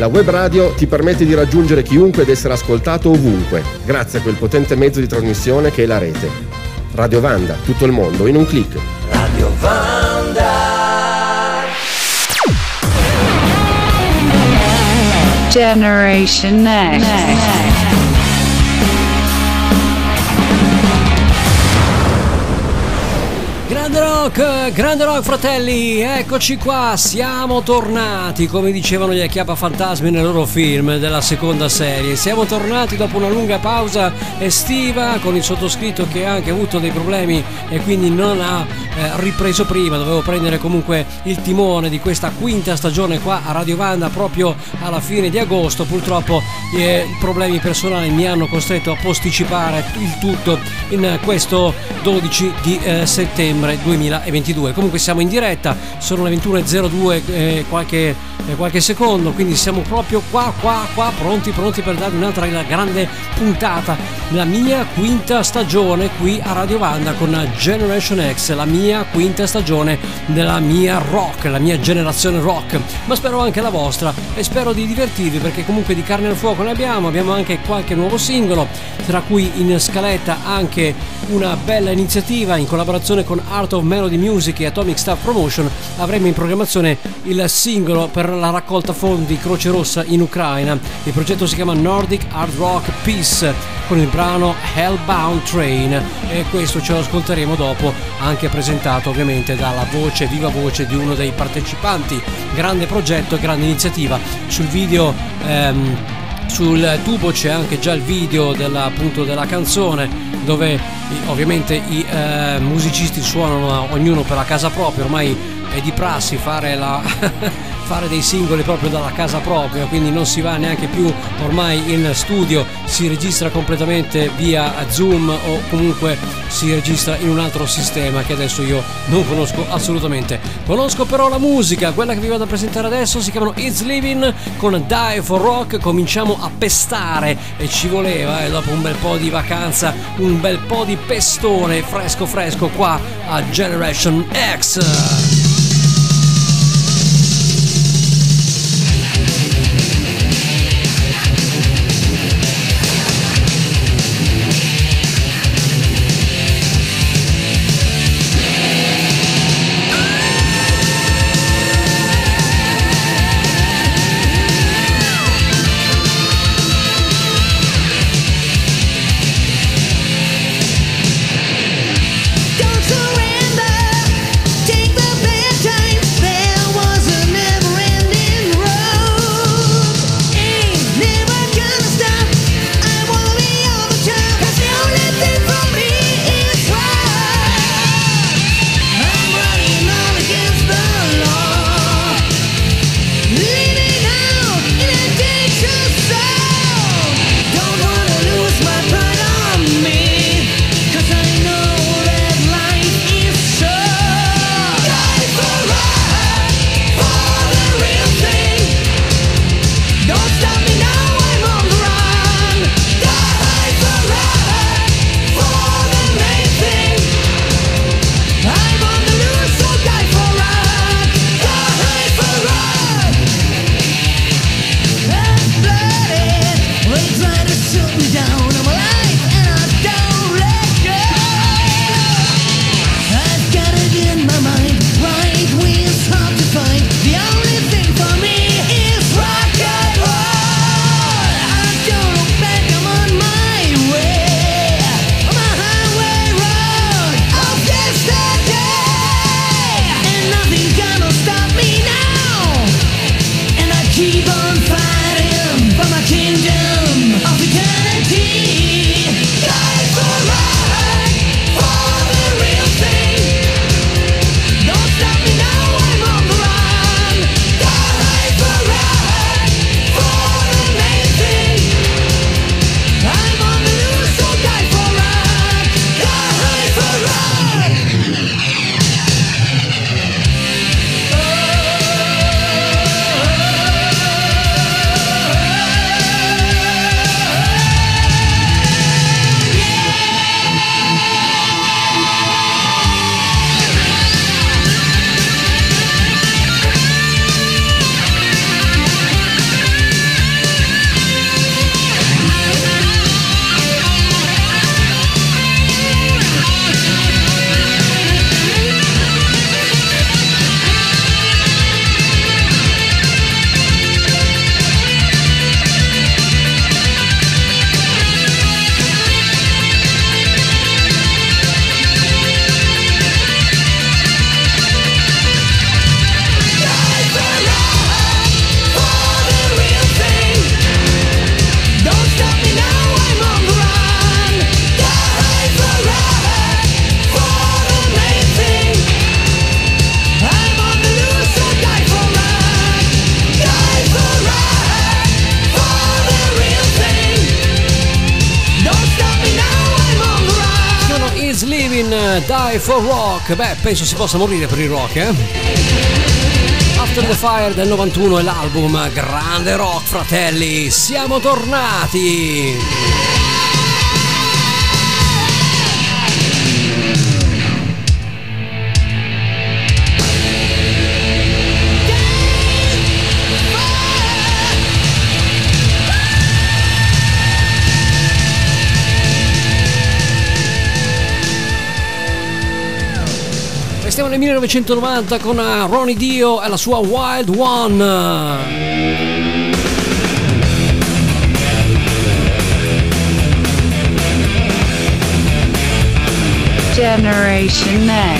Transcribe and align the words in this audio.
La 0.00 0.06
web 0.06 0.30
radio 0.30 0.72
ti 0.72 0.86
permette 0.86 1.26
di 1.26 1.34
raggiungere 1.34 1.82
chiunque 1.82 2.22
ed 2.22 2.30
essere 2.30 2.54
ascoltato 2.54 3.10
ovunque, 3.10 3.62
grazie 3.84 4.18
a 4.18 4.22
quel 4.22 4.36
potente 4.36 4.74
mezzo 4.74 4.98
di 4.98 5.06
trasmissione 5.06 5.70
che 5.70 5.82
è 5.82 5.86
la 5.86 5.98
rete. 5.98 6.26
Radio 6.94 7.20
Vanda, 7.20 7.54
tutto 7.66 7.84
il 7.84 7.92
mondo 7.92 8.26
in 8.26 8.36
un 8.36 8.46
clic. 8.46 8.78
Radio 9.10 9.52
Vanda. 9.60 10.48
Generation 15.50 16.62
Next. 16.62 17.06
Grande 17.06 17.69
rock, 24.22 24.72
grande 24.72 25.04
rock 25.04 25.22
fratelli, 25.22 26.00
eccoci 26.00 26.56
qua, 26.56 26.94
siamo 26.96 27.62
tornati, 27.62 28.46
come 28.46 28.70
dicevano 28.70 29.14
gli 29.14 29.20
Acchiappa 29.20 29.54
Fantasmi 29.54 30.10
nel 30.10 30.24
loro 30.24 30.44
film 30.44 30.98
della 30.98 31.22
seconda 31.22 31.68
serie. 31.70 32.16
Siamo 32.16 32.44
tornati 32.44 32.96
dopo 32.96 33.16
una 33.16 33.28
lunga 33.28 33.58
pausa 33.58 34.12
estiva 34.38 35.18
con 35.22 35.36
il 35.36 35.42
sottoscritto 35.42 36.06
che 36.06 36.26
ha 36.26 36.32
anche 36.32 36.50
avuto 36.50 36.78
dei 36.78 36.90
problemi 36.90 37.42
e 37.70 37.80
quindi 37.80 38.10
non 38.10 38.40
ha 38.42 38.66
eh, 38.66 39.10
ripreso 39.20 39.64
prima, 39.64 39.96
dovevo 39.96 40.20
prendere 40.20 40.58
comunque 40.58 41.06
il 41.22 41.40
timone 41.40 41.88
di 41.88 41.98
questa 41.98 42.30
quinta 42.30 42.76
stagione 42.76 43.20
qua 43.20 43.42
a 43.44 43.52
Radio 43.52 43.76
Vanda 43.76 44.08
proprio 44.10 44.54
alla 44.82 45.00
fine 45.00 45.30
di 45.30 45.38
agosto. 45.38 45.84
Purtroppo 45.84 46.42
eh, 46.76 47.06
problemi 47.20 47.58
personali 47.58 48.10
mi 48.10 48.26
hanno 48.26 48.46
costretto 48.48 48.90
a 48.90 48.98
posticipare 49.00 49.84
il 49.98 50.18
tutto 50.18 50.58
in 50.90 51.18
questo 51.22 51.72
12 52.02 52.52
di 52.62 52.78
eh, 52.82 53.06
settembre 53.06 53.30
settembre 53.40 53.78
2022. 54.18 54.72
Comunque 54.72 54.98
siamo 54.98 55.20
in 55.20 55.28
diretta, 55.28 55.76
sono 55.98 56.24
le 56.24 56.34
21.02 56.34 57.22
eh, 57.26 57.64
qualche, 57.68 58.14
eh, 58.46 58.54
qualche 58.56 58.80
secondo, 58.80 59.30
quindi 59.32 59.54
siamo 59.54 59.80
proprio 59.80 60.22
qua, 60.30 60.52
qua, 60.60 60.86
qua, 60.94 61.12
pronti, 61.16 61.50
pronti 61.50 61.82
per 61.82 61.94
darvi 61.94 62.16
un'altra 62.16 62.46
grande 62.46 63.08
puntata. 63.36 63.96
La 64.30 64.44
mia 64.44 64.86
quinta 64.94 65.42
stagione 65.42 66.10
qui 66.18 66.40
a 66.42 66.52
Radio 66.52 66.78
Vanda 66.78 67.12
con 67.14 67.36
Generation 67.56 68.22
X, 68.32 68.52
la 68.54 68.64
mia 68.64 69.04
quinta 69.10 69.46
stagione 69.46 69.98
della 70.26 70.60
mia 70.60 70.98
rock, 70.98 71.44
la 71.44 71.58
mia 71.58 71.78
generazione 71.80 72.40
rock, 72.40 72.78
ma 73.06 73.14
spero 73.14 73.40
anche 73.40 73.60
la 73.60 73.70
vostra 73.70 74.12
e 74.34 74.42
spero 74.42 74.72
di 74.72 74.86
divertirvi 74.86 75.38
perché 75.38 75.64
comunque 75.64 75.94
di 75.94 76.02
carne 76.02 76.28
al 76.28 76.36
fuoco 76.36 76.62
ne 76.62 76.70
abbiamo, 76.70 77.08
abbiamo 77.08 77.32
anche 77.32 77.58
qualche 77.66 77.94
nuovo 77.94 78.18
singolo, 78.18 78.68
tra 79.06 79.20
cui 79.20 79.50
in 79.56 79.78
scaletta 79.78 80.38
anche 80.44 80.94
una 81.28 81.56
bella 81.56 81.90
iniziativa 81.90 82.56
in 82.56 82.66
collaborazione 82.66 83.24
con 83.24 83.40
Art 83.48 83.72
of 83.72 83.82
Melody 84.00 84.16
Music 84.16 84.60
e 84.60 84.66
Atomic 84.66 84.98
Staff 84.98 85.22
Promotion 85.22 85.68
avremo 85.98 86.26
in 86.26 86.32
programmazione 86.32 86.96
il 87.24 87.44
singolo 87.48 88.08
per 88.08 88.30
la 88.30 88.48
raccolta 88.48 88.94
fondi 88.94 89.36
Croce 89.36 89.68
Rossa 89.68 90.02
in 90.06 90.22
Ucraina. 90.22 90.78
Il 91.02 91.12
progetto 91.12 91.46
si 91.46 91.54
chiama 91.54 91.74
Nordic 91.74 92.24
Hard 92.30 92.56
Rock 92.56 92.90
Peace 93.02 93.52
con 93.88 93.98
il 93.98 94.06
brano 94.06 94.54
Hellbound 94.74 95.42
Train 95.42 96.02
e 96.30 96.44
questo 96.48 96.80
ce 96.80 96.92
lo 96.92 97.00
ascolteremo 97.00 97.54
dopo, 97.56 97.92
anche 98.20 98.48
presentato 98.48 99.10
ovviamente 99.10 99.54
dalla 99.54 99.86
voce, 99.90 100.26
viva 100.28 100.48
voce 100.48 100.86
di 100.86 100.94
uno 100.94 101.14
dei 101.14 101.32
partecipanti. 101.32 102.18
Grande 102.54 102.86
progetto 102.86 103.38
grande 103.38 103.66
iniziativa. 103.66 104.18
Sul 104.46 104.66
video 104.66 105.12
ehm, 105.46 105.96
sul 106.46 107.00
tubo 107.04 107.32
c'è 107.32 107.50
anche 107.50 107.78
già 107.78 107.92
il 107.92 108.02
video 108.02 108.52
della, 108.52 108.84
appunto, 108.84 109.24
della 109.24 109.44
canzone 109.44 110.29
dove 110.44 110.78
ovviamente 111.26 111.74
i 111.74 112.04
eh, 112.08 112.58
musicisti 112.60 113.20
suonano 113.20 113.92
ognuno 113.92 114.22
per 114.22 114.36
la 114.36 114.44
casa 114.44 114.70
propria, 114.70 115.04
ormai 115.04 115.59
è 115.70 115.80
di 115.80 115.92
prassi 115.92 116.36
fare, 116.36 116.74
la 116.76 117.00
fare 117.90 118.08
dei 118.08 118.22
singoli 118.22 118.62
proprio 118.62 118.88
dalla 118.88 119.10
casa 119.10 119.38
propria, 119.38 119.84
quindi 119.86 120.12
non 120.12 120.24
si 120.24 120.40
va 120.40 120.56
neanche 120.56 120.86
più 120.86 121.12
ormai 121.42 121.92
in 121.92 122.08
studio, 122.12 122.64
si 122.84 123.08
registra 123.08 123.48
completamente 123.50 124.30
via 124.36 124.72
Zoom 124.88 125.28
o 125.28 125.60
comunque 125.68 126.16
si 126.46 126.72
registra 126.72 127.16
in 127.16 127.30
un 127.30 127.40
altro 127.40 127.66
sistema 127.66 128.22
che 128.22 128.34
adesso 128.34 128.62
io 128.62 128.80
non 129.06 129.26
conosco 129.26 129.66
assolutamente. 129.68 130.38
Conosco 130.66 131.04
però 131.04 131.28
la 131.28 131.38
musica, 131.38 131.90
quella 131.90 132.14
che 132.14 132.20
vi 132.20 132.28
vado 132.28 132.44
a 132.44 132.46
presentare 132.46 132.86
adesso 132.86 133.20
si 133.20 133.32
chiamano 133.32 133.54
It's 133.56 133.82
Living 133.82 134.34
con 134.56 134.84
Die 134.86 135.22
for 135.22 135.40
Rock, 135.40 135.78
cominciamo 135.80 136.38
a 136.40 136.50
pestare 136.56 137.36
e 137.56 137.68
ci 137.68 137.88
voleva 137.88 138.44
eh, 138.44 138.50
dopo 138.50 138.70
un 138.70 138.82
bel 138.82 138.94
po' 139.00 139.16
di 139.16 139.30
vacanza, 139.30 139.92
un 140.18 140.40
bel 140.40 140.58
po' 140.58 140.84
di 140.84 140.96
pestone 140.96 141.82
fresco 141.82 142.24
fresco 142.24 142.68
qua 142.68 143.00
a 143.26 143.42
Generation 143.50 144.24
X. 144.58 145.39
Beh, 353.34 353.56
penso 353.62 353.84
si 353.84 353.94
possa 353.94 354.18
morire 354.18 354.46
per 354.46 354.58
il 354.58 354.68
rock, 354.68 354.96
eh? 354.96 355.14
After 356.78 357.04
the 357.04 357.14
Fire 357.14 357.54
del 357.54 357.68
91 357.68 358.18
è 358.18 358.22
l'album 358.22 358.92
Grande 358.92 359.54
Rock, 359.54 359.86
fratelli. 359.86 360.68
Siamo 360.70 361.20
tornati. 361.20 363.29
Siamo 384.00 384.14
nel 384.16 384.22
1990 384.24 385.18
con 385.18 385.38
eh, 385.38 385.66
Ronnie 385.66 385.94
Dio 385.94 386.40
e 386.40 386.48
la 386.48 386.56
sua 386.56 386.78
Wild 386.78 387.28
One. 387.36 388.38
Generation 396.72 397.84
Next. 397.84 398.19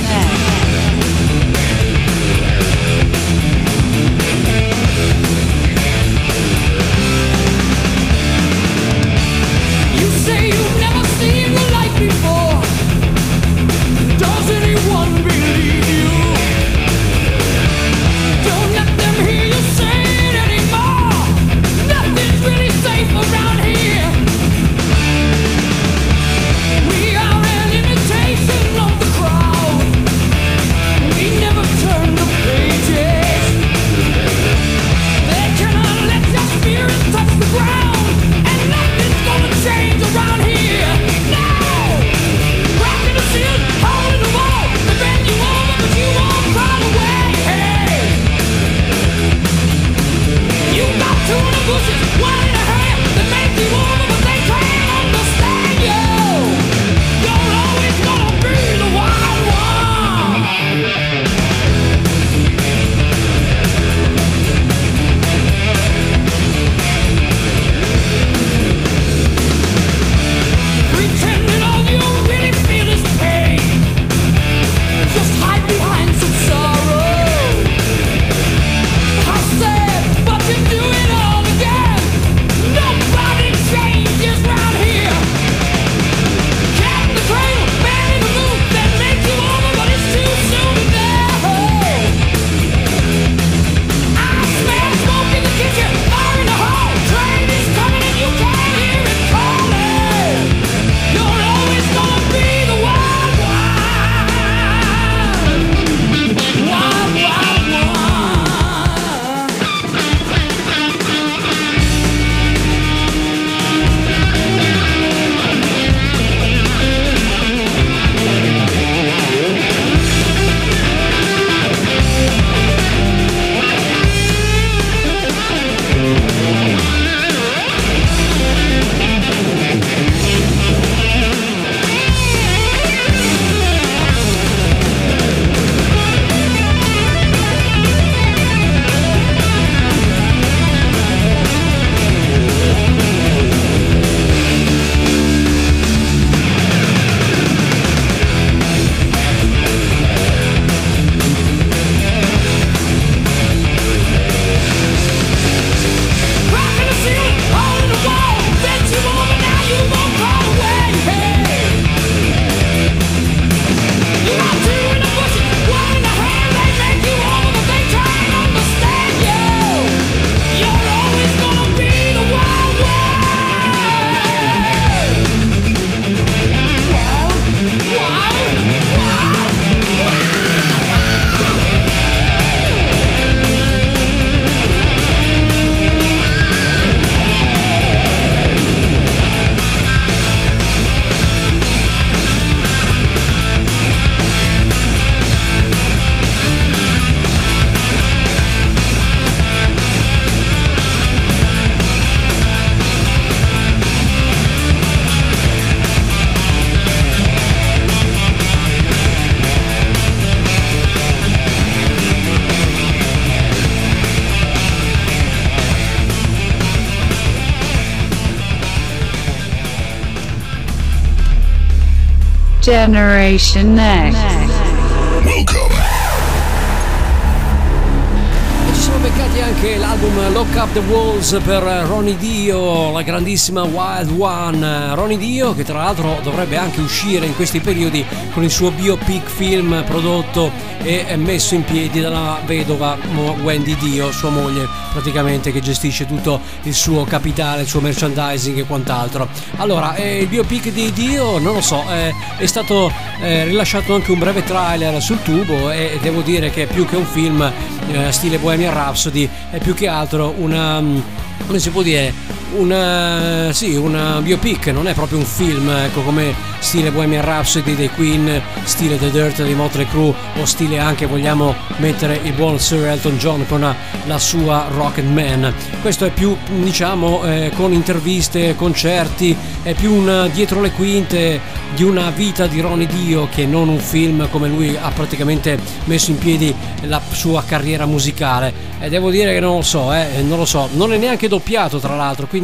Generation 222.60 223.74
Next. 223.74 224.39
Beccati 229.00 229.40
anche 229.40 229.76
l'album 229.76 230.32
Lock 230.32 230.54
Up 230.56 230.72
the 230.72 230.78
Walls 230.80 231.40
per 231.42 231.62
Ronnie 231.62 232.16
Dio, 232.16 232.92
la 232.92 233.02
grandissima 233.02 233.62
Wild 233.62 234.14
One. 234.18 234.94
Ronnie 234.94 235.16
Dio 235.16 235.54
che 235.54 235.64
tra 235.64 235.78
l'altro 235.78 236.18
dovrebbe 236.22 236.56
anche 236.56 236.80
uscire 236.80 237.24
in 237.24 237.34
questi 237.34 237.60
periodi 237.60 238.04
con 238.32 238.42
il 238.42 238.50
suo 238.50 238.70
biopic 238.70 239.26
film 239.26 239.82
prodotto 239.86 240.50
e 240.82 241.16
messo 241.16 241.54
in 241.54 241.64
piedi 241.64 242.00
dalla 242.00 242.40
vedova 242.44 242.96
Wendy 243.42 243.76
Dio, 243.76 244.12
sua 244.12 244.30
moglie 244.30 244.66
praticamente 244.92 245.52
che 245.52 245.60
gestisce 245.60 246.06
tutto 246.06 246.40
il 246.62 246.74
suo 246.74 247.04
capitale, 247.04 247.62
il 247.62 247.68
suo 247.68 247.80
merchandising 247.80 248.58
e 248.58 248.64
quant'altro. 248.64 249.28
Allora, 249.56 249.94
eh, 249.94 250.20
il 250.20 250.26
biopic 250.26 250.70
di 250.70 250.92
Dio, 250.92 251.38
non 251.38 251.54
lo 251.54 251.60
so, 251.62 251.84
eh, 251.90 252.12
è 252.36 252.46
stato 252.46 252.92
eh, 253.20 253.44
rilasciato 253.44 253.94
anche 253.94 254.10
un 254.10 254.18
breve 254.18 254.42
trailer 254.44 255.00
sul 255.00 255.22
tubo 255.22 255.70
e 255.70 255.98
devo 256.02 256.20
dire 256.20 256.50
che 256.50 256.66
più 256.66 256.86
che 256.86 256.96
un 256.96 257.06
film 257.06 257.52
eh, 257.88 258.12
stile 258.12 258.38
Bohemian 258.38 258.72
Rhapsody 258.72 259.28
è 259.50 259.58
più 259.58 259.74
che 259.74 259.88
altro 259.88 260.34
una 260.38 260.80
mm, 260.80 260.98
come 261.46 261.58
si 261.58 261.70
può 261.70 261.82
dire 261.82 262.12
una, 262.54 263.52
sì, 263.52 263.74
una 263.74 264.20
biopic, 264.20 264.68
non 264.68 264.88
è 264.88 264.94
proprio 264.94 265.18
un 265.18 265.24
film, 265.24 265.68
ecco, 265.68 266.02
come 266.02 266.34
stile 266.58 266.90
Bohemian 266.90 267.24
Rhapsody 267.24 267.74
dei 267.74 267.90
Queen, 267.90 268.40
stile 268.64 268.98
The 268.98 269.10
Dirt 269.10 269.42
di 269.42 269.54
Motley 269.54 269.86
Crue 269.86 270.14
o 270.38 270.44
stile 270.44 270.78
anche 270.78 271.06
vogliamo 271.06 271.54
mettere 271.76 272.20
il 272.22 272.32
buon 272.32 272.58
Sir 272.58 272.86
Elton 272.86 273.16
John 273.16 273.46
con 273.46 273.74
la 274.06 274.18
sua 274.18 274.66
Rocket 274.70 275.04
Man. 275.04 275.52
Questo 275.80 276.04
è 276.04 276.10
più 276.10 276.36
diciamo 276.60 277.24
eh, 277.24 277.50
con 277.54 277.72
interviste, 277.72 278.54
concerti, 278.56 279.36
è 279.62 279.74
più 279.74 279.92
un 279.92 280.28
dietro 280.32 280.60
le 280.60 280.70
quinte 280.72 281.40
di 281.74 281.84
una 281.84 282.10
vita 282.10 282.46
di 282.46 282.60
Ronnie 282.60 282.86
Dio 282.86 283.28
che 283.30 283.46
non 283.46 283.68
un 283.68 283.78
film 283.78 284.28
come 284.30 284.48
lui 284.48 284.76
ha 284.80 284.90
praticamente 284.90 285.58
messo 285.84 286.10
in 286.10 286.18
piedi 286.18 286.54
la 286.82 287.00
sua 287.10 287.42
carriera 287.44 287.86
musicale. 287.86 288.68
E 288.80 288.88
devo 288.88 289.10
dire 289.10 289.34
che 289.34 289.40
non 289.40 289.56
lo 289.56 289.62
so, 289.62 289.92
eh, 289.92 290.22
non 290.22 290.38
lo 290.38 290.46
so, 290.46 290.68
non 290.72 290.92
è 290.92 290.96
neanche 290.96 291.28
doppiato 291.28 291.78
tra 291.78 291.96
l'altro, 291.96 292.26
quindi 292.26 292.39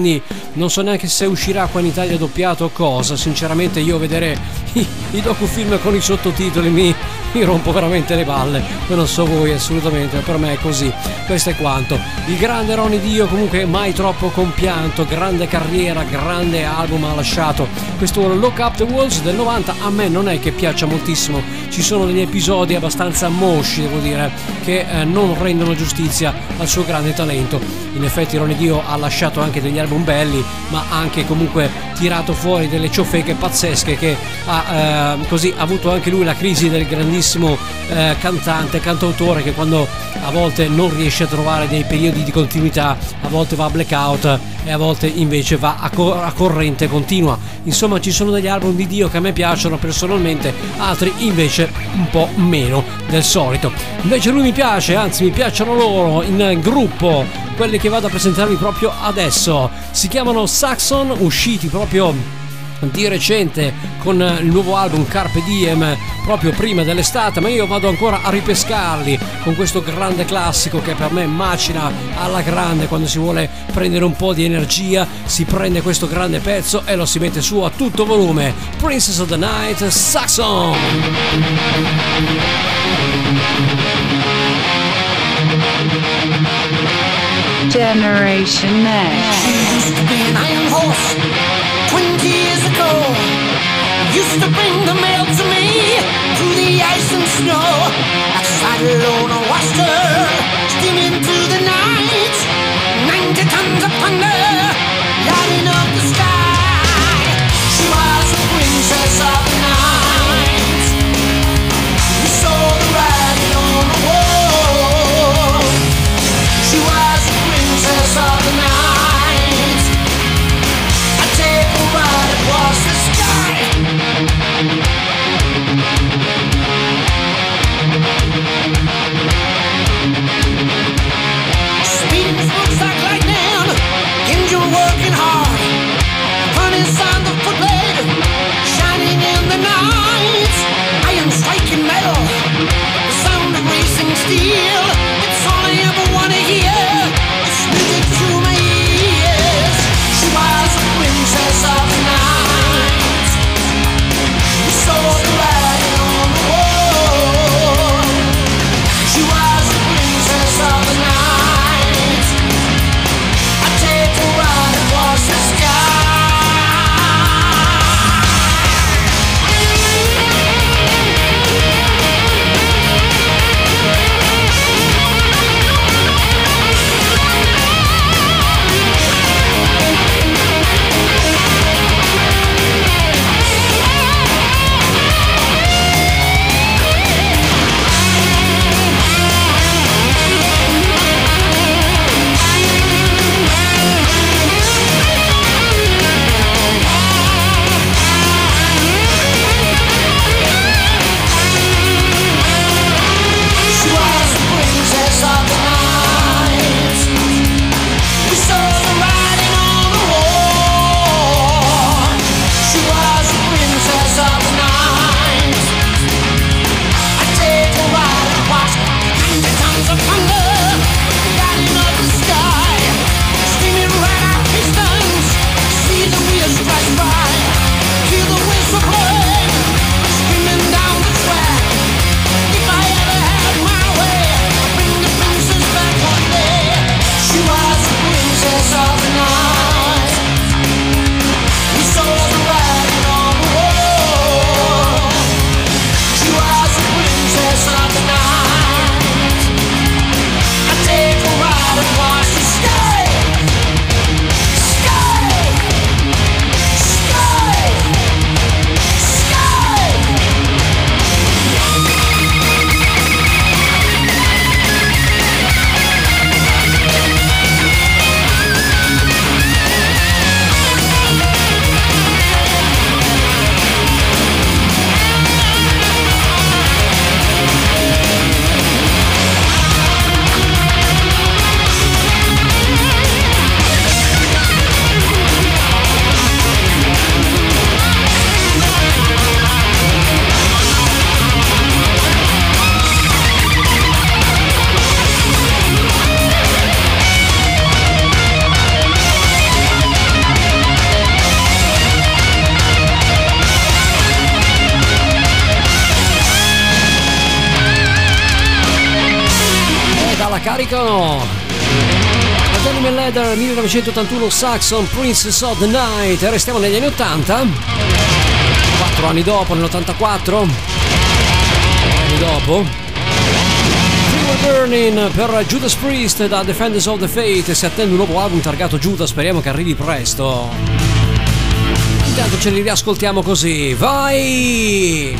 non 0.55 0.71
so 0.71 0.83
neanche 0.83 1.07
se 1.07 1.27
uscirà 1.27 1.67
qua 1.67 1.81
in 1.81 1.87
Italia 1.87 2.17
doppiato 2.17 2.65
o 2.65 2.71
cosa. 2.71 3.17
Sinceramente 3.17 3.81
io 3.81 3.99
vedere 3.99 4.39
i, 4.75 4.87
i 5.13 5.21
docufilm 5.21 5.81
con 5.81 5.95
i 5.95 6.01
sottotitoli 6.01 6.69
mi, 6.69 6.95
mi 7.33 7.43
rompo 7.45 7.73
veramente 7.73 8.15
le 8.15 8.25
balle. 8.25 8.63
Non 8.89 9.07
so 9.07 9.27
voi 9.27 9.53
assolutamente, 9.53 10.19
per 10.19 10.39
me 10.39 10.53
è 10.53 10.59
così. 10.59 10.93
Questo 11.27 11.51
è 11.51 11.57
quanto. 11.57 11.99
Il 12.27 12.37
grande 12.37 12.75
Ronnie 12.75 13.01
Dio 13.01 13.27
comunque 13.27 13.65
mai 13.65 13.93
troppo 13.93 14.29
compianto, 14.29 15.05
grande 15.05 15.47
carriera, 15.47 16.03
grande 16.05 16.65
album 16.65 17.05
ha 17.05 17.15
lasciato. 17.15 17.67
Questo 17.99 18.35
Look 18.35 18.59
Up 18.59 18.77
the 18.77 18.85
Walls 18.85 19.23
del 19.23 19.35
90 19.35 19.75
a 19.81 19.91
me 19.91 20.09
non 20.09 20.29
è 20.29 20.39
che 20.39 20.53
piaccia 20.53 20.87
moltissimo. 20.87 21.43
Ci 21.69 21.83
sono 21.83 22.07
degli 22.07 22.21
episodi 22.21 22.75
abbastanza 22.75 23.29
mosci, 23.29 23.83
devo 23.83 23.99
dire, 23.99 24.31
che 24.65 24.87
eh, 24.89 25.05
non 25.05 25.37
rendono 25.41 25.75
giustizia 25.75 26.33
al 26.59 26.69
suo 26.69 26.85
grande 26.85 27.13
talento. 27.13 27.61
In 27.95 28.05
effetti 28.05 28.37
Ronnie 28.37 28.57
Dio 28.57 28.83
ha 28.87 28.97
lasciato 28.97 29.41
anche 29.41 29.61
degli 29.61 29.79
album 29.79 29.86
belli, 30.05 30.43
ma 30.69 30.85
anche 30.91 31.25
comunque 31.27 31.71
tirato 31.95 32.33
fuori 32.33 32.69
delle 32.69 32.91
ciofeche 32.91 33.35
pazzesche 33.35 33.97
che 33.97 34.17
ha 34.47 35.17
eh, 35.19 35.27
così 35.29 35.53
avuto 35.57 35.91
anche 35.91 36.11
lui 36.11 36.25
la 36.25 36.35
crisi 36.35 36.69
del 36.69 36.87
grandissimo 36.87 37.57
eh, 37.89 38.17
cantante, 38.19 38.81
cantautore 38.81 39.43
che 39.43 39.53
quando 39.53 39.87
a 40.25 40.31
volte 40.31 40.69
non 40.69 40.95
riesce 40.95 41.25
a 41.25 41.27
trovare 41.27 41.69
dei 41.69 41.85
periodi 41.85 42.23
di 42.23 42.31
continuità, 42.31 42.97
a 43.21 43.29
volte 43.29 43.57
va 43.57 43.67
a 43.67 43.71
blackout 43.71 44.39
e 44.67 44.73
a 44.73 44.77
volte 44.77 45.07
invece 45.07 45.57
va 45.57 45.77
a, 45.79 45.89
cor- 45.91 46.19
a 46.19 46.33
corrente 46.33 46.89
continua. 46.89 47.39
Insomma 47.63 48.01
ci 48.01 48.11
sono 48.11 48.33
degli 48.33 48.49
album 48.49 48.75
di 48.75 48.87
Dio 48.89 49.09
che 49.09 49.19
a 49.19 49.21
me 49.21 49.33
piacciono 49.33 49.79
personalmente, 49.79 50.53
altri 50.79 51.13
invece 51.19 51.71
un 51.95 52.11
po' 52.11 52.29
meno 52.35 52.83
del 53.09 53.23
solito. 53.23 53.73
Invece 54.03 54.31
lui 54.31 54.43
mi 54.43 54.53
piace, 54.53 54.97
anzi 54.97 55.23
mi 55.23 55.31
piacciono 55.31 55.75
loro 55.75 56.23
in 56.23 56.59
gruppo, 56.61 57.25
quelli 57.57 57.79
che 57.79 57.89
vado 57.89 58.09
a 58.09 58.11
presentarvi 58.11 58.57
proprio 58.57 58.93
adesso. 59.01 59.71
Si 59.93 60.09
chiamano 60.09 60.47
Saxon, 60.47 61.15
usciti 61.21 61.69
proprio 61.69 62.13
di 62.81 63.09
recente 63.09 63.73
con 63.99 64.21
il 64.41 64.47
nuovo 64.47 64.77
album 64.77 65.07
Carpe 65.07 65.43
Diem 65.43 65.97
proprio 66.25 66.53
prima 66.53 66.83
dell'estate 66.83 67.41
ma 67.41 67.49
io 67.49 67.67
vado 67.67 67.89
ancora 67.89 68.23
a 68.23 68.31
ripescarli 68.31 69.19
con 69.43 69.55
questo 69.55 69.83
grande 69.83 70.25
classico 70.25 70.81
che 70.81 70.95
per 70.95 71.13
me 71.13 71.27
macina 71.27 71.91
alla 72.17 72.43
grande 72.43 72.87
quando 72.87 73.07
si 73.07 73.19
vuole 73.19 73.49
prendere 73.73 74.05
un 74.05 74.15
po' 74.15 74.33
di 74.33 74.45
energia 74.45 75.07
si 75.25 75.45
prende 75.45 75.83
questo 75.83 76.07
grande 76.07 76.41
pezzo 76.41 76.83
e 76.85 76.97
lo 76.97 77.07
si 77.07 77.19
mette 77.19 77.41
su 77.41 77.61
a 77.61 77.71
tutto 77.71 78.05
volume. 78.05 78.55
Princess 78.79 79.19
of 79.19 79.29
the 79.29 79.37
Night 79.37 79.87
Saxon! 79.89 80.75
Generation 87.69 88.83
Next. 88.83 89.97
Twenty 91.91 92.29
years 92.29 92.65
ago. 92.73 92.91
Used 94.13 94.39
to 94.43 94.49
bring 94.57 94.75
the 94.91 94.95
mail 94.95 95.25
to 95.39 95.45
me 95.55 95.67
through 96.37 96.55
the 96.63 96.73
ice 96.95 97.11
and 97.17 97.27
snow. 97.39 97.69
That 98.35 98.47
saddle 98.59 99.03
owner 99.15 99.43
watched 99.51 99.77
her 99.83 100.11
steaming 100.75 101.17
through 101.25 101.47
the 101.55 101.61
night. 101.65 102.37
Ninety 103.11 103.45
tons 103.53 103.83
of 103.87 103.93
thunder 104.01 104.41
lighting 105.29 105.69
up 105.69 105.89
the 105.97 106.03
sky. 106.15 106.36
1981 313.87 314.31
Saxon 314.31 314.89
Princess 314.89 315.41
of 315.43 315.59
the 315.59 315.67
Night. 315.67 316.21
Restiamo 316.23 316.59
negli 316.59 316.75
anni 316.75 316.87
80 316.87 317.47
quattro 318.79 319.07
anni 319.07 319.23
dopo 319.23 319.55
nell'84 319.55 320.35
anni 322.05 322.19
dopo. 322.19 322.65
Free 324.09 324.25
Will 324.25 324.41
Burning 324.41 325.11
per 325.13 325.45
Judas 325.47 325.75
Priest 325.75 326.27
da 326.27 326.43
Defenders 326.43 326.87
of 326.87 326.99
the 326.99 327.07
Fate. 327.07 327.55
Si 327.55 327.65
attende 327.65 327.93
un 327.93 327.99
nuovo 327.99 328.19
album 328.19 328.41
targato 328.41 328.77
Judas 328.77 329.11
speriamo 329.11 329.41
che 329.41 329.51
arrivi 329.51 329.77
presto. 329.77 330.51
Intanto 332.07 332.41
ce 332.41 332.51
li 332.51 332.63
riascoltiamo 332.63 333.23
così. 333.23 333.73
Vai 333.75 335.17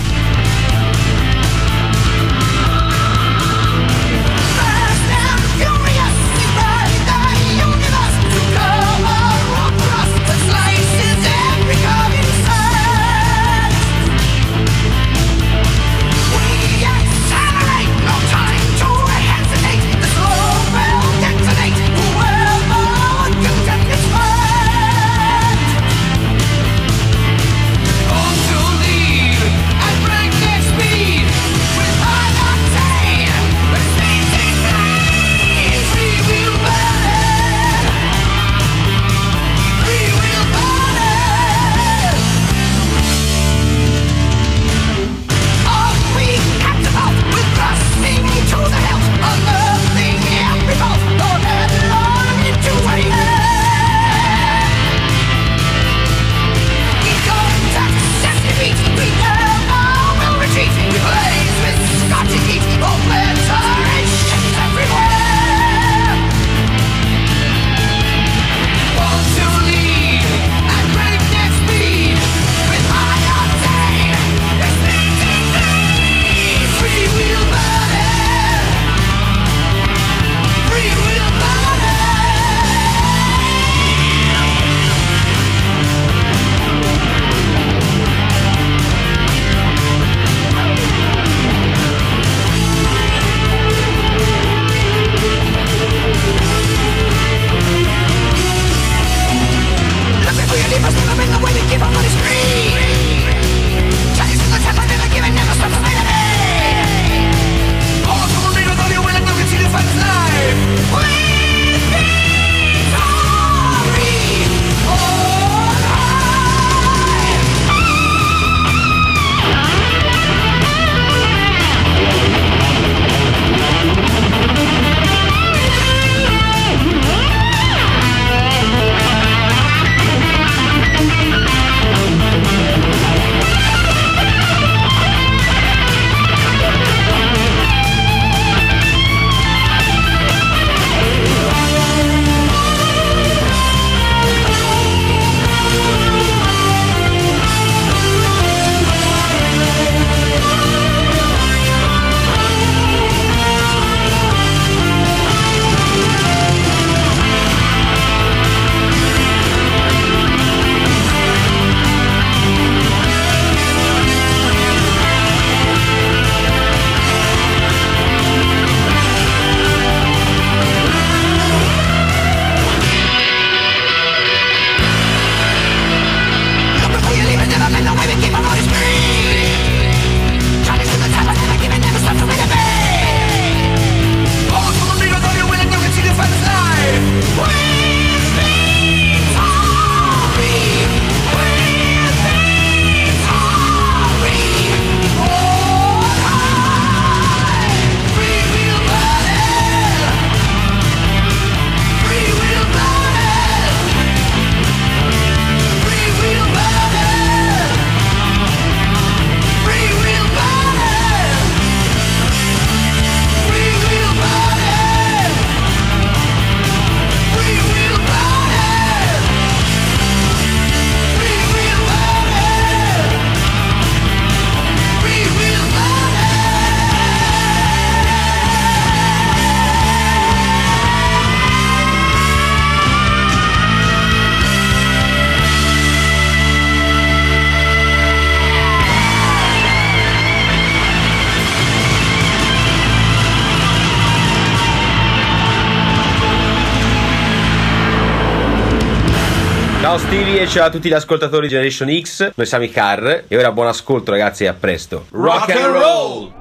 e 250.47 250.49
ciao 250.49 250.67
a 250.67 250.71
tutti 250.71 250.89
gli 250.89 250.93
ascoltatori 250.93 251.49
di 251.49 251.49
Generation 251.49 252.01
X. 252.01 252.31
Noi 252.35 252.47
siamo 252.47 252.65
i 252.65 252.71
Car 252.71 253.25
e 253.27 253.37
ora 253.37 253.51
buon 253.51 253.67
ascolto 253.67 254.13
ragazzi 254.13 254.45
e 254.45 254.47
a 254.47 254.55
presto. 254.55 255.07
Rock 255.11 255.51
and 255.51 255.75
roll! 255.75 256.33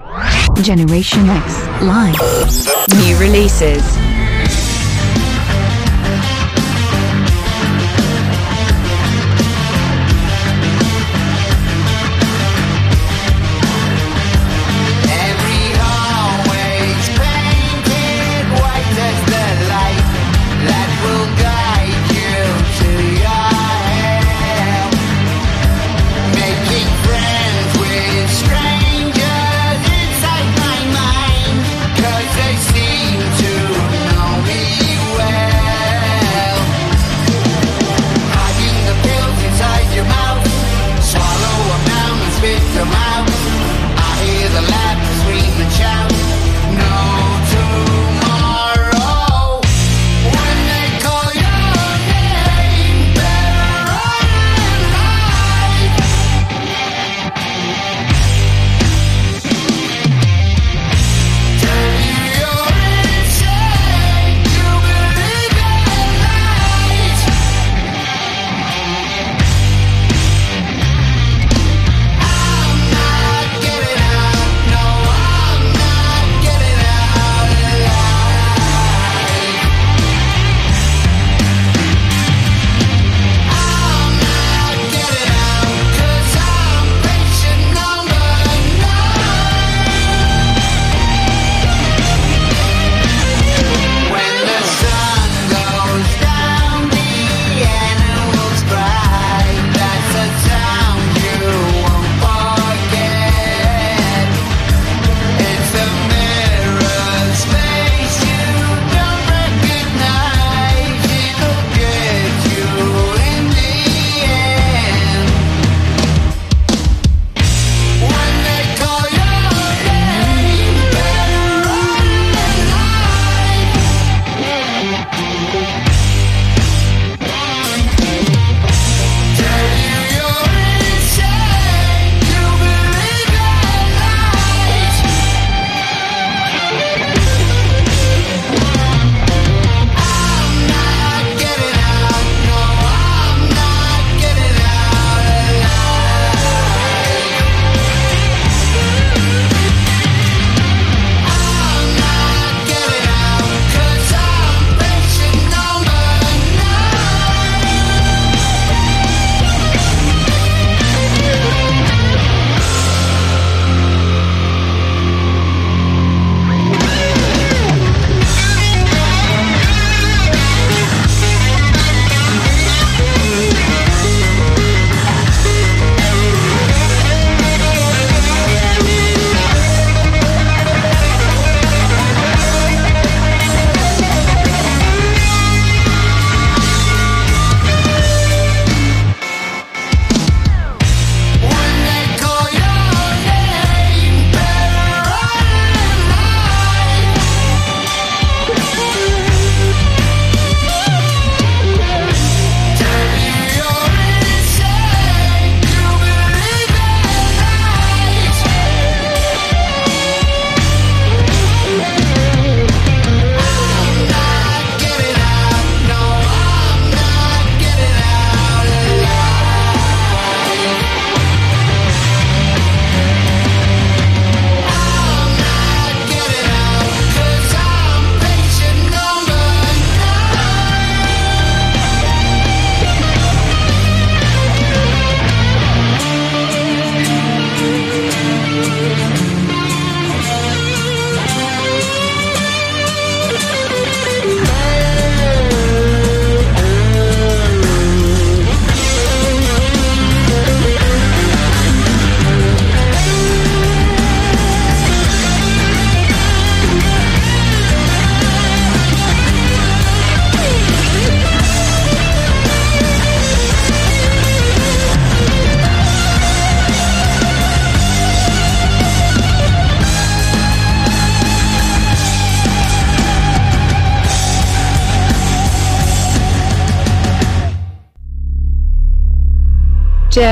Generation 0.62 1.42
X 1.46 1.56
Live. 1.80 2.18
New 2.94 3.18
releases. 3.18 3.84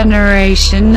Generation 0.03 0.91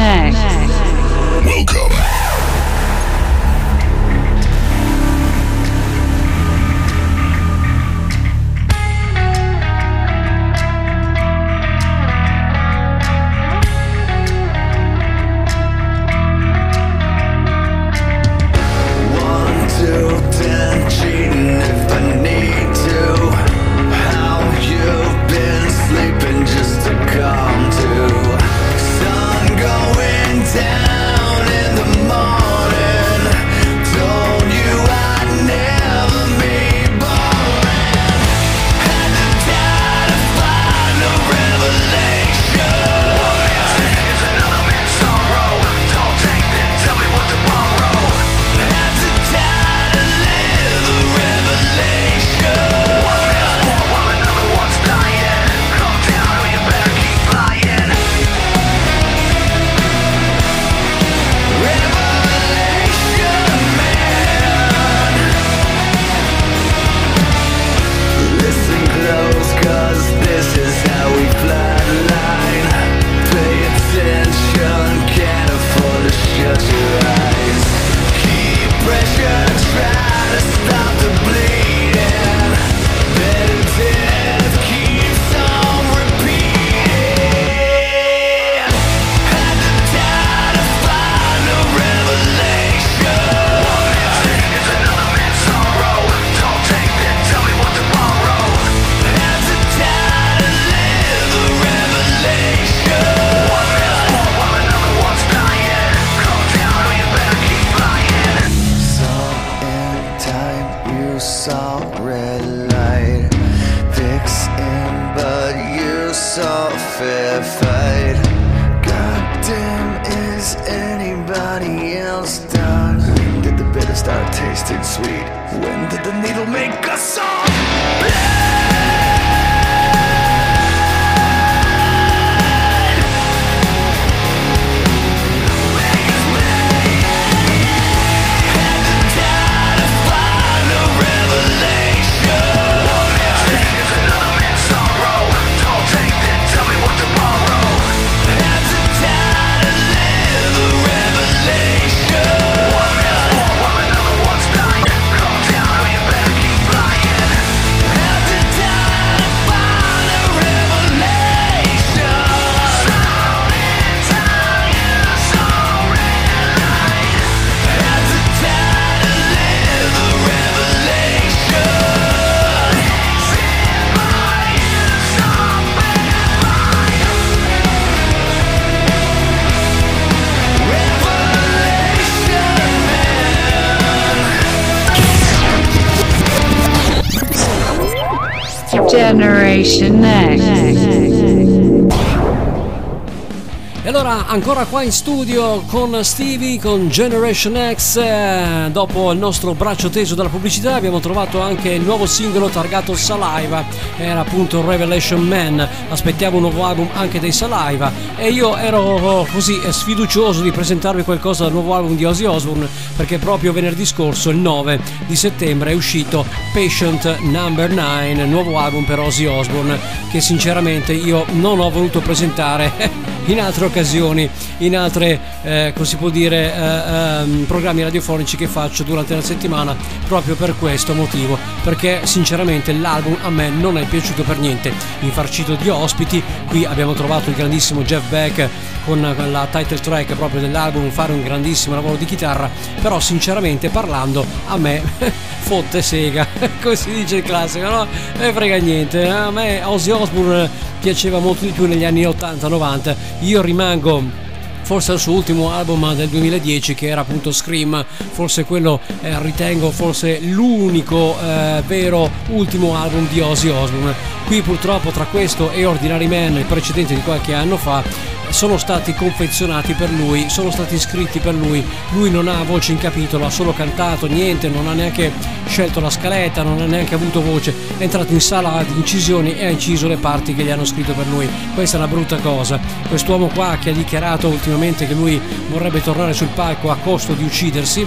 ancora 194.37 194.67
qua 194.67 194.83
in 194.83 194.93
studio 194.93 195.63
con 195.67 196.05
Stevie, 196.05 196.61
con 196.61 196.91
Generation 196.91 197.73
X, 197.75 197.97
eh, 197.97 198.69
dopo 198.71 199.11
il 199.11 199.19
nostro 199.19 199.55
braccio 199.55 199.89
teso 199.89 200.15
dalla 200.15 200.29
pubblicità 200.29 200.75
abbiamo 200.75 201.01
trovato 201.01 201.41
anche 201.41 201.71
il 201.71 201.81
nuovo 201.81 202.05
singolo 202.05 202.49
targato 202.49 202.95
Saliva, 202.95 203.65
era 203.97 204.21
appunto 204.21 204.63
Revelation 204.63 205.23
Man, 205.23 205.67
aspettiamo 205.89 206.37
un 206.37 206.43
nuovo 206.43 206.67
album 206.67 206.87
anche 206.93 207.19
dei 207.19 207.33
Saliva. 207.33 207.91
E 208.17 208.29
io 208.29 208.55
ero 208.59 209.27
così 209.33 209.59
sfiducioso 209.71 210.43
di 210.43 210.51
presentarvi 210.51 211.03
qualcosa 211.03 211.45
dal 211.45 211.53
nuovo 211.53 211.75
album 211.75 211.97
di 211.97 212.05
Ozzy 212.05 212.27
Osbourne 212.27 212.69
perché 212.95 213.17
proprio 213.17 213.55
venerdì 213.55 213.87
scorso, 213.87 214.29
il 214.29 214.37
9 214.37 214.79
di 215.07 215.17
settembre, 215.17 215.71
è 215.71 215.75
uscito 215.75 216.27
Patient 216.53 217.21
Number 217.21 217.71
9, 217.71 218.27
nuovo 218.27 218.59
album 218.59 218.85
per 218.85 218.99
Ozzy 218.99 219.25
Osbourne 219.25 219.79
che 220.11 220.21
sinceramente 220.21 220.93
io 220.93 221.25
non 221.33 221.59
ho 221.59 221.71
voluto 221.71 222.01
presentare 222.01 223.06
in 223.27 223.41
altre 223.41 223.65
occasioni, 223.65 224.29
in 224.59 224.77
altre, 224.77 225.21
eh, 225.43 225.73
dire, 226.11 226.55
eh, 226.55 226.61
ehm, 226.61 227.45
programmi 227.47 227.83
radiofonici 227.83 228.37
che 228.37 228.47
faccio 228.47 228.83
durante 228.83 229.15
la 229.15 229.23
settimana, 229.23 229.77
proprio 230.07 230.35
per 230.35 230.57
questo 230.59 230.95
motivo, 230.95 231.39
perché 231.63 232.01
sinceramente 232.05 232.73
l'album 232.73 233.17
a 233.23 233.31
me 233.31 233.49
non 233.49 233.79
è 233.79 233.85
piaciuto 233.85 234.23
per 234.23 234.39
niente, 234.39 234.73
infarcito 235.01 235.55
di 235.55 235.69
ospiti, 235.69 236.23
qui 236.49 236.65
abbiamo 236.65 236.93
trovato 236.93 237.31
il 237.31 237.37
grandissimo 237.37 237.83
Jeff 237.83 238.09
Beck 238.09 238.49
con 238.85 239.01
la 239.01 239.49
title 239.51 239.81
track 239.81 240.15
proprio 240.15 240.41
dell'album, 240.41 240.91
fare 240.91 241.13
un 241.13 241.23
grandissimo 241.23 241.75
lavoro 241.75 241.97
di 241.97 242.05
chitarra, 242.05 242.49
però 242.81 243.01
sinceramente 243.01 243.69
parlando 243.69 244.25
a 244.47 244.57
me 244.57 244.81
fotte 245.41 245.83
sega, 245.83 246.27
come 246.63 246.77
si 246.77 246.93
dice 246.93 247.17
in 247.17 247.23
classico, 247.23 247.69
no? 247.69 247.87
E 248.19 248.33
frega 248.33 248.57
niente, 248.59 249.09
a 249.09 249.31
me 249.31 249.63
Ozzy 249.65 249.91
Osbourne 249.91 250.49
piaceva 250.81 251.19
molto 251.19 251.45
di 251.45 251.51
più 251.51 251.67
negli 251.67 251.85
anni 251.85 252.03
80-90, 252.03 252.95
io 253.21 253.43
rimango 253.43 254.25
forse 254.67 254.91
al 254.91 254.99
suo 254.99 255.13
ultimo 255.13 255.53
album 255.53 255.95
del 255.95 256.09
2010 256.09 256.75
che 256.75 256.89
era 256.89 257.03
appunto 257.03 257.31
Scream, 257.31 257.85
forse 258.11 258.45
quello 258.45 258.81
eh, 259.01 259.17
ritengo 259.23 259.71
forse 259.71 260.19
l'unico 260.21 261.17
eh, 261.23 261.63
vero 261.65 262.11
ultimo 262.31 262.75
album 262.77 263.07
di 263.09 263.21
Ozzy 263.21 263.49
Osbourne. 263.49 263.95
Qui 264.27 264.43
purtroppo 264.43 264.91
tra 264.91 265.05
questo 265.05 265.53
e 265.53 265.65
Ordinary 265.65 266.09
Man, 266.09 266.35
il 266.35 266.47
precedente 266.47 266.95
di 266.95 267.03
qualche 267.03 267.33
anno 267.33 267.57
fa, 267.57 267.81
sono 268.31 268.59
stati 268.59 268.95
confezionati 268.95 269.75
per 269.75 269.91
lui, 269.91 270.29
sono 270.29 270.51
stati 270.51 270.79
scritti 270.79 271.21
per 271.21 271.35
lui, 271.35 271.65
lui 271.93 272.11
non 272.11 272.29
ha 272.29 272.43
voce 272.43 272.73
in 272.73 272.79
capitolo, 272.79 273.27
ha 273.27 273.31
solo 273.31 273.53
cantato, 273.53 274.07
niente, 274.07 274.49
non 274.49 274.69
ha 274.69 274.73
neanche 274.73 275.13
scelto 275.47 275.81
la 275.81 275.91
scaletta, 275.91 276.43
non 276.43 276.61
ha 276.61 276.67
neanche 276.67 276.95
avuto 276.95 277.23
voce, 277.23 277.55
è 277.79 277.83
entrato 277.83 278.13
in 278.13 278.21
sala 278.21 278.65
di 278.67 278.77
incisioni 278.77 279.37
e 279.37 279.47
ha 279.47 279.51
inciso 279.51 279.89
le 279.89 279.97
parti 279.97 280.35
che 280.35 280.43
gli 280.43 280.51
hanno 280.51 280.65
scritto 280.65 280.93
per 280.93 281.07
lui, 281.07 281.29
questa 281.55 281.77
è 281.77 281.81
una 281.81 281.89
brutta 281.89 282.17
cosa, 282.19 282.59
quest'uomo 282.89 283.29
qua 283.29 283.57
che 283.61 283.71
ha 283.71 283.75
dichiarato 283.75 284.29
ultimamente 284.29 284.87
che 284.87 284.95
lui 284.95 285.21
vorrebbe 285.49 285.83
tornare 285.83 286.13
sul 286.13 286.29
palco 286.29 286.71
a 286.71 286.77
costo 286.77 287.15
di 287.15 287.25
uccidersi, 287.25 287.87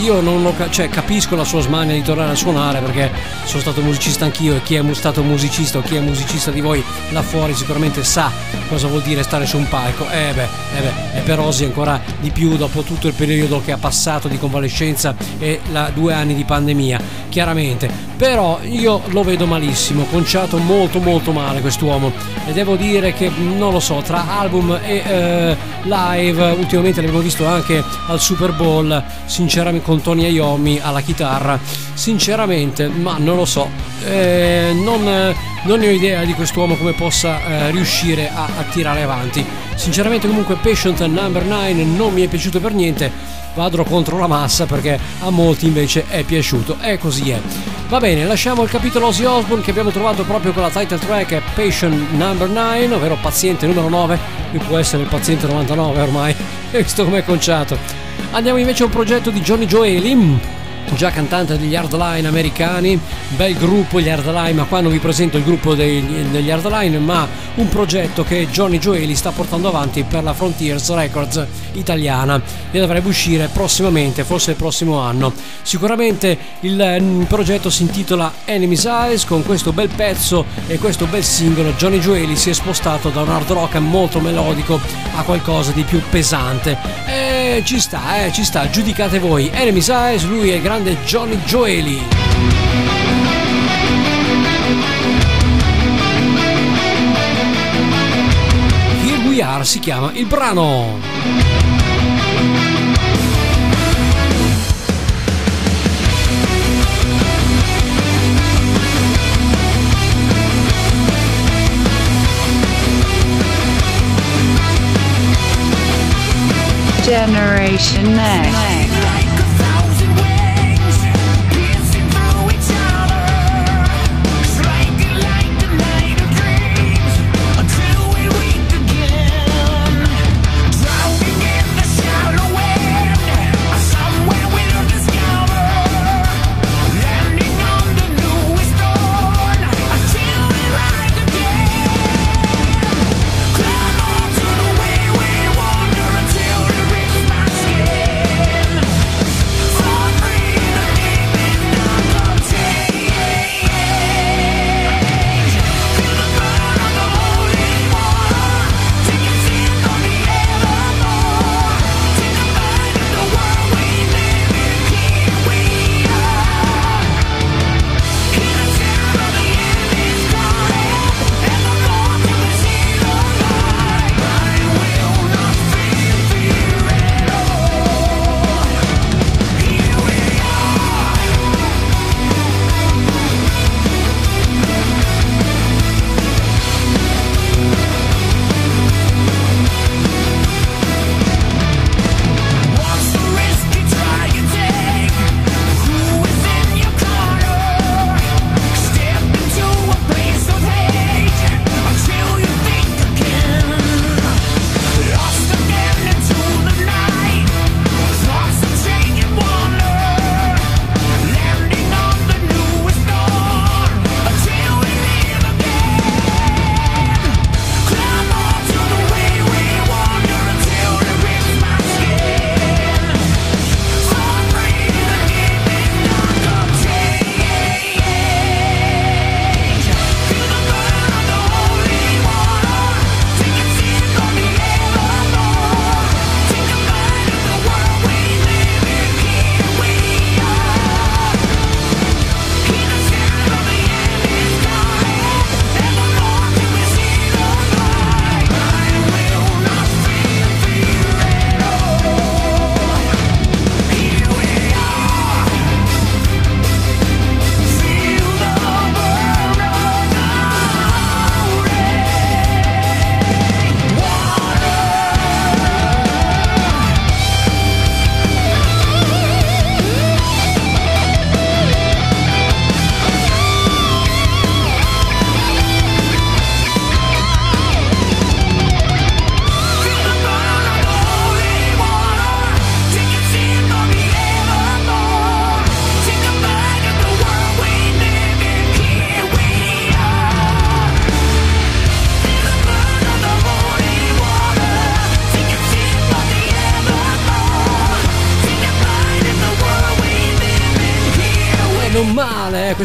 io 0.00 0.20
non 0.20 0.42
lo 0.42 0.54
cioè, 0.70 0.88
capisco 0.88 1.36
la 1.36 1.44
sua 1.44 1.60
smania 1.60 1.94
di 1.94 2.02
tornare 2.02 2.32
a 2.32 2.34
suonare 2.34 2.80
perché 2.80 3.10
sono 3.44 3.60
stato 3.60 3.80
musicista 3.80 4.24
anch'io 4.24 4.56
e 4.56 4.62
chi 4.62 4.74
è 4.74 4.94
stato 4.94 5.22
musicista 5.22 5.78
o 5.78 5.82
chi 5.82 5.96
è 5.96 6.00
musicista 6.00 6.50
di 6.50 6.60
voi 6.60 6.82
là 7.10 7.22
fuori 7.22 7.54
sicuramente 7.54 8.02
sa 8.04 8.30
cosa 8.68 8.88
vuol 8.88 9.02
dire 9.02 9.22
stare 9.22 9.46
su 9.46 9.56
un 9.56 9.68
palco. 9.68 10.08
Eh 10.10 10.32
beh, 10.34 10.42
eh 10.76 10.80
beh, 10.80 11.18
e 11.18 11.20
per 11.20 11.38
Ozzy 11.38 11.64
ancora 11.64 12.00
di 12.20 12.30
più 12.30 12.56
dopo 12.56 12.82
tutto 12.82 13.06
il 13.06 13.14
periodo 13.14 13.62
che 13.62 13.72
ha 13.72 13.78
passato 13.78 14.28
di 14.28 14.38
convalescenza 14.38 15.14
e 15.38 15.60
la 15.70 15.90
due 15.92 16.12
anni 16.12 16.34
di 16.34 16.44
pandemia, 16.44 17.00
chiaramente. 17.28 18.12
Però 18.24 18.58
io 18.62 19.02
lo 19.08 19.22
vedo 19.22 19.44
malissimo, 19.44 20.04
conciato 20.04 20.56
molto 20.56 20.98
molto 20.98 21.30
male 21.30 21.60
quest'uomo. 21.60 22.10
E 22.46 22.52
devo 22.52 22.74
dire 22.74 23.12
che 23.12 23.28
non 23.28 23.70
lo 23.70 23.80
so, 23.80 24.00
tra 24.02 24.38
album 24.38 24.80
e 24.82 25.02
eh, 25.06 25.56
live 25.82 26.52
ultimamente 26.52 27.02
l'abbiamo 27.02 27.22
visto 27.22 27.44
anche 27.44 27.84
al 28.06 28.18
Super 28.18 28.54
Bowl, 28.54 29.04
sinceramente 29.26 29.84
con 29.84 30.00
Tony 30.00 30.26
Iommi 30.30 30.80
alla 30.82 31.02
chitarra, 31.02 31.60
sinceramente, 31.92 32.88
ma 32.88 33.18
non 33.18 33.36
lo 33.36 33.44
so, 33.44 33.68
eh, 34.06 34.70
non, 34.72 35.04
non 35.64 35.78
ne 35.78 35.88
ho 35.88 35.90
idea 35.90 36.24
di 36.24 36.32
quest'uomo 36.32 36.76
come 36.76 36.94
possa 36.94 37.44
eh, 37.44 37.70
riuscire 37.72 38.30
a, 38.30 38.44
a 38.44 38.62
tirare 38.70 39.02
avanti. 39.02 39.44
Sinceramente 39.74 40.26
comunque 40.28 40.54
Patient 40.54 41.04
Number 41.04 41.44
9 41.44 41.74
non 41.74 42.14
mi 42.14 42.22
è 42.22 42.28
piaciuto 42.28 42.58
per 42.58 42.72
niente 42.72 43.42
vado 43.54 43.82
contro 43.84 44.18
la 44.18 44.26
massa 44.26 44.66
perché 44.66 44.98
a 45.20 45.30
molti 45.30 45.66
invece 45.66 46.06
è 46.08 46.22
piaciuto 46.22 46.76
e 46.80 46.98
così 46.98 47.30
è. 47.30 47.40
Va 47.88 47.98
bene, 47.98 48.24
lasciamo 48.24 48.62
il 48.62 48.70
capitolo 48.70 49.06
Ozzy 49.06 49.24
Osbourne 49.24 49.62
che 49.62 49.70
abbiamo 49.70 49.90
trovato 49.90 50.24
proprio 50.24 50.52
con 50.52 50.62
la 50.62 50.70
title 50.70 50.98
track 50.98 51.40
Patient 51.54 52.10
Number 52.12 52.48
9, 52.48 52.94
ovvero 52.94 53.16
paziente 53.20 53.66
numero 53.66 53.88
9, 53.88 54.18
che 54.52 54.58
può 54.58 54.78
essere 54.78 55.02
il 55.02 55.08
paziente 55.08 55.46
99 55.46 56.00
ormai, 56.00 56.34
visto 56.72 57.04
com'è 57.04 57.24
conciato. 57.24 57.76
Andiamo 58.32 58.58
invece 58.58 58.82
a 58.82 58.86
un 58.86 58.92
progetto 58.92 59.30
di 59.30 59.40
Johnny 59.40 59.66
Joeli, 59.66 60.38
già 60.94 61.10
cantante 61.10 61.58
degli 61.58 61.74
Hardline 61.74 62.28
americani, 62.28 62.98
bel 63.36 63.54
gruppo 63.56 64.00
gli 64.00 64.08
Hardline, 64.08 64.52
ma 64.52 64.64
qua 64.64 64.80
non 64.80 64.92
vi 64.92 64.98
presento 64.98 65.36
il 65.36 65.44
gruppo 65.44 65.74
degli, 65.74 66.22
degli 66.30 66.50
Hardline, 66.50 66.98
ma 66.98 67.26
un 67.54 67.68
progetto 67.68 68.24
che 68.24 68.48
Johnny 68.50 68.78
Joeli 68.78 69.14
sta 69.14 69.30
portando 69.30 69.68
avanti 69.68 70.02
per 70.04 70.22
la 70.22 70.34
Frontiers 70.34 70.92
Records 70.92 71.46
italiana 71.72 72.40
e 72.70 72.78
dovrebbe 72.78 73.08
uscire 73.08 73.48
prossimamente, 73.52 74.24
forse 74.24 74.52
il 74.52 74.56
prossimo 74.56 74.98
anno. 74.98 75.32
Sicuramente 75.62 76.36
il 76.60 76.96
mm, 77.00 77.22
progetto 77.22 77.70
si 77.70 77.82
intitola 77.82 78.32
Enemy's 78.44 78.84
Eyes, 78.84 79.24
con 79.24 79.44
questo 79.44 79.72
bel 79.72 79.88
pezzo 79.88 80.44
e 80.66 80.78
questo 80.78 81.06
bel 81.06 81.24
singolo 81.24 81.72
Johnny 81.72 81.98
Joeli 81.98 82.36
si 82.36 82.50
è 82.50 82.52
spostato 82.52 83.08
da 83.10 83.22
un 83.22 83.30
hard 83.30 83.50
rock 83.50 83.76
molto 83.76 84.20
melodico 84.20 84.80
a 85.16 85.22
qualcosa 85.22 85.72
di 85.72 85.82
più 85.82 86.00
pesante. 86.10 86.76
E 87.06 87.62
ci 87.64 87.80
sta, 87.80 88.24
eh, 88.24 88.32
ci 88.32 88.44
sta, 88.44 88.68
giudicate 88.68 89.18
voi. 89.18 89.50
Enemy's 89.52 89.88
Eyes, 89.88 90.24
lui 90.24 90.50
è 90.50 90.54
il 90.54 90.62
grande 90.74 90.96
Johnny 91.04 91.36
Joeli. 91.44 92.02
Here 99.04 99.28
We 99.28 99.40
Are 99.40 99.64
si 99.64 99.78
chiama 99.78 100.10
il 100.14 100.26
brano. 100.26 100.98
Generation 117.04 118.16
X. 118.16 118.83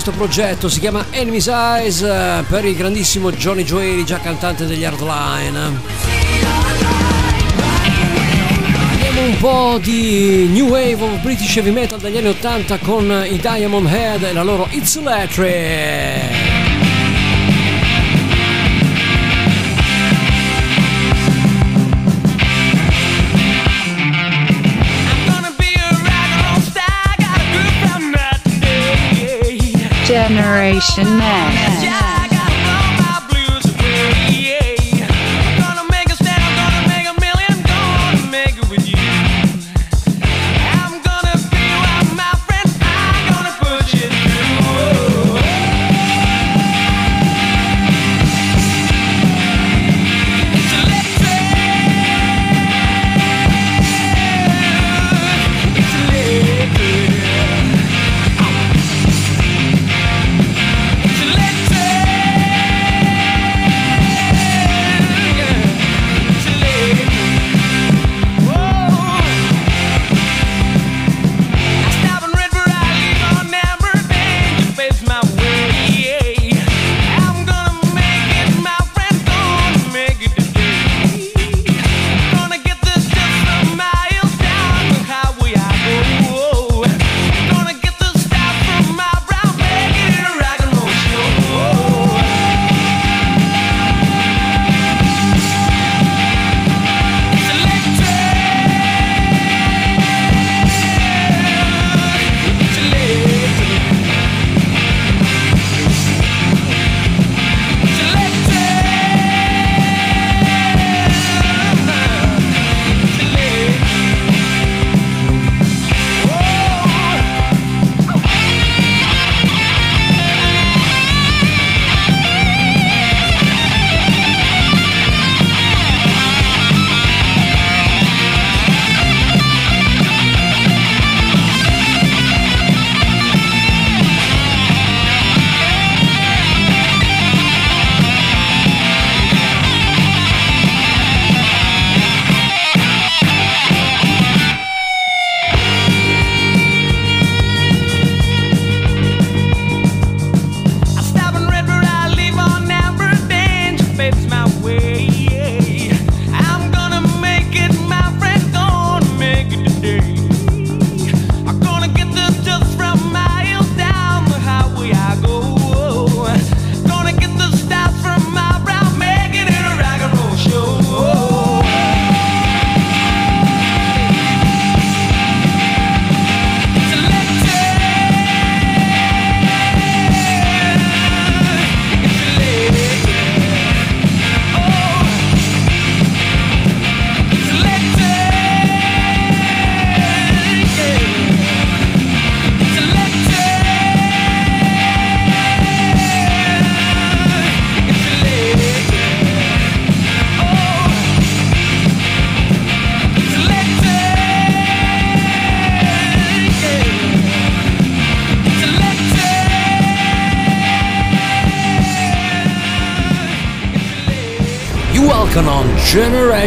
questo 0.10 0.12
progetto, 0.12 0.70
si 0.70 0.80
chiama 0.80 1.06
Enemy's 1.12 1.48
Eyes 1.48 2.02
eh, 2.02 2.44
per 2.48 2.66
il 2.66 2.76
grandissimo 2.76 3.32
Johnny 3.32 3.64
Joeli, 3.64 4.06
già 4.06 4.20
cantante 4.20 4.66
degli 4.66 4.84
Hardline. 4.84 5.82
Abbiamo 8.94 9.22
un 9.22 9.38
po' 9.38 9.80
di 9.82 10.48
new 10.52 10.68
wave 10.68 11.04
of 11.04 11.22
British 11.22 11.58
heavy 11.58 11.72
metal 11.72 12.00
dagli 12.00 12.18
anni 12.18 12.30
80 12.30 12.78
con 12.80 13.26
i 13.30 13.38
Diamond 13.38 13.88
Head 13.88 14.24
e 14.24 14.34
la 14.34 14.44
loro 14.44 14.68
It's 14.72 14.96
Electric. 14.96 16.49
Generation 30.70 31.18
Next. 31.18 31.79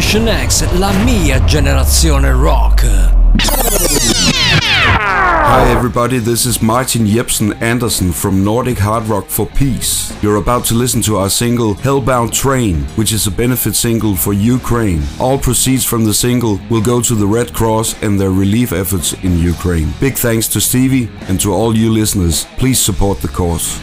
Generation 0.02 0.28
X, 0.28 0.78
la 0.78 0.92
mia 1.04 1.40
generazione 1.44 2.32
rock. 2.34 2.82
Hi 4.94 5.70
everybody, 5.70 6.18
this 6.18 6.44
is 6.44 6.60
Martin 6.60 7.06
Jepsen 7.06 7.54
Andersen 7.62 8.12
from 8.12 8.44
Nordic 8.44 8.78
Hard 8.78 9.04
Rock 9.04 9.26
for 9.28 9.46
Peace. 9.46 10.12
You're 10.22 10.36
about 10.36 10.64
to 10.66 10.74
listen 10.74 11.00
to 11.02 11.16
our 11.16 11.30
single 11.30 11.76
Hellbound 11.76 12.32
Train, 12.32 12.82
which 12.96 13.12
is 13.12 13.26
a 13.26 13.30
benefit 13.30 13.74
single 13.74 14.14
for 14.14 14.34
Ukraine. 14.34 15.02
All 15.18 15.38
proceeds 15.38 15.84
from 15.84 16.04
the 16.04 16.12
single 16.14 16.60
will 16.68 16.82
go 16.82 17.00
to 17.00 17.14
the 17.14 17.26
Red 17.26 17.54
Cross 17.54 18.02
and 18.02 18.20
their 18.20 18.32
relief 18.32 18.72
efforts 18.72 19.14
in 19.22 19.38
Ukraine. 19.38 19.94
Big 20.00 20.14
thanks 20.14 20.46
to 20.48 20.60
Stevie 20.60 21.08
and 21.28 21.40
to 21.40 21.54
all 21.54 21.74
you 21.74 21.90
listeners. 21.90 22.44
Please 22.58 22.78
support 22.78 23.20
the 23.20 23.28
cause. 23.28 23.80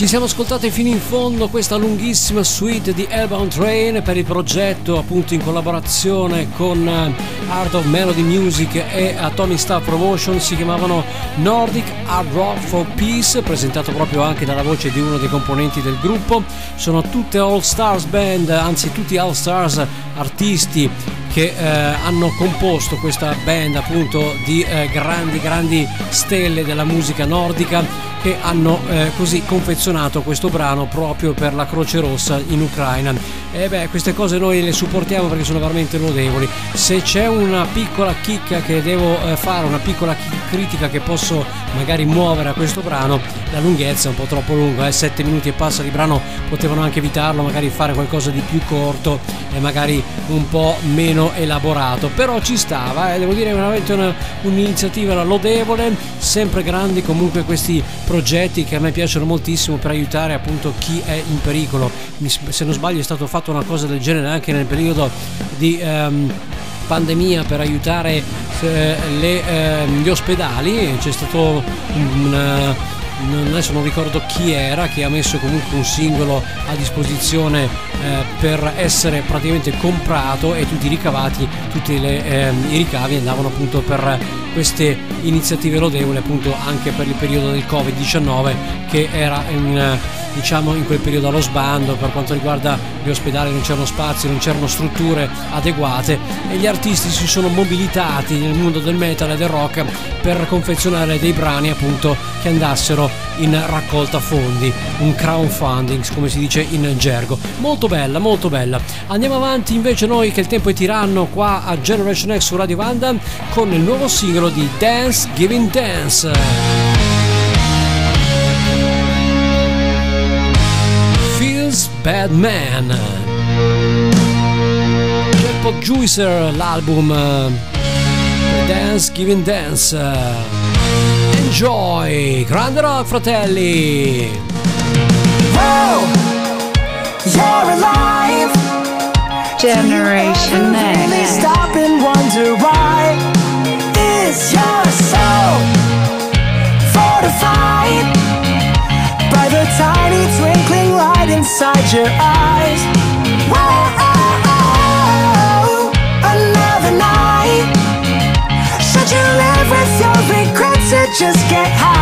Ci 0.00 0.06
siamo 0.06 0.24
ascoltati 0.24 0.70
fino 0.70 0.88
in 0.88 0.98
fondo 0.98 1.48
questa 1.48 1.76
lunghissima 1.76 2.42
suite 2.42 2.94
di 2.94 3.06
Hellbound 3.06 3.50
Train 3.50 4.00
per 4.02 4.16
il 4.16 4.24
progetto 4.24 4.96
appunto 4.96 5.34
in 5.34 5.44
collaborazione 5.44 6.48
con 6.56 6.88
eh, 6.88 7.12
Art 7.50 7.74
of 7.74 7.84
Melody 7.84 8.22
Music 8.22 8.76
e 8.76 9.14
Atomic 9.14 9.58
Star 9.58 9.82
Promotion. 9.82 10.40
Si 10.40 10.56
chiamavano 10.56 11.04
Nordic 11.42 11.84
Hard 12.06 12.32
Rock 12.32 12.60
for 12.60 12.86
Peace 12.94 13.42
presentato 13.42 13.92
proprio 13.92 14.22
anche 14.22 14.46
dalla 14.46 14.62
voce 14.62 14.90
di 14.90 15.00
uno 15.00 15.18
dei 15.18 15.28
componenti 15.28 15.82
del 15.82 15.98
gruppo. 16.00 16.44
Sono 16.76 17.02
tutte 17.02 17.36
All 17.36 17.60
Stars 17.60 18.04
Band 18.04 18.48
anzi 18.48 18.90
tutti 18.92 19.18
All 19.18 19.32
Stars 19.32 19.86
artisti 20.16 20.88
che 21.32 21.54
eh, 21.56 21.66
hanno 21.66 22.32
composto 22.36 22.96
questa 22.96 23.34
band 23.44 23.76
appunto 23.76 24.34
di 24.44 24.62
eh, 24.62 24.88
grandi 24.88 25.40
grandi 25.40 25.86
stelle 26.08 26.64
della 26.64 26.84
musica 26.84 27.24
nordica 27.24 28.08
che 28.22 28.36
hanno 28.40 28.80
eh, 28.88 29.10
così 29.16 29.42
confezionato 29.44 30.20
questo 30.22 30.48
brano 30.48 30.86
proprio 30.86 31.32
per 31.32 31.54
la 31.54 31.66
Croce 31.66 32.00
Rossa 32.00 32.40
in 32.48 32.60
Ucraina. 32.60 33.14
E 33.52 33.68
beh, 33.68 33.88
queste 33.88 34.14
cose 34.14 34.38
noi 34.38 34.62
le 34.62 34.72
supportiamo 34.72 35.26
perché 35.28 35.44
sono 35.44 35.58
veramente 35.58 35.98
lodevoli. 35.98 36.48
Se 36.74 37.00
c'è 37.00 37.26
una 37.26 37.66
piccola 37.72 38.14
chicca 38.20 38.60
che 38.60 38.82
devo 38.82 39.16
eh, 39.24 39.36
fare, 39.36 39.66
una 39.66 39.78
piccola 39.78 40.14
critica 40.50 40.88
che 40.88 41.00
posso 41.00 41.44
magari 41.74 42.04
muovere 42.04 42.50
a 42.50 42.52
questo 42.52 42.80
brano, 42.80 43.20
la 43.52 43.60
lunghezza 43.60 44.08
è 44.08 44.10
un 44.10 44.16
po' 44.16 44.24
troppo 44.24 44.54
lunga, 44.54 44.86
eh, 44.86 44.92
7 44.92 45.22
minuti 45.22 45.48
e 45.48 45.52
passa 45.52 45.82
di 45.82 45.90
brano 45.90 46.20
potevano 46.48 46.82
anche 46.82 46.98
evitarlo, 46.98 47.42
magari 47.42 47.70
fare 47.70 47.94
qualcosa 47.94 48.30
di 48.30 48.40
più 48.40 48.60
corto 48.66 49.18
e 49.52 49.58
magari 49.60 50.02
un 50.28 50.48
po' 50.48 50.76
meno 50.92 51.19
elaborato, 51.34 52.10
però 52.14 52.40
ci 52.40 52.56
stava, 52.56 53.14
eh, 53.14 53.18
devo 53.18 53.32
dire 53.34 53.52
veramente 53.52 53.92
una- 53.92 54.14
un'iniziativa 54.42 55.22
lodevole, 55.22 55.94
sempre 56.18 56.62
grandi 56.62 57.02
comunque 57.02 57.42
questi 57.42 57.82
progetti 58.04 58.64
che 58.64 58.76
a 58.76 58.80
me 58.80 58.90
piacciono 58.90 59.24
moltissimo 59.24 59.76
per 59.76 59.90
aiutare 59.90 60.32
appunto 60.34 60.72
chi 60.78 61.02
è 61.04 61.14
in 61.14 61.40
pericolo. 61.40 61.90
Se 62.48 62.64
non 62.64 62.72
sbaglio 62.72 63.00
è 63.00 63.04
stato 63.04 63.26
fatto 63.26 63.50
una 63.50 63.62
cosa 63.62 63.86
del 63.86 64.00
genere 64.00 64.28
anche 64.28 64.52
nel 64.52 64.64
periodo 64.66 65.10
di 65.56 65.78
ehm, 65.80 66.32
pandemia 66.86 67.44
per 67.44 67.60
aiutare 67.60 68.22
eh, 68.62 68.96
le, 69.20 69.46
ehm, 69.46 70.02
gli 70.02 70.08
ospedali, 70.08 70.96
c'è 70.98 71.12
stato 71.12 71.62
un 71.94 72.34
eh, 72.34 72.98
adesso 73.50 73.72
non 73.72 73.82
ricordo 73.82 74.22
chi 74.26 74.52
era 74.52 74.88
che 74.88 75.04
ha 75.04 75.08
messo 75.08 75.38
comunque 75.38 75.76
un 75.76 75.84
singolo 75.84 76.42
a 76.66 76.74
disposizione 76.74 77.64
eh, 77.64 78.24
per 78.38 78.72
essere 78.76 79.22
praticamente 79.26 79.76
comprato 79.76 80.54
e 80.54 80.66
tutti 80.66 80.86
i 80.86 80.88
ricavati, 80.88 81.48
tutti 81.70 82.00
le, 82.00 82.24
ehm, 82.24 82.66
i 82.70 82.78
ricavi 82.78 83.16
andavano 83.16 83.48
appunto 83.48 83.80
per 83.80 84.18
queste 84.52 84.96
iniziative 85.22 85.78
lodevoli 85.78 86.18
appunto 86.18 86.54
anche 86.66 86.90
per 86.90 87.06
il 87.06 87.14
periodo 87.14 87.50
del 87.50 87.64
Covid-19 87.68 88.54
che 88.88 89.08
era 89.12 89.42
in, 89.50 89.98
diciamo 90.34 90.74
in 90.74 90.86
quel 90.86 90.98
periodo 90.98 91.28
allo 91.28 91.40
sbando 91.40 91.94
per 91.94 92.10
quanto 92.12 92.34
riguarda 92.34 92.78
gli 93.02 93.08
ospedali 93.10 93.50
non 93.50 93.62
c'erano 93.62 93.86
spazi, 93.86 94.28
non 94.28 94.38
c'erano 94.38 94.66
strutture 94.66 95.28
adeguate 95.52 96.18
e 96.50 96.56
gli 96.56 96.66
artisti 96.66 97.08
si 97.10 97.26
sono 97.26 97.48
mobilitati 97.48 98.38
nel 98.38 98.54
mondo 98.54 98.80
del 98.80 98.94
metal 98.94 99.30
e 99.30 99.36
del 99.36 99.48
rock 99.48 99.84
per 100.20 100.46
confezionare 100.48 101.18
dei 101.18 101.32
brani 101.32 101.70
appunto 101.70 102.16
che 102.42 102.48
andassero 102.48 103.29
in 103.42 103.60
raccolta 103.66 104.18
fondi, 104.20 104.72
un 104.98 105.14
crowdfunding 105.14 106.04
come 106.14 106.28
si 106.28 106.38
dice 106.38 106.60
in 106.68 106.94
gergo. 106.96 107.38
Molto 107.58 107.86
bella, 107.86 108.18
molto 108.18 108.48
bella. 108.48 108.80
Andiamo 109.08 109.36
avanti 109.36 109.74
invece 109.74 110.06
noi 110.06 110.32
che 110.32 110.40
il 110.40 110.46
tempo 110.46 110.70
è 110.70 110.72
tiranno 110.72 111.26
qua 111.26 111.64
a 111.64 111.80
Generation 111.80 112.38
X 112.38 112.44
su 112.44 112.56
Radio 112.56 112.76
Vanda 112.76 113.14
con 113.50 113.72
il 113.72 113.80
nuovo 113.80 114.08
singolo 114.08 114.48
di 114.48 114.68
Dance 114.78 115.28
Giving 115.34 115.70
Dance. 115.70 116.30
Feels 121.38 121.88
Bad 122.02 122.30
Man. 122.30 122.98
Jackpot 125.40 125.78
Juicer 125.78 126.54
l'album 126.54 127.10
eh, 127.10 128.66
Dance 128.66 129.12
Giving 129.12 129.42
Dance. 129.42 131.29
Enjoy! 131.50 132.44
Grande 132.46 132.80
rock 132.80 133.06
fratelli! 133.08 134.28
Whoa, 135.52 136.06
you're 137.26 137.68
alive. 137.74 138.54
Generation 139.58 140.70
Really 140.70 141.10
Next. 141.10 141.40
stop 141.40 141.74
and 141.74 142.04
wonder 142.04 142.54
why 142.54 143.18
is 143.98 144.52
your 144.54 144.84
soul 145.10 145.58
fortified 146.94 148.06
by 149.34 149.48
the 149.50 149.66
tiny 149.74 150.22
twinkling 150.38 150.92
light 150.94 151.30
inside 151.30 151.92
your 151.92 152.06
eyes? 152.06 152.80
Whoa, 153.50 153.90
another 156.22 156.94
night. 156.96 157.74
Should 158.80 159.10
you 159.10 159.24
live 159.42 159.68
with 159.68 160.00
your 160.00 160.10
regrets 160.10 160.14
or 160.14 160.19
just 161.20 161.50
get 161.50 161.68
high? 161.76 161.99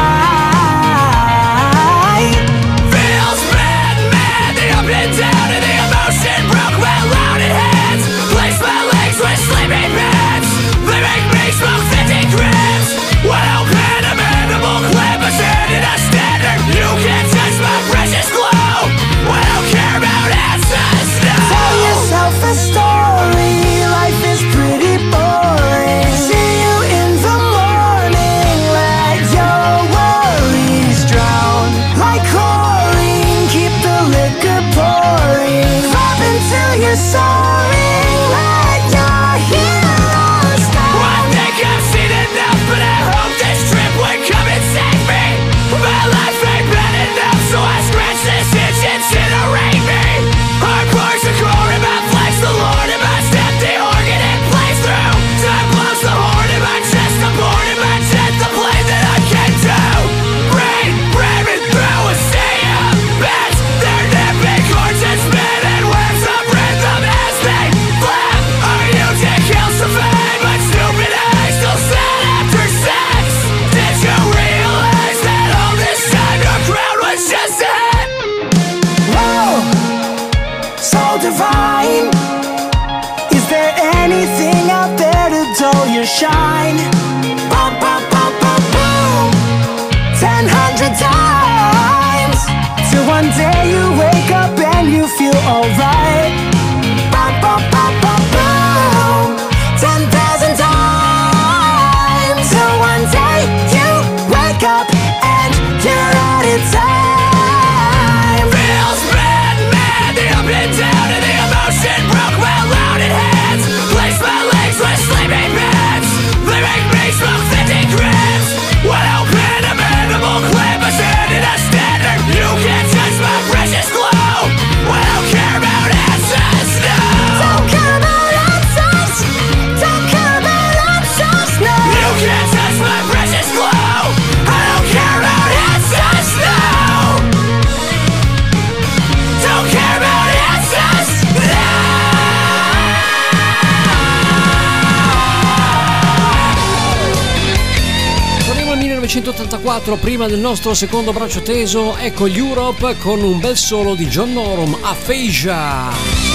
44, 149.89 149.97
prima 149.97 150.27
del 150.27 150.39
nostro 150.39 150.75
secondo 150.75 151.13
braccio 151.13 151.41
teso, 151.41 151.97
ecco 151.97 152.27
Europe 152.27 152.97
con 152.99 153.23
un 153.23 153.41
bel 153.41 153.57
solo 153.57 153.95
di 153.95 154.07
John 154.07 154.33
Norum, 154.35 154.77
Aphasia. 154.83 156.28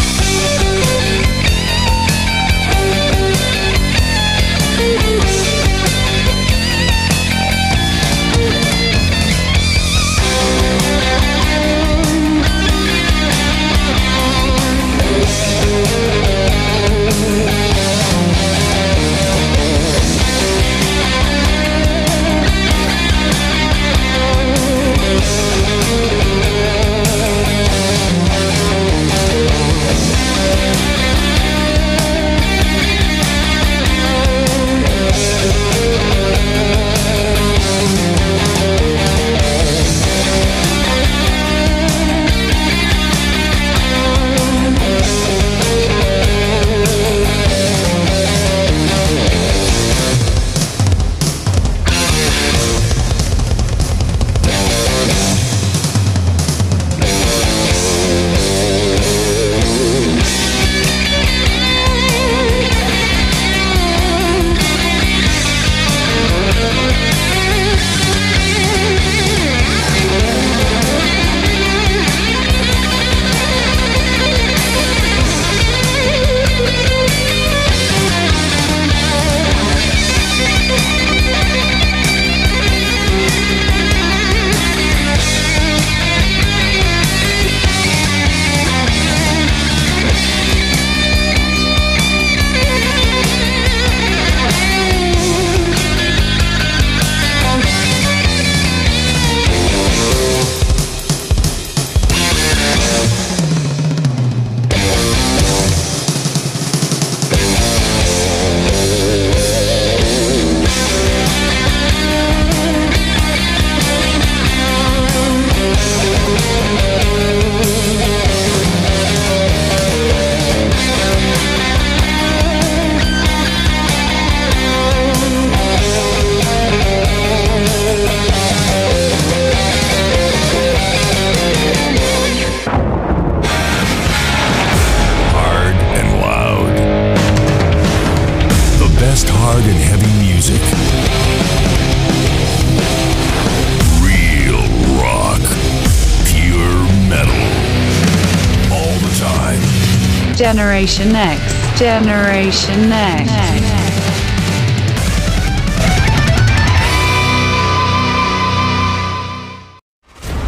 Generation 150.83 151.15
X. 151.15 151.79
Generation 151.79 152.91
X. 152.91 153.31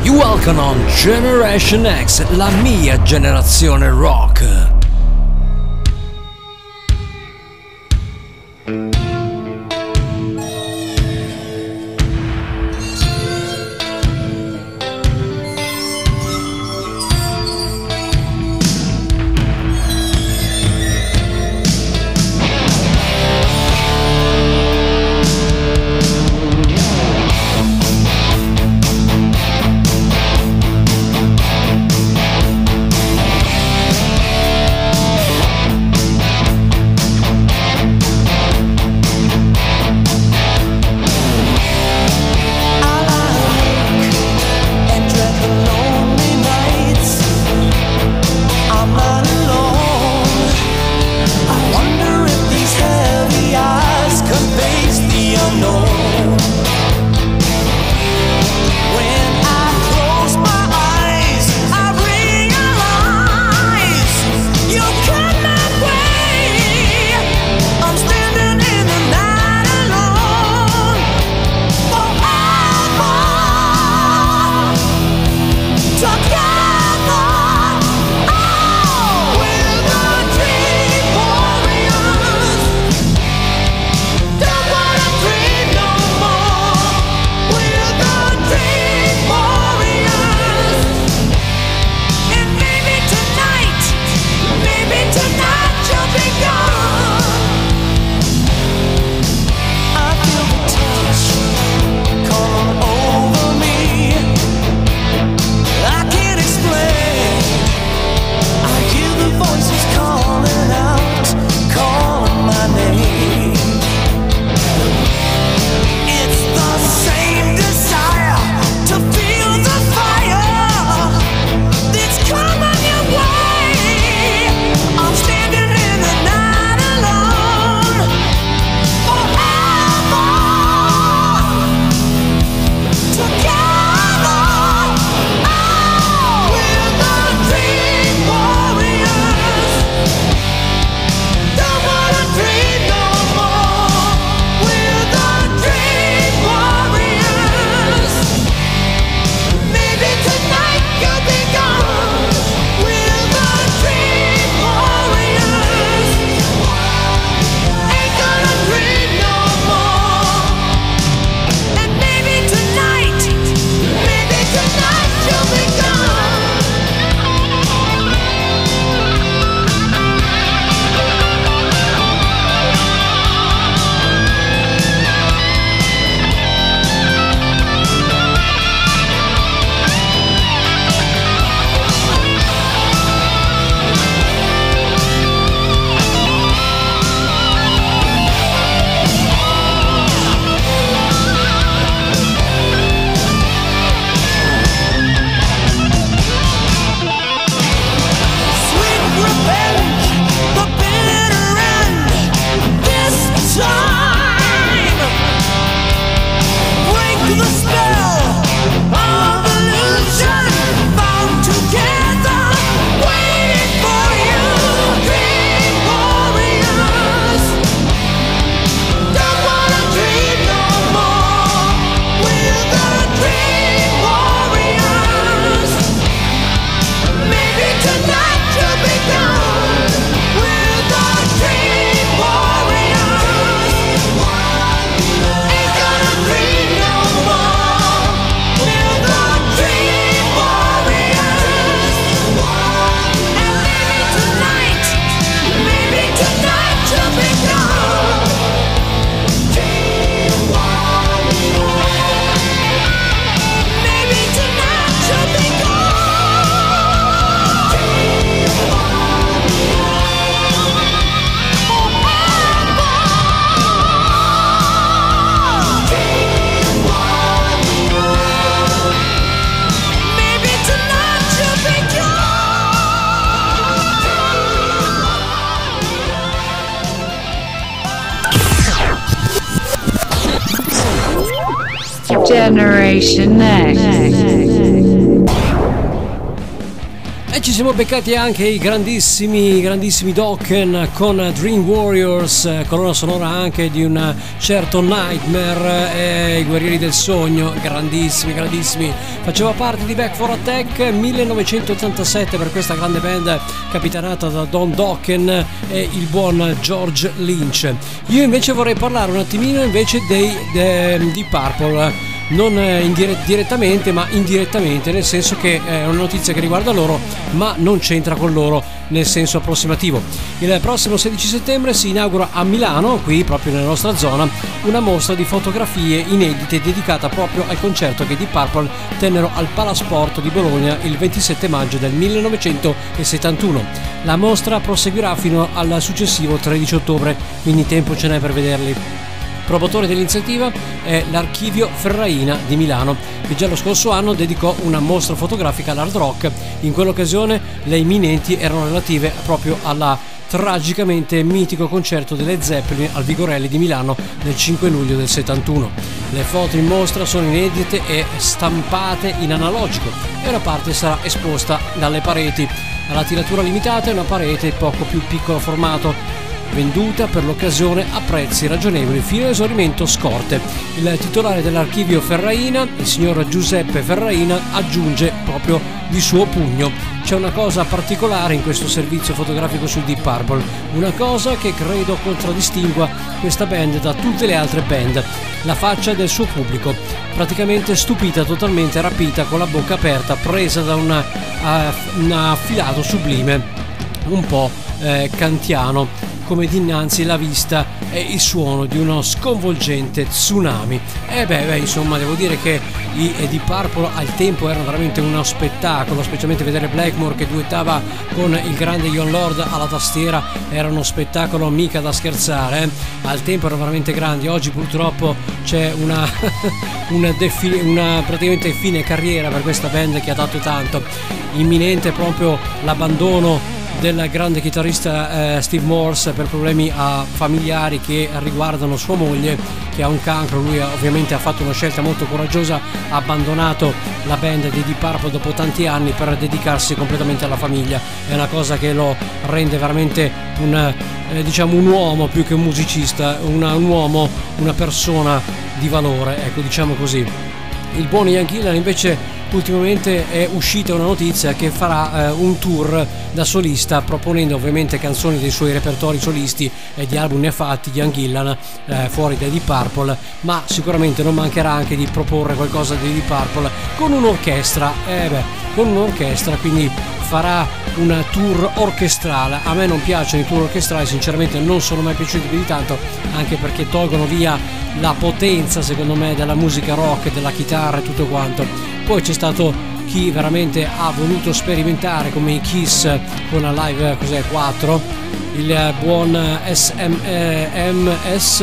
You 0.03 0.17
welcome 0.17 0.59
on 0.59 0.85
Generation 0.89 1.85
X, 1.85 2.29
la 2.35 2.49
mia 2.61 2.97
generazione 3.03 3.89
rock. 3.97 4.74
Beccati 287.75 288.15
anche 288.15 288.47
i 288.47 288.57
grandissimi, 288.57 289.59
grandissimi 289.59 290.13
Dokken 290.13 290.91
con 290.93 291.33
Dream 291.37 291.67
Warriors, 291.67 292.45
eh, 292.45 292.65
colonna 292.69 292.93
sonora 292.93 293.27
anche 293.27 293.69
di 293.69 293.83
un 293.83 294.15
certo 294.37 294.79
Nightmare 294.79 295.93
e 295.93 296.39
i 296.39 296.45
Guerrieri 296.45 296.77
del 296.77 296.93
Sogno, 296.93 297.53
grandissimi, 297.61 298.33
grandissimi. 298.33 298.93
Faceva 299.23 299.51
parte 299.51 299.83
di 299.83 299.93
Back 299.93 300.15
for 300.15 300.29
Attack 300.29 300.79
1987 300.79 302.37
per 302.37 302.49
questa 302.49 302.75
grande 302.75 302.99
band 302.99 303.39
capitanata 303.71 304.29
da 304.29 304.45
Don 304.45 304.73
Dokken 304.73 305.45
e 305.69 305.89
il 305.91 306.05
buon 306.05 306.55
George 306.61 307.11
Lynch. 307.17 307.73
Io 308.07 308.23
invece 308.23 308.53
vorrei 308.53 308.75
parlare 308.75 309.11
un 309.11 309.17
attimino 309.17 309.61
invece 309.61 309.99
dei, 310.07 310.31
de- 310.53 311.11
di 311.11 311.25
Purple 311.29 312.13
non 312.29 312.57
eh, 312.57 312.81
indire- 312.81 313.17
direttamente 313.25 313.91
ma 313.91 314.07
indirettamente 314.09 314.91
nel 314.91 315.03
senso 315.03 315.35
che 315.37 315.61
è 315.63 315.85
una 315.85 315.97
notizia 315.97 316.33
che 316.33 316.39
riguarda 316.39 316.71
loro 316.71 316.99
ma 317.35 317.53
non 317.57 317.79
c'entra 317.79 318.15
con 318.15 318.33
loro 318.33 318.63
nel 318.87 319.05
senso 319.05 319.37
approssimativo 319.37 320.01
il 320.39 320.57
prossimo 320.61 320.97
16 320.97 321.27
settembre 321.27 321.73
si 321.73 321.89
inaugura 321.89 322.29
a 322.31 322.43
Milano 322.43 322.97
qui 322.97 323.23
proprio 323.23 323.53
nella 323.53 323.67
nostra 323.67 323.95
zona 323.95 324.27
una 324.63 324.79
mostra 324.79 325.15
di 325.15 325.23
fotografie 325.23 325.99
inedite 325.99 326.61
dedicata 326.61 327.09
proprio 327.09 327.43
al 327.47 327.59
concerto 327.59 328.05
che 328.05 328.15
di 328.15 328.25
Purple 328.25 328.69
tennero 328.97 329.29
al 329.33 329.47
Palasport 329.53 330.21
di 330.21 330.29
Bologna 330.29 330.77
il 330.83 330.97
27 330.97 331.47
maggio 331.47 331.77
del 331.77 331.91
1971 331.91 333.63
la 334.03 334.15
mostra 334.15 334.59
proseguirà 334.59 335.15
fino 335.15 335.49
al 335.53 335.81
successivo 335.81 336.37
13 336.37 336.75
ottobre 336.75 337.15
quindi 337.43 337.65
tempo 337.65 337.95
ce 337.95 338.07
n'è 338.07 338.19
per 338.19 338.33
vederli 338.33 339.03
Promotore 339.45 339.85
dell'iniziativa 339.85 340.51
è 340.83 341.03
l'Archivio 341.11 341.69
Ferraina 341.71 342.35
di 342.47 342.55
Milano, 342.55 342.95
che 343.27 343.35
già 343.35 343.47
lo 343.47 343.55
scorso 343.55 343.91
anno 343.91 344.13
dedicò 344.13 344.55
una 344.63 344.79
mostra 344.79 345.13
fotografica 345.13 345.71
all'hard 345.71 345.95
rock. 345.95 346.31
In 346.61 346.73
quell'occasione 346.73 347.41
le 347.63 347.77
imminenti 347.77 348.35
erano 348.35 348.65
relative 348.65 349.11
proprio 349.23 349.57
alla 349.63 349.97
tragicamente 350.27 351.21
mitico 351.23 351.67
concerto 351.67 352.15
delle 352.15 352.41
Zeppelin 352.41 352.89
al 352.93 353.03
Vigorelli 353.03 353.47
di 353.47 353.57
Milano 353.57 353.95
nel 354.23 354.35
5 354.35 354.69
luglio 354.69 354.97
del 354.97 355.07
71. 355.07 355.69
Le 356.11 356.21
foto 356.23 356.57
in 356.57 356.65
mostra 356.65 357.05
sono 357.05 357.27
inedite 357.27 357.81
e 357.87 358.05
stampate 358.17 359.15
in 359.19 359.31
analogico 359.31 359.89
e 360.23 360.29
una 360.29 360.39
parte 360.39 360.73
sarà 360.73 361.03
esposta 361.03 361.59
dalle 361.75 362.01
pareti. 362.01 362.47
Alla 362.89 363.03
tiratura 363.03 363.41
limitata 363.41 363.89
è 363.89 363.93
una 363.93 364.03
parete 364.03 364.51
poco 364.51 364.83
più 364.83 365.01
piccolo 365.07 365.39
formato 365.39 365.93
venduta 366.55 367.05
per 367.07 367.25
l'occasione 367.25 367.85
a 367.91 367.99
prezzi 367.99 368.47
ragionevoli 368.47 369.01
fino 369.01 369.25
all'esaurimento 369.25 369.85
scorte. 369.85 370.39
Il 370.77 370.97
titolare 370.97 371.41
dell'archivio 371.41 371.99
Ferraina, 371.99 372.65
il 372.77 372.85
signor 372.85 373.27
Giuseppe 373.27 373.81
Ferraina, 373.81 374.39
aggiunge 374.53 375.11
proprio 375.25 375.59
di 375.89 375.99
suo 375.99 376.25
pugno. 376.25 376.71
C'è 377.03 377.15
una 377.15 377.31
cosa 377.31 377.65
particolare 377.65 378.33
in 378.33 378.41
questo 378.41 378.69
servizio 378.69 379.13
fotografico 379.13 379.67
su 379.67 379.83
Deep 379.83 379.99
Purple, 379.99 380.41
una 380.75 380.91
cosa 380.91 381.35
che 381.35 381.53
credo 381.53 381.97
contraddistingua 382.01 382.89
questa 383.19 383.45
band 383.45 383.81
da 383.81 383.93
tutte 383.93 384.25
le 384.25 384.35
altre 384.35 384.61
band, 384.61 385.03
la 385.43 385.55
faccia 385.55 385.93
del 385.93 386.09
suo 386.09 386.25
pubblico, 386.25 386.73
praticamente 387.13 387.75
stupita, 387.75 388.23
totalmente 388.23 388.79
rapita, 388.79 389.25
con 389.25 389.39
la 389.39 389.45
bocca 389.45 389.73
aperta, 389.73 390.15
presa 390.15 390.61
da 390.61 390.75
uh, 390.75 392.01
un 392.01 392.11
affilato 392.11 392.81
sublime, 392.81 393.43
un 394.07 394.25
po' 394.25 394.64
eh, 394.79 395.09
kantiano 395.15 396.13
come 396.25 396.47
dinanzi 396.47 397.03
la 397.03 397.17
vista 397.17 397.65
e 397.91 398.01
il 398.01 398.19
suono 398.19 398.65
di 398.65 398.77
uno 398.77 399.01
sconvolgente 399.01 400.07
tsunami. 400.07 400.79
E 401.07 401.25
beh, 401.25 401.43
beh 401.45 401.57
insomma, 401.57 401.97
devo 401.97 402.13
dire 402.15 402.37
che 402.41 402.59
i 402.95 403.13
di 403.29 403.39
Purple 403.39 403.89
al 403.93 404.13
tempo 404.15 404.49
erano 404.49 404.65
veramente 404.65 405.01
uno 405.01 405.23
spettacolo, 405.23 406.01
specialmente 406.01 406.43
vedere 406.43 406.67
Blackmore 406.67 407.15
che 407.15 407.27
duettava 407.27 407.81
con 408.13 408.33
il 408.33 408.55
grande 408.55 408.87
Ion 408.87 409.11
Lord 409.11 409.39
alla 409.39 409.67
tastiera 409.67 410.23
era 410.49 410.67
uno 410.67 410.83
spettacolo 410.83 411.49
mica 411.49 411.79
da 411.79 411.91
scherzare. 411.91 412.63
eh. 412.63 412.69
Al 413.03 413.21
tempo 413.21 413.45
erano 413.45 413.61
veramente 413.61 413.93
grandi, 413.93 414.27
oggi 414.27 414.49
purtroppo 414.49 415.15
c'è 415.43 415.73
una, 415.73 416.07
una, 416.89 417.13
defi- 417.17 417.61
una 417.63 418.01
praticamente 418.05 418.51
fine 418.51 418.81
carriera 418.83 419.29
per 419.29 419.41
questa 419.41 419.67
band 419.67 420.01
che 420.01 420.11
ha 420.11 420.15
dato 420.15 420.39
tanto. 420.39 420.81
Imminente 421.33 421.91
proprio 421.91 422.39
l'abbandono 422.63 423.54
del 423.79 424.09
grande 424.09 424.41
chitarrista 424.41 425.37
eh, 425.37 425.41
Steve 425.41 425.65
Morse 425.65 426.11
per 426.13 426.25
problemi 426.27 426.71
ah, 426.75 427.05
familiari 427.09 427.79
che 427.79 428.09
riguardano 428.19 428.77
sua 428.77 428.95
moglie 428.95 429.37
che 429.75 429.83
ha 429.83 429.87
un 429.87 430.01
cancro, 430.01 430.39
lui 430.41 430.59
ha- 430.59 430.67
ovviamente 430.73 431.13
ha 431.13 431.19
fatto 431.19 431.43
una 431.43 431.51
scelta 431.51 431.81
molto 431.81 432.05
coraggiosa, 432.05 432.59
ha 432.89 432.95
abbandonato 432.95 433.73
la 434.05 434.15
band 434.15 434.49
di 434.49 434.63
Deep 434.63 434.79
Purple 434.79 435.11
dopo 435.11 435.31
tanti 435.31 435.67
anni 435.67 435.91
per 435.91 436.15
dedicarsi 436.17 436.75
completamente 436.75 437.25
alla 437.25 437.35
famiglia, 437.37 437.79
è 438.07 438.13
una 438.13 438.27
cosa 438.27 438.57
che 438.57 438.73
lo 438.73 438.95
rende 439.25 439.57
veramente 439.57 440.11
un, 440.39 440.73
eh, 441.11 441.23
diciamo 441.23 441.55
un 441.55 441.67
uomo 441.67 442.07
più 442.07 442.23
che 442.25 442.33
un 442.33 442.41
musicista, 442.43 443.19
una- 443.23 443.55
un 443.55 443.65
uomo, 443.65 444.09
una 444.37 444.53
persona 444.53 445.21
di 445.59 445.67
valore, 445.67 446.23
ecco 446.25 446.41
diciamo 446.41 446.73
così. 446.75 447.05
Il 447.77 447.87
buon 447.87 448.07
Ian 448.07 448.25
Gillan 448.25 448.55
invece 448.55 448.97
ultimamente 449.31 450.09
è 450.09 450.29
uscita 450.33 450.73
una 450.73 450.83
notizia 450.85 451.33
che 451.33 451.49
farà 451.49 452.07
eh, 452.07 452.11
un 452.11 452.37
tour 452.39 452.85
da 453.11 453.23
solista 453.23 453.81
proponendo 453.81 454.35
ovviamente 454.35 454.79
canzoni 454.79 455.19
dei 455.19 455.31
suoi 455.31 455.51
repertori 455.51 455.99
solisti 455.99 456.49
e 456.75 456.85
di 456.85 456.97
album 456.97 457.21
ne 457.21 457.31
fatti 457.31 457.71
di 457.71 457.79
Ian 457.79 457.91
Gillan 457.91 458.37
eh, 458.65 458.87
fuori 458.89 459.17
dai 459.17 459.29
Deep 459.29 459.43
Purple 459.43 459.97
ma 460.21 460.43
sicuramente 460.45 461.03
non 461.03 461.13
mancherà 461.13 461.51
anche 461.51 461.75
di 461.75 461.87
proporre 461.91 462.35
qualcosa 462.35 462.75
di 462.75 462.91
Deep 462.91 463.05
Purple 463.05 463.49
con 463.77 463.91
un'orchestra. 463.91 464.73
Eh 464.87 465.07
beh, 465.09 465.23
con 465.55 465.67
un'orchestra 465.67 466.35
quindi 466.37 466.69
farà 467.07 467.47
un 467.75 468.03
tour 468.11 468.51
orchestrale. 468.55 469.39
A 469.43 469.53
me 469.53 469.67
non 469.67 469.81
piacciono 469.81 470.23
i 470.23 470.27
tour 470.27 470.43
orchestrali 470.43 470.85
sinceramente 470.85 471.39
non 471.39 471.61
sono 471.61 471.81
mai 471.81 471.93
piaciuti 471.93 472.27
più 472.27 472.37
di 472.37 472.45
tanto 472.45 472.77
anche 473.15 473.35
perché 473.35 473.69
tolgono 473.69 474.05
via 474.05 474.37
la 474.79 474.93
potenza 474.97 475.61
secondo 475.61 475.95
me 475.95 476.15
della 476.15 476.35
musica 476.35 476.73
rock 476.73 477.11
della 477.13 477.31
chitarra 477.31 477.77
e 477.77 477.81
tutto 477.81 478.05
quanto 478.05 478.74
poi 478.85 479.01
c'è 479.01 479.13
stato 479.13 479.51
chi 479.87 480.11
veramente 480.11 480.65
ha 480.65 480.91
voluto 480.91 481.33
sperimentare 481.33 482.11
come 482.11 482.33
i 482.33 482.41
Kiss 482.41 482.87
con 483.31 483.41
la 483.41 483.51
live 483.51 483.97
cos'è 483.97 484.21
4 484.27 484.81
il 485.37 485.73
buon 485.79 486.17
SMS 486.43 488.39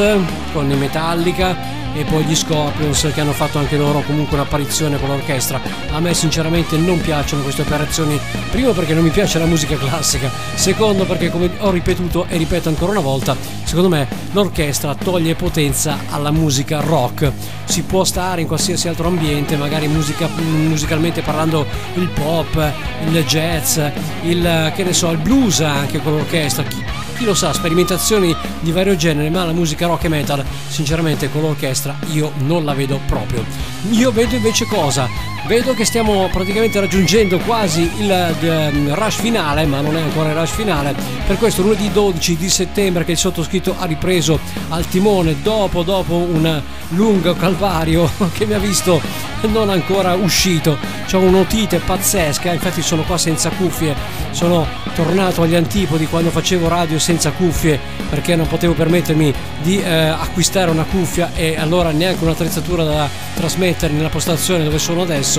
con 0.53 0.71
i 0.71 0.77
Metallica 0.77 1.81
e 1.95 2.05
poi 2.05 2.25
gli 2.25 2.35
Scorpions 2.35 3.11
che 3.13 3.21
hanno 3.21 3.33
fatto 3.33 3.59
anche 3.59 3.77
loro 3.77 4.01
comunque 4.01 4.37
un'apparizione 4.37 4.99
con 4.99 5.09
l'orchestra. 5.09 5.61
A 5.91 6.01
me 6.01 6.15
sinceramente 6.15 6.77
non 6.77 7.01
piacciono 7.01 7.43
queste 7.43 7.63
operazioni, 7.63 8.19
primo 8.51 8.73
perché 8.73 8.95
non 8.95 9.05
mi 9.05 9.11
piace 9.11 9.39
la 9.39 9.45
musica 9.45 9.77
classica, 9.77 10.31
secondo 10.55 11.05
perché 11.05 11.31
come 11.31 11.51
ho 11.59 11.71
ripetuto 11.71 12.27
e 12.29 12.37
ripeto 12.37 12.69
ancora 12.69 12.93
una 12.93 13.01
volta, 13.01 13.37
secondo 13.65 13.89
me 13.89 14.07
l'orchestra 14.33 14.95
toglie 14.95 15.35
potenza 15.35 15.99
alla 16.11 16.31
musica 16.31 16.81
rock. 16.81 17.31
Si 17.65 17.83
può 17.83 18.05
stare 18.05 18.41
in 18.41 18.47
qualsiasi 18.47 18.89
altro 18.89 19.09
ambiente, 19.09 19.57
magari 19.57 19.87
musica- 19.89 20.29
musicalmente 20.29 21.23
parlando 21.23 21.67
il 21.95 22.09
pop, 22.09 22.73
il 23.07 23.25
jazz, 23.25 23.79
il 24.23 24.73
che 24.75 24.85
ne 24.85 24.93
so, 24.93 25.11
il 25.11 25.19
blues 25.19 25.61
anche 25.61 26.01
con 26.01 26.17
l'orchestra. 26.17 26.82
Chi, 27.17 27.25
lo 27.25 27.35
sa, 27.35 27.53
sperimentazioni 27.53 28.35
di 28.61 28.73
vario 28.73 28.97
genere, 28.97 29.31
ma 29.31 29.45
la 29.45 29.53
musica 29.53 29.87
rock 29.87 30.05
e 30.05 30.09
metal, 30.09 30.45
sinceramente 30.69 31.31
con 31.31 31.43
l'orchestra 31.43 31.95
io 32.11 32.33
non 32.39 32.65
la 32.65 32.75
vedo 32.75 33.01
proprio. 33.07 33.45
Io 33.91 34.11
vedo 34.11 34.35
invece 34.35 34.67
cosa? 34.67 35.32
Vedo 35.45 35.75
che 35.75 35.85
stiamo 35.85 36.29
praticamente 36.33 36.79
raggiungendo 36.79 37.39
quasi 37.39 37.91
il 37.99 38.11
eh, 38.11 38.95
rush 38.95 39.17
finale, 39.17 39.67
ma 39.67 39.81
non 39.81 39.97
è 39.97 40.01
ancora 40.01 40.31
il 40.31 40.37
rush 40.37 40.53
finale. 40.53 40.95
Per 41.27 41.37
questo 41.37 41.63
lunedì 41.63 41.91
12 41.91 42.37
di 42.37 42.49
settembre 42.49 43.05
che 43.05 43.13
il 43.13 43.17
sottoscritto 43.19 43.75
ha 43.77 43.85
ripreso 43.85 44.39
al 44.69 44.87
timone 44.87 45.43
dopo, 45.43 45.83
dopo 45.83 46.15
un 46.15 46.63
lungo 46.91 47.35
calvario 47.35 48.11
che 48.33 48.47
mi 48.47 48.55
ha 48.55 48.59
visto 48.59 49.01
non 49.49 49.69
ancora 49.71 50.15
uscito. 50.15 50.79
C'ho 51.11 51.19
un'otite 51.19 51.79
pazzesca, 51.79 52.53
infatti 52.53 52.83
sono 52.83 53.03
qua 53.03 53.19
senza 53.19 53.51
cuffie. 53.51 53.95
Sono 54.31 54.67
tornato 54.95 55.43
agli 55.43 55.55
antipodi 55.55 56.07
quando 56.07 56.31
facevo 56.31 56.69
radio 56.69 56.99
senza 56.99 57.31
cuffie 57.33 57.79
perché 58.09 58.37
non 58.37 58.47
potevo 58.47 58.75
permettermi 58.75 59.33
di 59.63 59.81
eh, 59.81 59.91
acquistare 59.91 60.71
una 60.71 60.85
cuffia 60.85 61.33
e 61.35 61.57
allora 61.59 61.91
neanche 61.91 62.23
un'attrezzatura 62.25 62.85
da 62.85 63.09
trasmettere 63.35 63.93
nella 63.93 64.11
postazione 64.11 64.65
dove 64.65 64.79
sono 64.79 65.03
adesso. 65.03 65.32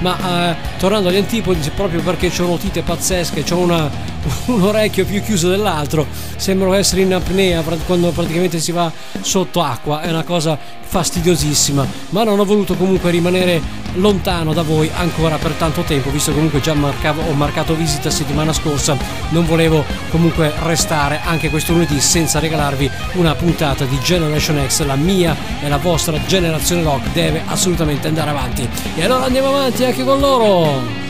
Ma 0.00 0.50
eh, 0.50 0.56
tornando 0.78 1.08
agli 1.08 1.16
antipodi, 1.16 1.70
proprio 1.70 2.00
perché 2.00 2.28
c'ho 2.28 2.44
un'otite 2.44 2.82
pazzesca, 2.82 3.40
c'ho 3.42 3.58
una 3.58 3.90
un 4.46 4.62
orecchio 4.62 5.04
più 5.04 5.22
chiuso 5.22 5.48
dell'altro, 5.48 6.06
sembrano 6.36 6.74
essere 6.74 7.02
in 7.02 7.14
apnea 7.14 7.62
quando 7.86 8.10
praticamente 8.10 8.60
si 8.60 8.72
va 8.72 8.90
sotto 9.20 9.62
acqua, 9.62 10.00
è 10.00 10.10
una 10.10 10.24
cosa 10.24 10.58
fastidiosissima, 10.86 11.86
ma 12.10 12.24
non 12.24 12.38
ho 12.38 12.44
voluto 12.44 12.74
comunque 12.74 13.10
rimanere 13.10 13.60
lontano 13.94 14.52
da 14.52 14.62
voi 14.62 14.90
ancora 14.94 15.36
per 15.36 15.52
tanto 15.52 15.82
tempo, 15.82 16.10
visto 16.10 16.30
che 16.30 16.36
comunque 16.36 16.60
già 16.60 16.74
marcavo- 16.74 17.22
ho 17.22 17.32
marcato 17.32 17.74
visita 17.74 18.10
settimana 18.10 18.52
scorsa, 18.52 18.96
non 19.30 19.46
volevo 19.46 19.84
comunque 20.10 20.52
restare 20.62 21.20
anche 21.24 21.50
questo 21.50 21.72
lunedì 21.72 22.00
senza 22.00 22.38
regalarvi 22.38 22.90
una 23.14 23.34
puntata 23.34 23.84
di 23.84 23.98
Generation 24.00 24.62
X, 24.66 24.84
la 24.84 24.96
mia 24.96 25.36
e 25.60 25.68
la 25.68 25.78
vostra 25.78 26.18
generazione 26.26 26.82
rock 26.82 27.12
deve 27.12 27.42
assolutamente 27.46 28.08
andare 28.08 28.30
avanti. 28.30 28.68
E 28.94 29.04
allora 29.04 29.24
andiamo 29.24 29.48
avanti 29.48 29.84
anche 29.84 30.04
con 30.04 30.20
loro. 30.20 31.05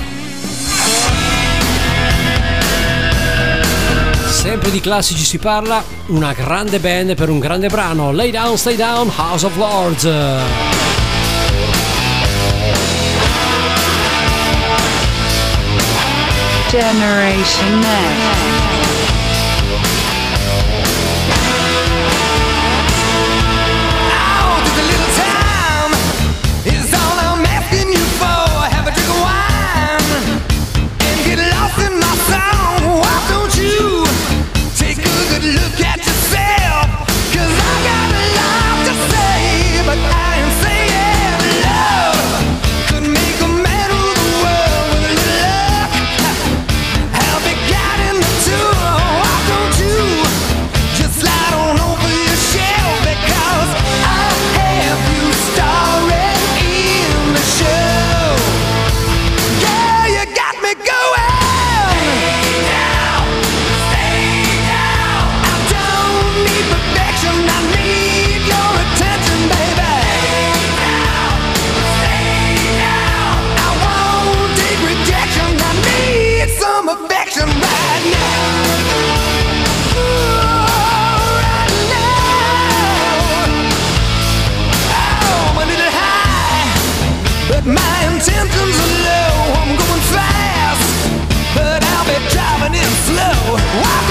Sempre 4.46 4.70
di 4.70 4.78
classici 4.80 5.24
si 5.24 5.38
parla, 5.38 5.82
una 6.06 6.32
grande 6.32 6.78
band 6.78 7.16
per 7.16 7.30
un 7.30 7.40
grande 7.40 7.66
brano, 7.66 8.12
Lay 8.12 8.30
Down, 8.30 8.56
Stay 8.56 8.76
Down, 8.76 9.10
House 9.16 9.44
of 9.44 9.56
Lords. 9.56 10.02
Generation 16.70 17.80
Next. 17.80 18.65
Whoa! 93.76 94.05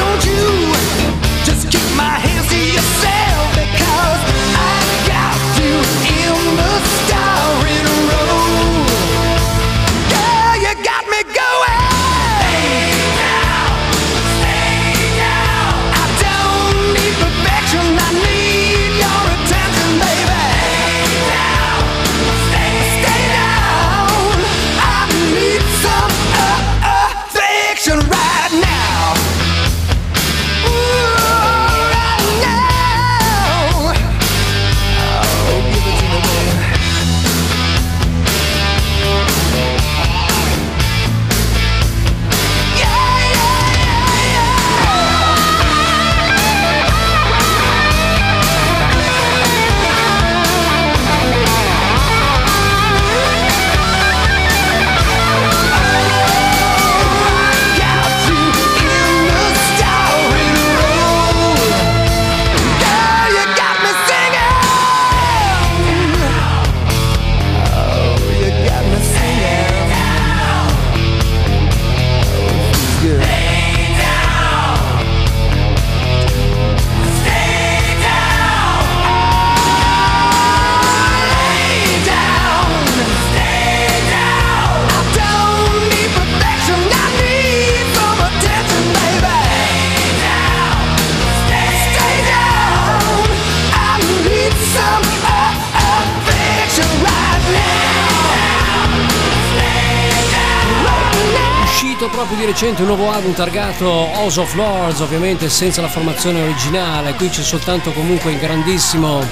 Di 102.45 102.51
recente 102.51 102.81
un 102.81 102.89
nuovo 102.89 103.11
album 103.11 103.33
targato 103.33 103.89
House 103.89 104.39
of 104.39 104.53
Lords, 104.53 104.99
ovviamente 104.99 105.49
senza 105.49 105.81
la 105.81 105.87
formazione 105.87 106.41
originale, 106.41 107.15
qui 107.15 107.29
c'è 107.29 107.41
soltanto 107.41 107.91
comunque 107.91 108.31
il 108.33 108.39
grandissimo 108.39 109.23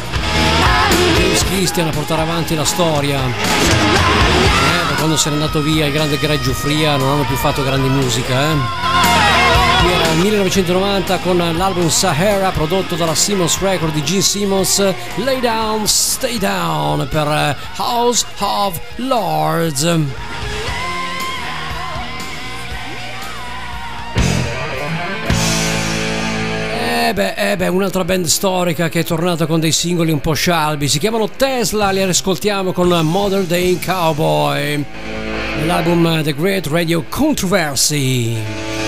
James 1.17 1.43
Christian 1.43 1.87
a 1.87 1.91
portare 1.91 2.21
avanti 2.21 2.55
la 2.55 2.65
storia. 2.65 3.19
Eh, 3.19 4.87
da 4.89 4.95
quando 4.95 5.15
se 5.15 5.29
n'è 5.29 5.35
andato 5.35 5.61
via 5.61 5.85
il 5.85 5.91
grande 5.91 6.17
Greg 6.17 6.39
Giuffria 6.41 6.95
non 6.95 7.09
hanno 7.09 7.25
più 7.25 7.35
fatto 7.35 7.63
grandi 7.63 7.87
musica, 7.87 8.51
eh. 8.51 8.55
Qui 9.81 9.91
era 9.91 10.11
il 10.11 10.19
1990 10.19 11.17
con 11.19 11.37
l'album 11.37 11.89
Sahara 11.89 12.49
prodotto 12.49 12.95
dalla 12.95 13.15
Simmons 13.15 13.59
Record 13.59 13.93
di 13.93 14.03
Gene 14.03 14.21
Simmons, 14.21 14.93
Lay 15.17 15.39
Down, 15.39 15.85
Stay 15.87 16.39
Down 16.39 17.07
per 17.09 17.57
House 17.77 18.25
of 18.39 18.79
Lords. 18.95 20.32
Eh 27.13 27.15
beh, 27.15 27.51
eh 27.51 27.55
beh, 27.57 27.67
un'altra 27.67 28.03
band 28.03 28.25
storica 28.25 28.89
che 28.89 29.01
è 29.01 29.03
tornata 29.03 29.45
con 29.45 29.59
dei 29.59 29.71
singoli 29.71 30.11
un 30.11 30.19
po' 30.19 30.33
scialbi. 30.33 30.87
Si 30.87 30.97
chiamano 30.97 31.29
Tesla, 31.29 31.91
li 31.91 32.01
ascoltiamo 32.01 32.71
con 32.71 32.87
Modern 32.87 33.45
Day 33.45 33.77
Cowboy. 33.77 34.83
L'album 35.63 36.23
The 36.23 36.33
Great 36.33 36.65
Radio 36.65 37.05
Controversy. 37.07 38.82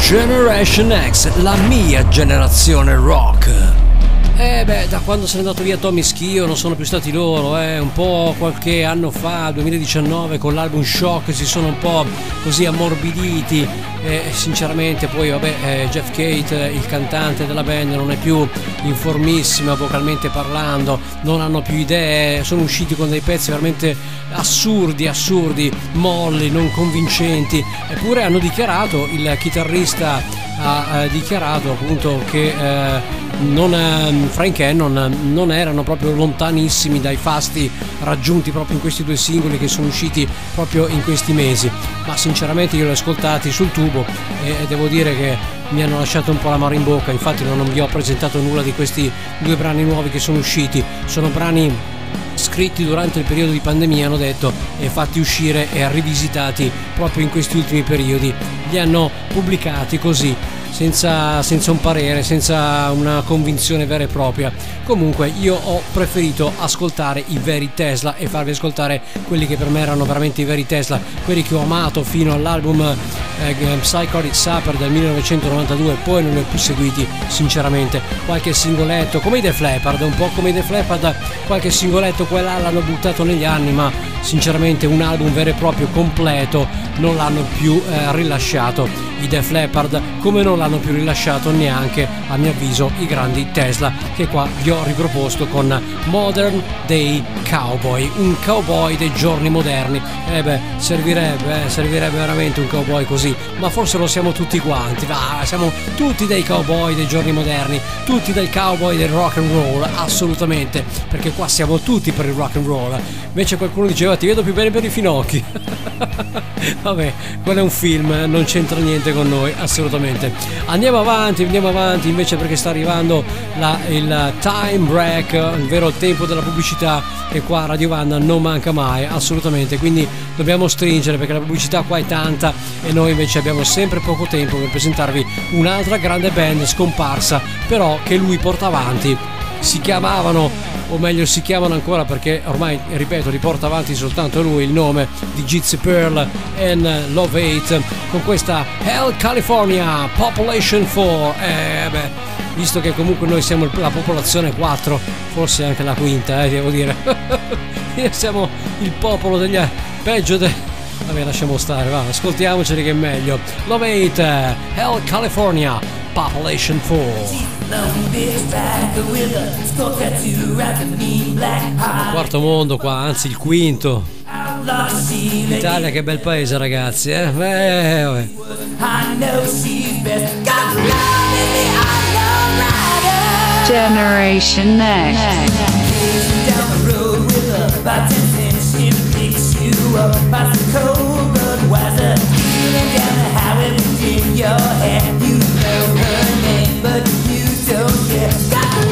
Generation 0.00 0.90
X, 0.90 1.30
la 1.42 1.54
mia 1.68 2.08
generazione 2.08 2.94
rock. 2.96 3.29
Eh 4.60 4.64
beh, 4.66 4.88
da 4.88 4.98
quando 4.98 5.26
se 5.26 5.36
n'è 5.36 5.38
andato 5.38 5.62
via 5.62 5.78
Tommy 5.78 6.02
Schio 6.02 6.44
non 6.44 6.54
sono 6.54 6.74
più 6.74 6.84
stati 6.84 7.10
loro, 7.10 7.58
eh, 7.58 7.78
un 7.78 7.94
po' 7.94 8.34
qualche 8.36 8.84
anno 8.84 9.10
fa, 9.10 9.50
2019, 9.52 10.36
con 10.36 10.52
l'album 10.52 10.82
Shock 10.82 11.32
si 11.32 11.46
sono 11.46 11.68
un 11.68 11.78
po' 11.78 12.04
così 12.42 12.66
ammorbiditi. 12.66 13.66
E 14.04 14.24
sinceramente 14.32 15.06
poi 15.06 15.30
vabbè 15.30 15.54
eh, 15.64 15.88
Jeff 15.88 16.08
Kate, 16.10 16.72
il 16.74 16.84
cantante 16.84 17.46
della 17.46 17.62
band, 17.62 17.94
non 17.94 18.10
è 18.10 18.16
più 18.16 18.46
in 18.82 18.94
formissima 18.94 19.74
vocalmente 19.74 20.28
parlando, 20.28 21.00
non 21.22 21.40
hanno 21.40 21.62
più 21.62 21.76
idee, 21.76 22.44
sono 22.44 22.60
usciti 22.60 22.94
con 22.94 23.08
dei 23.08 23.20
pezzi 23.20 23.48
veramente 23.48 23.96
assurdi, 24.32 25.06
assurdi, 25.06 25.72
molli, 25.92 26.50
non 26.50 26.70
convincenti, 26.72 27.64
eppure 27.88 28.24
hanno 28.24 28.38
dichiarato, 28.38 29.06
il 29.06 29.34
chitarrista 29.40 30.22
ha 30.62 31.04
eh, 31.04 31.08
dichiarato 31.08 31.70
appunto 31.70 32.20
che 32.30 32.48
eh, 32.48 33.19
non, 33.40 33.74
eh, 33.74 34.28
Frank 34.28 34.56
Cannon 34.56 35.16
non 35.32 35.52
erano 35.52 35.82
proprio 35.82 36.14
lontanissimi 36.14 37.00
dai 37.00 37.16
fasti 37.16 37.70
raggiunti 38.02 38.50
proprio 38.50 38.76
in 38.76 38.80
questi 38.80 39.04
due 39.04 39.16
singoli 39.16 39.58
che 39.58 39.68
sono 39.68 39.88
usciti 39.88 40.28
proprio 40.54 40.86
in 40.88 41.02
questi 41.02 41.32
mesi. 41.32 41.70
Ma 42.06 42.16
sinceramente 42.16 42.76
io 42.76 42.84
li 42.84 42.90
ho 42.90 42.92
ascoltati 42.92 43.50
sul 43.50 43.70
tubo 43.70 44.04
e 44.44 44.66
devo 44.68 44.86
dire 44.86 45.16
che 45.16 45.36
mi 45.70 45.82
hanno 45.82 45.98
lasciato 45.98 46.30
un 46.30 46.38
po' 46.38 46.50
l'amaro 46.50 46.74
in 46.74 46.84
bocca. 46.84 47.10
Infatti 47.10 47.44
non 47.44 47.68
vi 47.72 47.80
ho 47.80 47.86
presentato 47.86 48.40
nulla 48.40 48.62
di 48.62 48.72
questi 48.72 49.10
due 49.38 49.56
brani 49.56 49.84
nuovi 49.84 50.10
che 50.10 50.18
sono 50.18 50.38
usciti. 50.38 50.82
Sono 51.06 51.28
brani 51.28 51.72
scritti 52.34 52.84
durante 52.84 53.18
il 53.18 53.26
periodo 53.26 53.52
di 53.52 53.60
pandemia 53.60 54.06
hanno 54.06 54.16
detto 54.16 54.52
e 54.78 54.88
fatti 54.88 55.20
uscire 55.20 55.70
e 55.72 55.86
rivisitati 55.90 56.70
proprio 56.94 57.22
in 57.22 57.30
questi 57.30 57.56
ultimi 57.56 57.82
periodi. 57.82 58.32
Li 58.70 58.78
hanno 58.78 59.10
pubblicati 59.28 59.98
così 59.98 60.34
senza, 60.70 61.42
senza, 61.42 61.70
un 61.70 61.80
parere, 61.80 62.22
senza 62.22 62.90
una 62.92 63.22
convinzione 63.24 63.86
vera 63.86 64.04
e 64.04 64.06
propria. 64.06 64.52
Comunque 64.84 65.32
io 65.40 65.54
ho 65.54 65.82
preferito 65.92 66.52
ascoltare 66.58 67.22
i 67.28 67.38
veri 67.38 67.70
Tesla 67.74 68.16
e 68.16 68.26
farvi 68.26 68.50
ascoltare 68.50 69.00
quelli 69.26 69.46
che 69.46 69.56
per 69.56 69.68
me 69.68 69.80
erano 69.80 70.04
veramente 70.04 70.40
i 70.40 70.44
veri 70.44 70.66
Tesla, 70.66 71.00
quelli 71.24 71.42
che 71.42 71.54
ho 71.54 71.62
amato 71.62 72.02
fino 72.02 72.32
all'album 72.32 72.80
eh, 72.80 73.54
Psychotic 73.80 74.34
Supper 74.34 74.76
del 74.76 74.90
1992, 74.90 75.96
poi 76.04 76.22
non 76.22 76.32
li 76.32 76.38
ho 76.38 76.44
più 76.48 76.58
seguiti 76.58 77.06
sinceramente. 77.28 78.00
Qualche 78.26 78.52
singoletto, 78.52 79.20
come 79.20 79.38
i 79.38 79.42
The 79.42 79.52
Flappard, 79.52 80.00
un 80.00 80.14
po' 80.14 80.30
come 80.34 80.50
i 80.50 80.52
The 80.52 80.62
Flappard, 80.62 81.14
qualche 81.46 81.70
singoletto 81.70 82.24
qua 82.26 82.40
e 82.40 82.42
là 82.42 82.58
l'hanno 82.58 82.80
buttato 82.80 83.24
negli 83.24 83.44
anni, 83.44 83.72
ma 83.72 83.90
sinceramente 84.20 84.86
un 84.86 85.00
album 85.00 85.32
vero 85.32 85.50
e 85.50 85.54
proprio 85.54 85.88
completo 85.88 86.66
non 86.96 87.16
l'hanno 87.16 87.44
più 87.58 87.82
eh, 87.88 88.12
rilasciato 88.12 88.88
i 89.20 89.28
Def 89.28 89.50
Leppard 89.50 90.00
come 90.20 90.42
non 90.42 90.58
l'hanno 90.60 90.78
più 90.78 90.92
rilasciato 90.92 91.50
neanche 91.50 92.06
a 92.28 92.36
mio 92.36 92.50
avviso 92.50 92.90
i 92.98 93.06
grandi 93.06 93.50
Tesla 93.50 93.90
che 94.14 94.26
qua 94.26 94.46
vi 94.60 94.70
ho 94.70 94.84
riproposto 94.84 95.46
con 95.46 95.80
Modern 96.04 96.62
Day 96.86 97.24
Cowboy 97.48 98.10
un 98.16 98.36
cowboy 98.44 98.94
dei 98.96 99.12
giorni 99.14 99.48
moderni. 99.48 100.00
E 100.30 100.42
beh 100.42 100.60
servirebbe 100.76 101.64
eh, 101.64 101.68
servirebbe 101.70 102.18
veramente 102.18 102.60
un 102.60 102.68
cowboy 102.68 103.06
così 103.06 103.34
ma 103.58 103.70
forse 103.70 103.96
lo 103.96 104.06
siamo 104.06 104.32
tutti 104.32 104.58
quanti 104.58 105.06
va 105.06 105.40
siamo 105.44 105.72
tutti 105.96 106.26
dei 106.26 106.44
cowboy 106.44 106.94
dei 106.94 107.08
giorni 107.08 107.32
moderni 107.32 107.80
tutti 108.04 108.32
dei 108.32 108.50
cowboy 108.50 108.96
del 108.96 109.08
rock 109.08 109.38
and 109.38 109.50
roll 109.50 109.88
assolutamente 109.96 110.84
perché 111.08 111.30
qua 111.30 111.48
siamo 111.48 111.78
tutti 111.78 112.12
per 112.12 112.26
il 112.26 112.34
rock 112.34 112.56
and 112.56 112.66
roll. 112.66 113.00
Invece 113.28 113.56
qualcuno 113.56 113.86
diceva 113.86 114.16
ti 114.16 114.26
vedo 114.26 114.42
più 114.42 114.52
bene 114.52 114.70
per 114.70 114.84
i 114.84 114.90
finocchi. 114.90 115.42
Vabbè 116.82 117.12
quello 117.42 117.60
è 117.60 117.62
un 117.62 117.70
film 117.70 118.12
eh, 118.12 118.26
non 118.26 118.44
c'entra 118.44 118.78
niente 118.78 119.12
con 119.12 119.28
noi 119.28 119.52
assolutamente 119.58 120.32
andiamo 120.66 121.00
avanti 121.00 121.44
andiamo 121.44 121.68
avanti 121.68 122.08
invece 122.08 122.36
perché 122.36 122.56
sta 122.56 122.70
arrivando 122.70 123.24
la, 123.58 123.78
il 123.88 124.32
time 124.40 124.86
break 124.86 125.32
il 125.32 125.66
vero 125.68 125.90
tempo 125.90 126.26
della 126.26 126.42
pubblicità 126.42 127.20
e 127.32 127.42
qua 127.42 127.66
Radio 127.66 127.88
Vanda 127.88 128.18
non 128.18 128.42
manca 128.42 128.72
mai 128.72 129.04
assolutamente. 129.04 129.78
Quindi 129.78 130.06
dobbiamo 130.36 130.68
stringere 130.68 131.16
perché 131.16 131.32
la 131.32 131.38
pubblicità 131.38 131.82
qua 131.82 131.98
è 131.98 132.06
tanta 132.06 132.52
e 132.82 132.92
noi 132.92 133.12
invece 133.12 133.38
abbiamo 133.38 133.64
sempre 133.64 134.00
poco 134.00 134.26
tempo 134.28 134.56
per 134.56 134.70
presentarvi 134.70 135.24
un'altra 135.52 135.96
grande 135.96 136.30
band 136.30 136.64
scomparsa 136.64 137.40
però 137.68 137.98
che 138.02 138.16
lui 138.16 138.38
porta 138.38 138.66
avanti 138.66 139.16
si 139.60 139.80
chiamavano 139.80 140.50
o 140.88 140.98
meglio 140.98 141.24
si 141.24 141.42
chiamano 141.42 141.74
ancora 141.74 142.04
perché 142.04 142.42
ormai 142.46 142.78
ripeto 142.92 143.30
riporta 143.30 143.66
avanti 143.66 143.94
soltanto 143.94 144.42
lui 144.42 144.64
il 144.64 144.70
nome 144.70 145.06
di 145.34 145.44
Gypsy 145.44 145.76
Pearl 145.76 146.28
and 146.58 147.12
Love 147.12 147.56
8 147.56 147.82
con 148.10 148.24
questa 148.24 148.64
Hell 148.82 149.16
California 149.16 150.08
Population 150.16 150.86
4 150.92 151.34
eh 151.40 151.88
beh 151.90 152.38
visto 152.54 152.80
che 152.80 152.92
comunque 152.94 153.26
noi 153.26 153.42
siamo 153.42 153.68
la 153.74 153.90
popolazione 153.90 154.52
4 154.52 154.98
forse 155.32 155.64
anche 155.64 155.82
la 155.82 155.94
quinta 155.94 156.44
eh, 156.44 156.50
devo 156.50 156.70
dire. 156.70 156.94
Siamo 158.10 158.48
il 158.80 158.92
popolo 158.92 159.36
degli 159.36 159.58
peggio 160.02 160.36
de... 160.36 160.50
vabbè 161.06 161.24
lasciamo 161.24 161.58
stare 161.58 161.90
va 161.90 162.00
ascoltiamoceli 162.08 162.82
che 162.82 162.90
è 162.90 162.94
meglio. 162.94 163.38
Love 163.66 164.04
8 164.04 164.22
Hell 164.74 165.04
California 165.04 165.99
Population 166.12 166.80
4 166.86 167.50
Quarto 172.12 172.40
mondo 172.40 172.76
qua, 172.76 172.94
anzi 172.94 173.28
il 173.28 173.36
quinto. 173.36 174.04
L'Italia 175.46 175.90
che 175.90 176.02
bel 176.02 176.18
paese 176.18 176.58
ragazzi, 176.58 177.10
eh? 177.10 177.28
Beh, 177.28 178.02
vabbè. 178.02 178.28
Generation 183.66 184.76
Next. 184.76 185.78
But 187.82 188.10
you 194.40 195.49
It's 198.32 198.89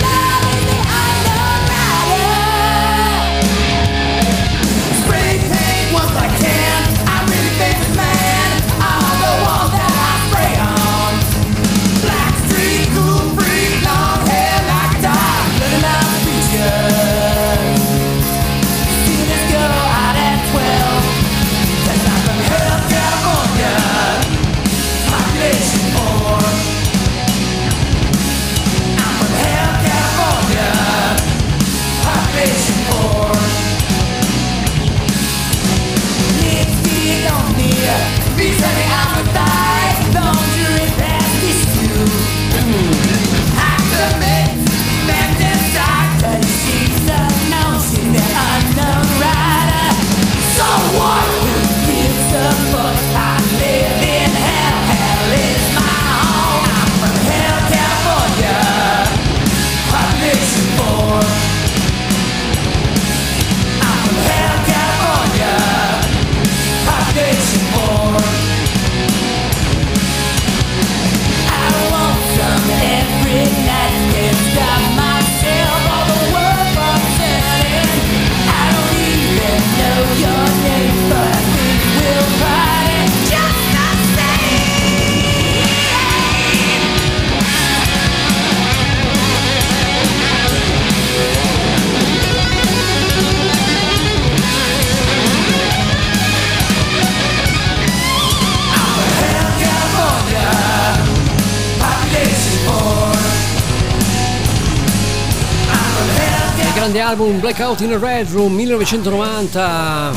grande 107.19 107.33
album 107.33 107.41
Blackout 107.41 107.81
in 107.81 107.93
a 107.93 107.99
Red 107.99 108.31
Room 108.31 108.55
1990. 108.55 110.13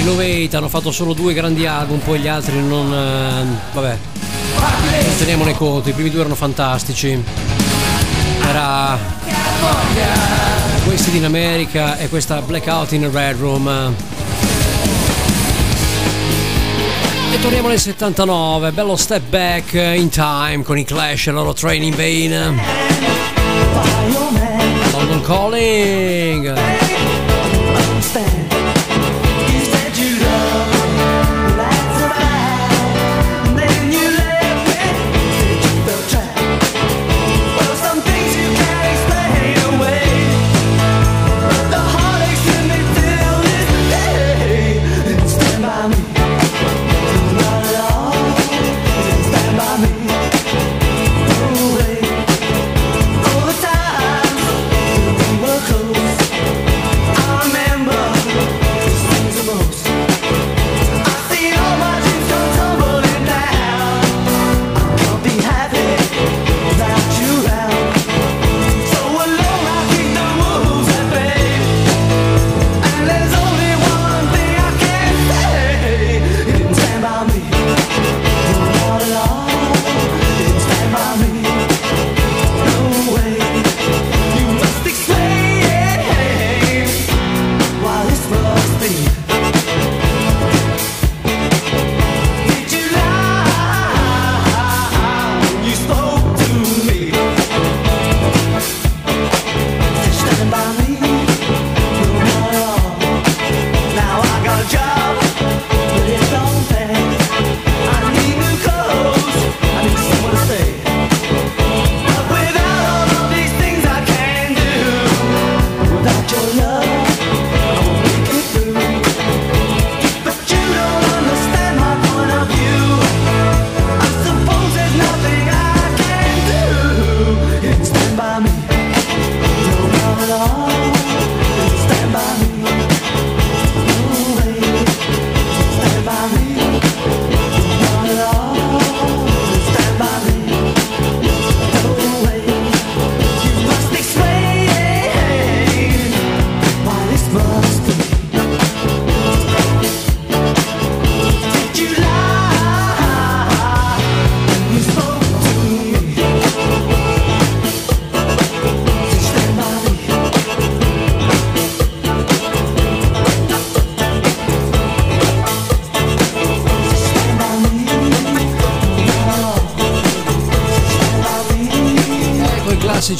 I 0.00 0.04
Love 0.04 0.48
hanno 0.52 0.68
fatto 0.68 0.90
solo 0.90 1.12
due 1.12 1.34
grandi 1.34 1.66
album, 1.66 1.98
poi 1.98 2.18
gli 2.18 2.26
altri 2.28 2.62
non. 2.62 2.92
eh, 2.92 3.44
vabbè. 3.74 3.98
Non 5.02 5.16
teniamone 5.18 5.54
conto, 5.54 5.90
i 5.90 5.92
primi 5.92 6.08
due 6.08 6.20
erano 6.20 6.34
fantastici. 6.34 7.22
Era. 8.42 8.98
Wasted 10.86 11.14
in 11.14 11.24
America 11.24 11.98
e 11.98 12.08
questa 12.08 12.40
Blackout 12.40 12.92
in 12.92 13.04
a 13.04 13.10
Red 13.12 13.38
Room. 13.38 13.94
E 17.30 17.40
torniamo 17.40 17.68
nel 17.68 17.78
79, 17.78 18.72
bello 18.72 18.96
step 18.96 19.24
back 19.28 19.74
in 19.74 20.08
time 20.08 20.62
con 20.62 20.78
i 20.78 20.84
Clash 20.84 21.26
e 21.26 21.32
loro 21.32 21.52
Training 21.52 21.94
Vain. 21.94 22.58
London 24.98 25.22
Calling. 25.22 26.87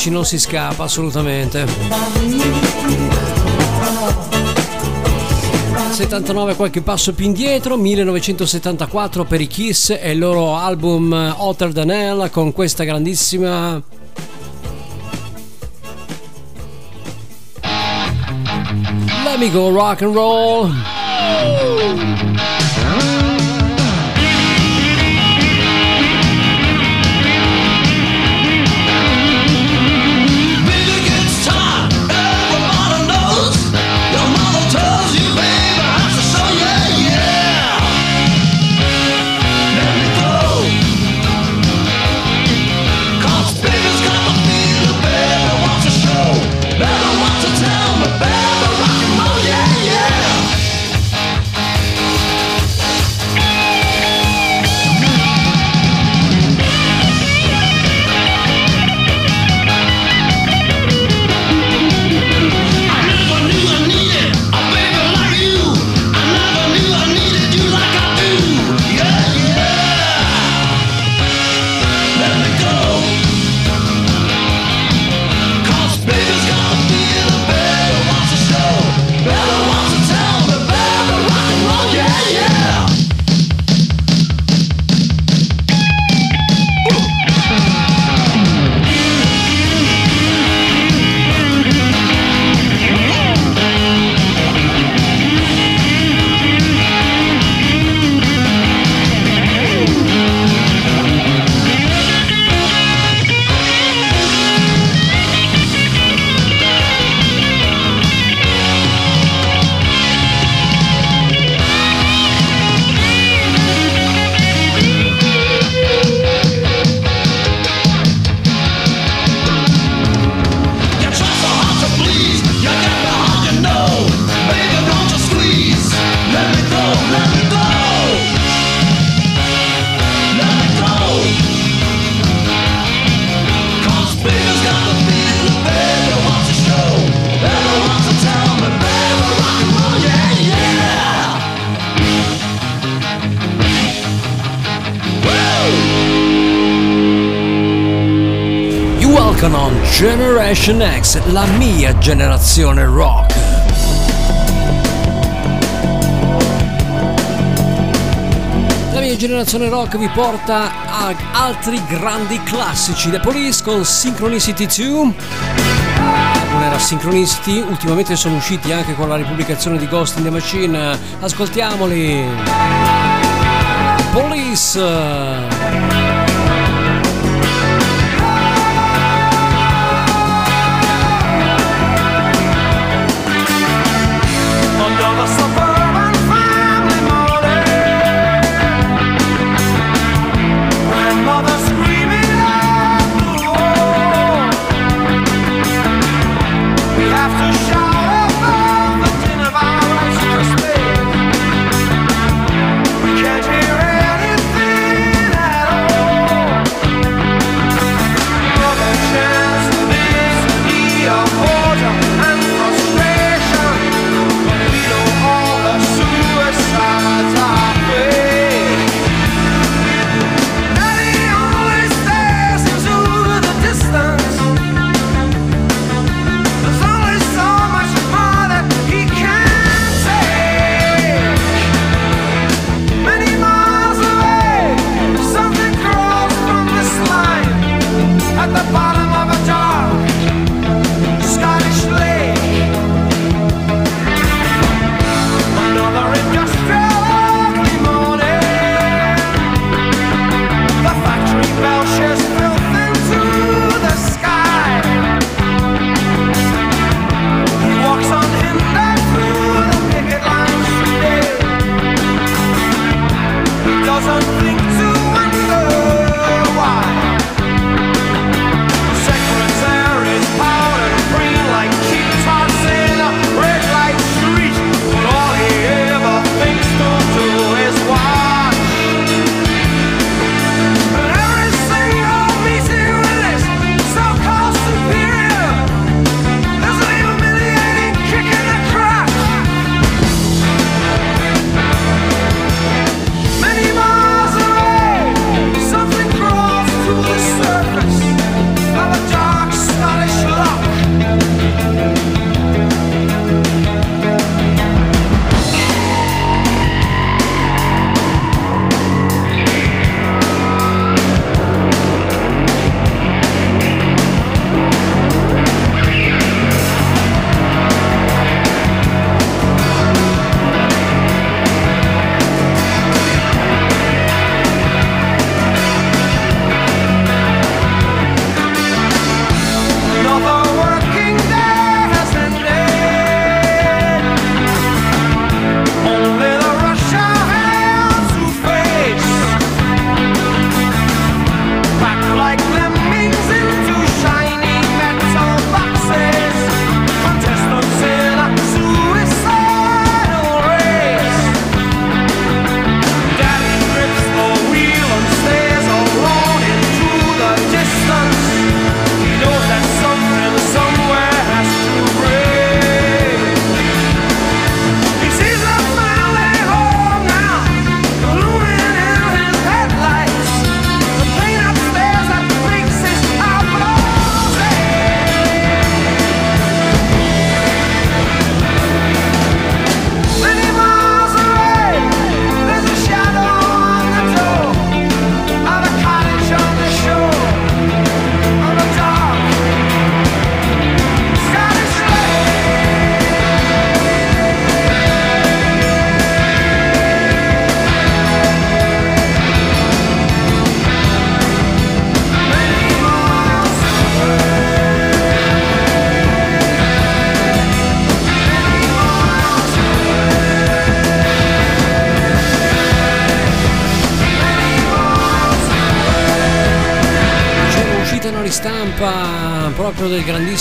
I 0.09 0.11
classici 0.11 0.11
non 0.11 0.25
si 0.25 0.39
scappa 0.39 0.85
assolutamente. 0.85 1.67
79 5.91 6.55
qualche 6.55 6.81
passo 6.81 7.13
più 7.13 7.27
indietro, 7.27 7.77
1974 7.77 9.25
per 9.25 9.41
i 9.41 9.47
Kiss 9.47 9.91
e 9.91 10.13
il 10.13 10.19
loro 10.19 10.57
album 10.57 11.35
Hotter 11.37 11.73
Than 11.73 11.91
Hell 11.91 12.31
con 12.31 12.53
questa 12.53 12.85
grandissima 12.85 13.83
Let 19.25 19.39
me 19.39 19.51
go 19.51 19.71
rock 19.71 20.03
and 20.03 20.15
roll. 20.15 20.73
La 151.27 151.45
mia 151.45 151.97
generazione 151.99 152.85
rock. 152.85 153.35
La 158.93 159.01
mia 159.01 159.17
generazione 159.17 159.69
rock 159.69 159.99
vi 159.99 160.09
porta 160.09 160.71
a 160.87 161.15
altri 161.33 161.81
grandi 161.87 162.41
classici, 162.43 163.11
The 163.11 163.21
Police 163.21 163.63
con 163.63 163.85
Synchronicity 163.85 164.67
2 164.67 164.93
Non 166.51 166.63
era 166.63 166.79
Synchronicity, 166.79 167.61
ultimamente 167.61 168.17
sono 168.17 168.37
usciti 168.37 168.73
anche 168.73 168.95
con 168.95 169.09
la 169.09 169.17
ripubblicazione 169.17 169.77
di 169.79 169.87
Ghost 169.87 170.17
in 170.17 170.25
the 170.25 170.31
Machine. 170.31 170.99
Ascoltiamoli. 171.21 172.27
Police. 174.13 175.48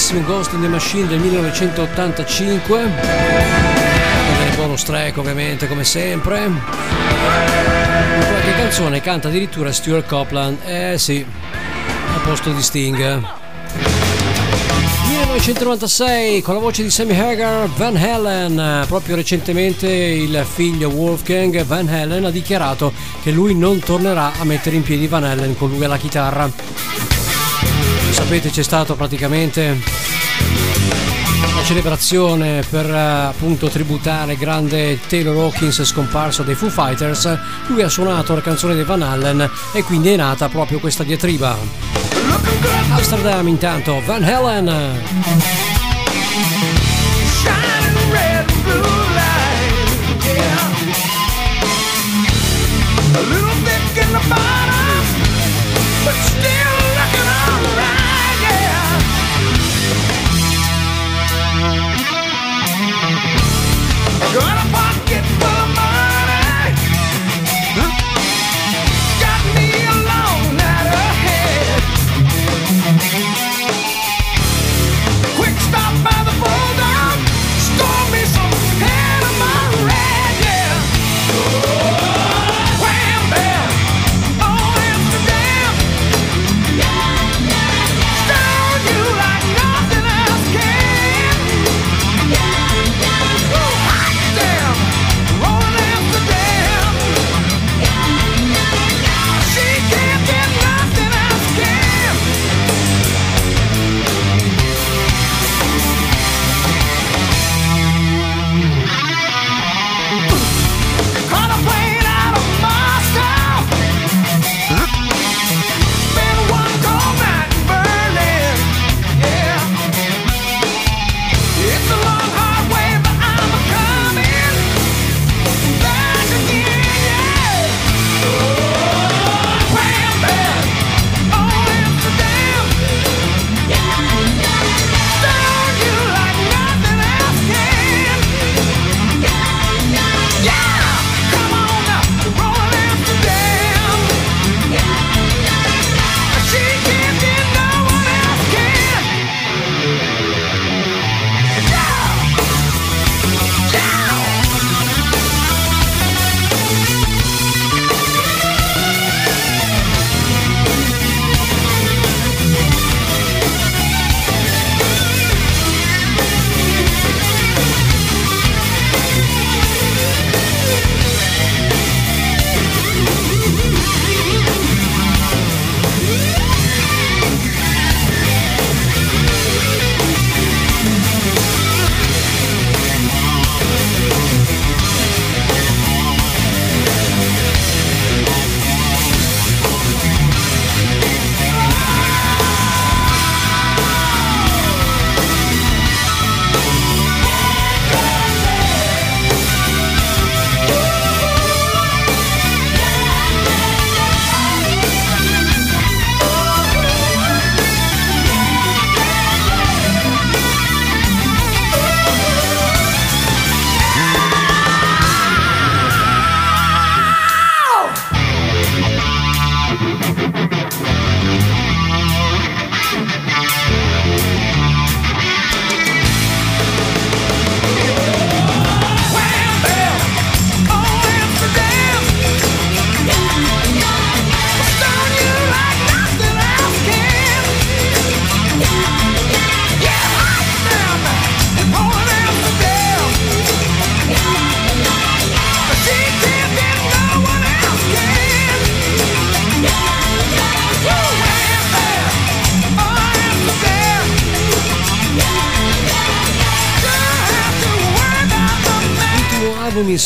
bellissimo 0.08 0.22
Ghost 0.24 0.54
in 0.54 0.62
the 0.62 0.68
Machine 0.70 1.08
del 1.08 1.20
1985 1.20 2.82
delle 2.82 4.56
bonus 4.56 4.84
track 4.84 5.18
ovviamente 5.18 5.68
come 5.68 5.84
sempre. 5.84 6.46
In 6.46 6.62
qualche 8.26 8.54
canzone 8.56 9.02
canta 9.02 9.28
addirittura 9.28 9.72
Stuart 9.72 10.08
Copland 10.08 10.60
eh 10.64 10.98
sì 10.98 11.26
a 12.16 12.20
posto 12.20 12.52
di 12.54 12.62
Sting. 12.62 12.96
1996 15.08 16.42
con 16.42 16.54
la 16.54 16.62
voce 16.62 16.84
di 16.84 16.90
Sammy 16.90 17.20
Hagar 17.20 17.68
Van 17.76 17.98
Halen. 17.98 18.86
Proprio 18.88 19.16
recentemente 19.16 19.90
il 19.90 20.46
figlio 20.50 20.88
Wolfgang 20.90 21.66
Van 21.66 21.88
Halen 21.88 22.24
ha 22.24 22.32
dichiarato 22.32 22.94
che 23.22 23.32
lui 23.32 23.56
non 23.56 23.80
tornerà 23.80 24.32
a 24.40 24.46
mettere 24.46 24.78
in 24.78 24.84
piedi 24.84 25.08
Van 25.08 25.26
Halen 25.26 25.58
con 25.58 25.70
lui 25.70 25.84
alla 25.84 25.98
chitarra 25.98 26.50
sapete 28.28 28.50
c'è 28.50 28.64
stato 28.64 28.96
praticamente 28.96 29.80
la 31.56 31.64
celebrazione 31.64 32.62
per 32.70 32.86
eh, 32.86 33.00
appunto 33.00 33.70
tributare 33.70 34.36
grande 34.36 35.00
Taylor 35.08 35.34
Hawkins 35.38 35.82
scomparso 35.84 36.44
dei 36.44 36.54
Foo 36.54 36.70
Fighters. 36.70 37.38
Lui 37.68 37.84
ha 37.84 37.88
suonato 37.88 38.36
la 38.36 38.42
canzone 38.42 38.76
dei 38.76 38.84
Van 38.84 39.02
Allen 39.02 39.50
e 39.72 39.82
quindi 39.84 40.10
è 40.10 40.18
nata 40.18 40.50
proprio 40.50 40.80
questa 40.80 41.06
diatriba. 41.06 41.56
Amsterdam 42.90 43.48
intanto, 43.48 44.02
Van 44.06 44.22
Halen. 44.22 44.74
Shining 47.32 48.08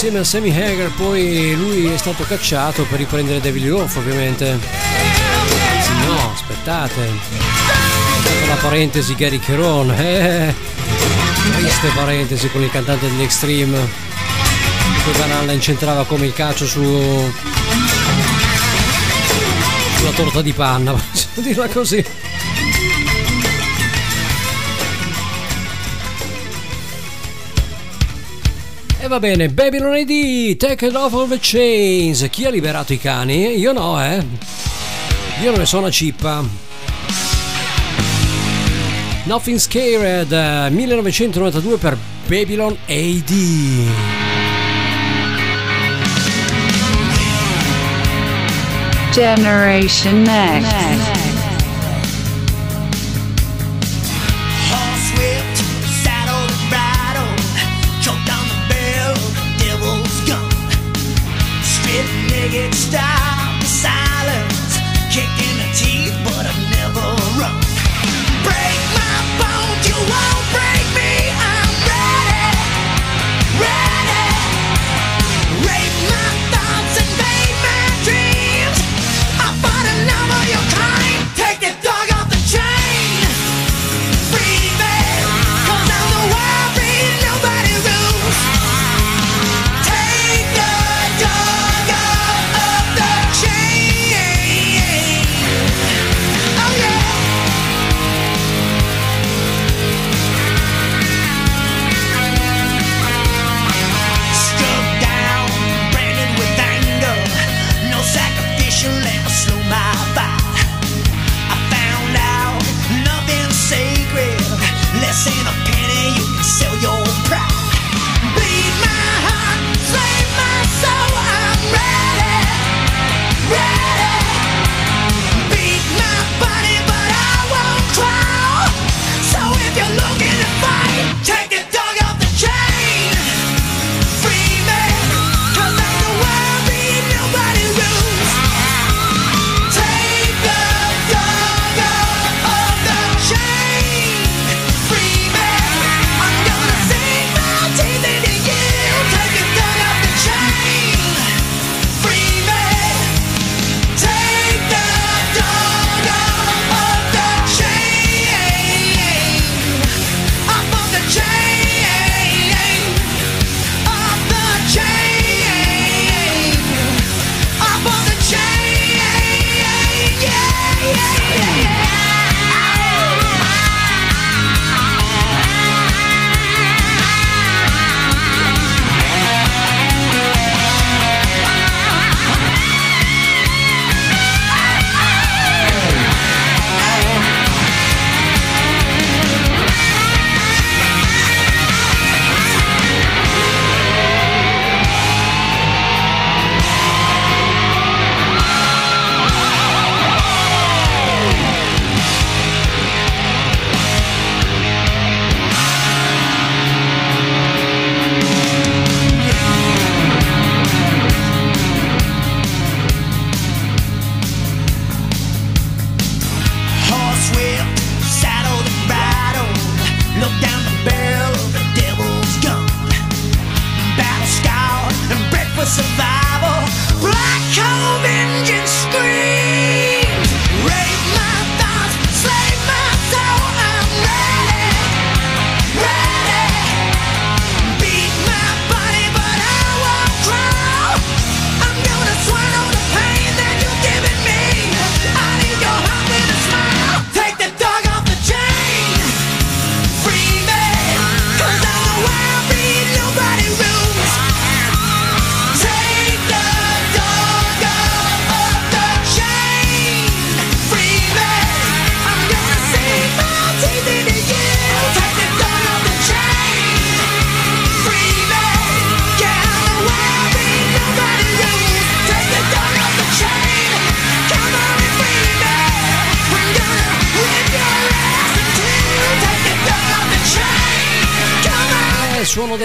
insieme 0.04 0.18
a 0.18 0.24
Sammy 0.24 0.50
Hagar, 0.50 0.90
poi 0.94 1.54
lui 1.54 1.86
è 1.86 1.98
stato 1.98 2.24
cacciato 2.24 2.86
per 2.86 2.98
riprendere 2.98 3.40
David 3.40 3.68
Roth 3.68 3.98
ovviamente. 3.98 4.50
Anzi 4.50 5.92
no, 6.08 6.32
aspettate. 6.34 7.06
Dopo 7.06 8.48
la 8.48 8.56
parentesi 8.56 9.14
Gary 9.14 9.38
Cheron, 9.38 9.92
eh. 9.92 10.56
Triste 11.56 11.90
parentesi 11.94 12.50
con 12.50 12.64
il 12.64 12.72
cantante 12.72 13.08
degli 13.10 13.22
Extreme. 13.22 13.78
Poi 15.04 15.14
Van 15.20 15.34
Allen 15.34 15.62
centrava 15.62 16.04
come 16.06 16.26
il 16.26 16.34
calcio 16.34 16.66
su 16.66 17.32
sulla 19.98 20.12
torta 20.16 20.42
di 20.42 20.54
panna, 20.54 20.94
possiamo 20.98 21.48
dirla 21.48 21.68
così. 21.68 22.04
E 29.04 29.08
va 29.08 29.20
bene, 29.20 29.50
Babylon 29.50 29.96
ID, 29.96 30.58
Take 30.58 30.86
it 30.86 30.96
off 30.96 31.16
all 31.16 31.28
the 31.28 31.40
chains. 31.40 32.28
Chi 32.30 32.46
ha 32.46 32.52
liberato 32.52 32.94
i 32.94 33.00
cani? 33.00 33.58
Io 33.58 33.72
no, 33.72 34.00
eh. 34.00 34.24
Io 35.42 35.50
non 35.50 35.58
ne 35.58 35.66
sono 35.66 35.82
una 35.82 35.92
cippa. 35.92 36.44
Nothing 39.24 39.58
Scared, 39.58 40.32
eh, 40.32 40.70
1992 40.70 41.78
per 41.78 41.98
Babylon 42.28 42.78
AD. 42.86 43.34
Generation 49.12 50.22
Next. 50.22 50.72
Horse 50.72 51.01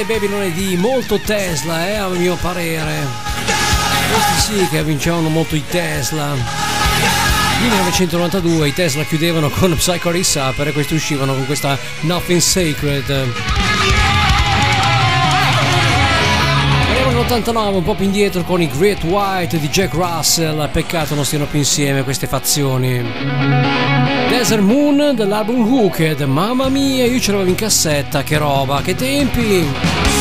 Baby 0.07 0.29
lunedì, 0.29 0.77
molto 0.77 1.19
Tesla, 1.19 1.89
eh, 1.89 1.97
a 1.97 2.07
mio 2.09 2.37
parere. 2.37 3.07
Questi 4.13 4.55
sì 4.55 4.69
che 4.69 4.85
vincevano 4.85 5.29
molto 5.29 5.57
i 5.57 5.65
Tesla. 5.69 6.29
Nel 6.29 7.71
1992 7.71 8.69
i 8.69 8.73
Tesla 8.73 9.03
chiudevano 9.03 9.51
con 9.51 9.75
Psycho 9.75 10.11
Resaper 10.13 10.69
e 10.69 10.73
questi 10.73 10.95
uscivano 10.95 11.35
con 11.35 11.45
questa 11.45 11.77
Nothing 12.03 12.41
Sacred. 12.41 13.56
89 17.27 17.79
un 17.79 17.83
po' 17.83 17.97
più 17.97 18.05
indietro 18.05 18.45
con 18.45 18.63
i 18.63 18.69
Great 18.69 19.03
White 19.03 19.59
di 19.59 19.69
Jack 19.69 19.95
Russell. 19.95 20.71
Peccato 20.71 21.17
non 21.17 21.25
stiano 21.25 21.47
più 21.47 21.59
insieme 21.59 22.05
queste 22.05 22.29
fazioni. 22.29 23.05
Desert 24.29 24.63
Moon 24.63 25.13
dell'album 25.17 25.61
Hooked. 25.69 26.21
Mamma 26.21 26.69
mia 26.69 27.05
io 27.05 27.19
ce 27.19 27.33
l'avevo 27.33 27.51
in 27.51 27.57
cassetta 27.57 28.23
che 28.23 28.39
roba 28.39 28.81
che 28.81 28.95
tempi! 28.95 30.16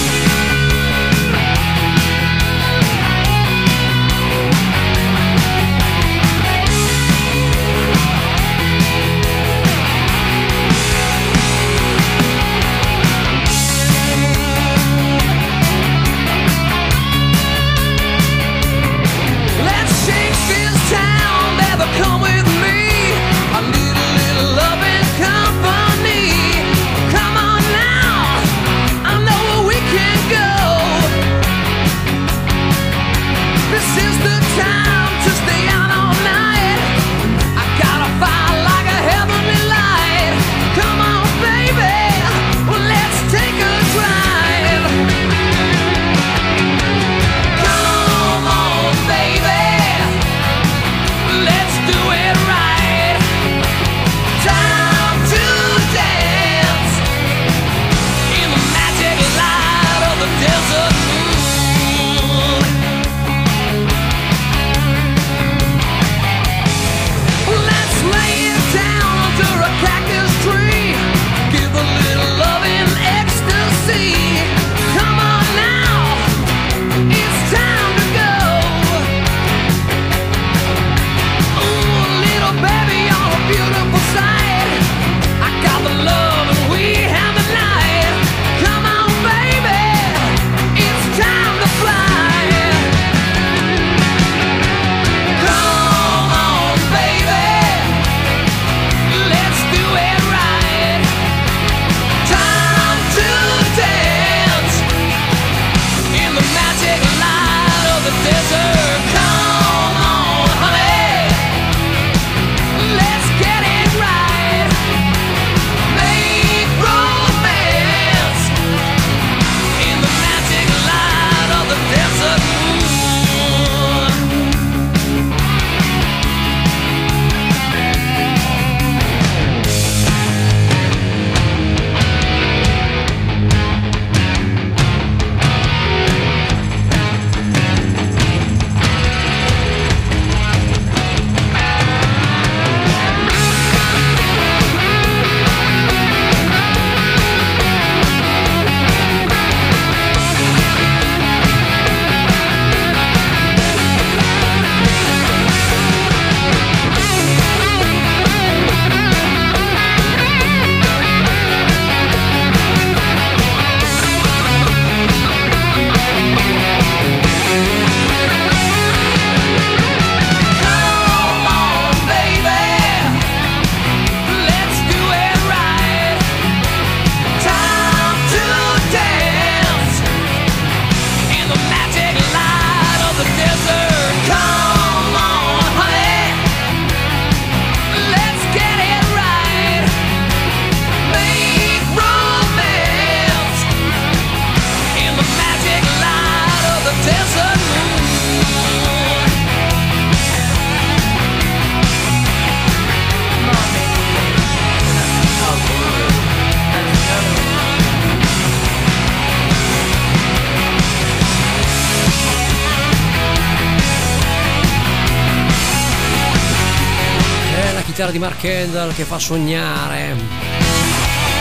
Chitarra 218.06 218.12
di 218.12 218.20
Mark 218.20 218.44
Handel 218.44 218.94
che 218.94 219.04
fa 219.04 219.18
sognare. 219.18 220.16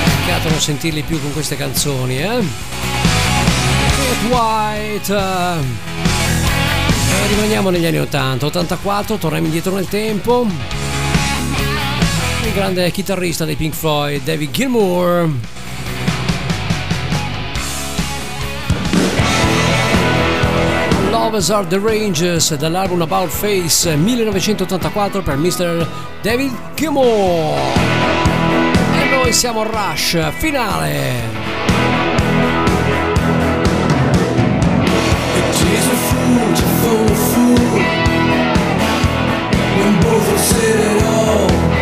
Peccato 0.05 0.49
non 0.49 0.61
sentirli 0.61 1.03
più 1.03 1.21
con 1.21 1.33
queste 1.33 1.57
canzoni, 1.57 2.19
eh? 2.19 2.43
Kate 3.97 4.27
White. 4.29 5.15
E 7.23 7.27
rimaniamo 7.29 7.71
negli 7.71 7.87
anni 7.87 7.99
80, 7.99 8.47
84, 8.47 9.17
torniamo 9.17 9.47
indietro 9.47 9.75
nel 9.75 9.89
tempo. 9.89 10.47
Il 12.45 12.53
grande 12.53 12.91
chitarrista 12.91 13.45
dei 13.45 13.57
Pink 13.57 13.75
Floyd, 13.75 14.23
David 14.23 14.51
Gilmour. 14.51 15.31
Lovers 21.35 21.51
Are 21.51 21.65
the 21.65 21.81
Ranges 21.81 22.51
dall'album 22.51 23.03
About 23.03 23.29
Face 23.29 23.87
1984 23.87 25.23
per 25.23 25.37
Mr. 25.37 25.85
David 26.23 26.53
Gilmour. 26.77 27.59
E 28.95 29.05
noi 29.11 29.33
siamo 29.33 29.65
Rush, 29.65 30.17
finale. 30.39 31.23
Fool 36.81 37.09
fool 37.09 37.59
when 39.77 40.01
both 40.03 40.39
said 40.39 40.97
it 40.97 41.03
all. 41.03 41.74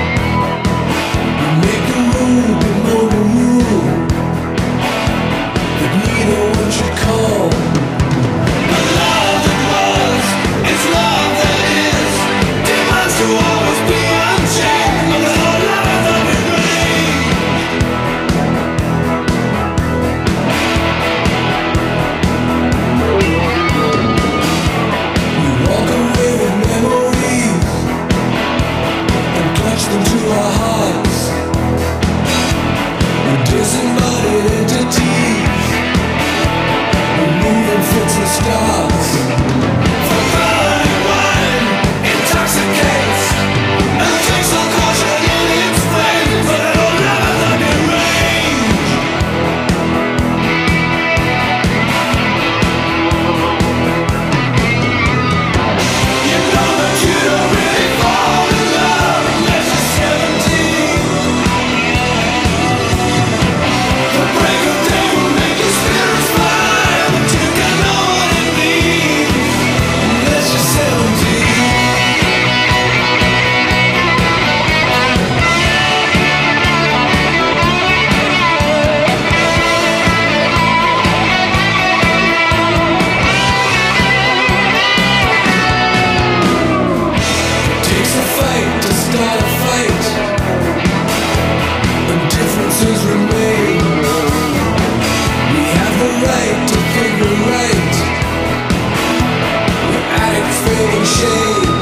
in 100.82 101.81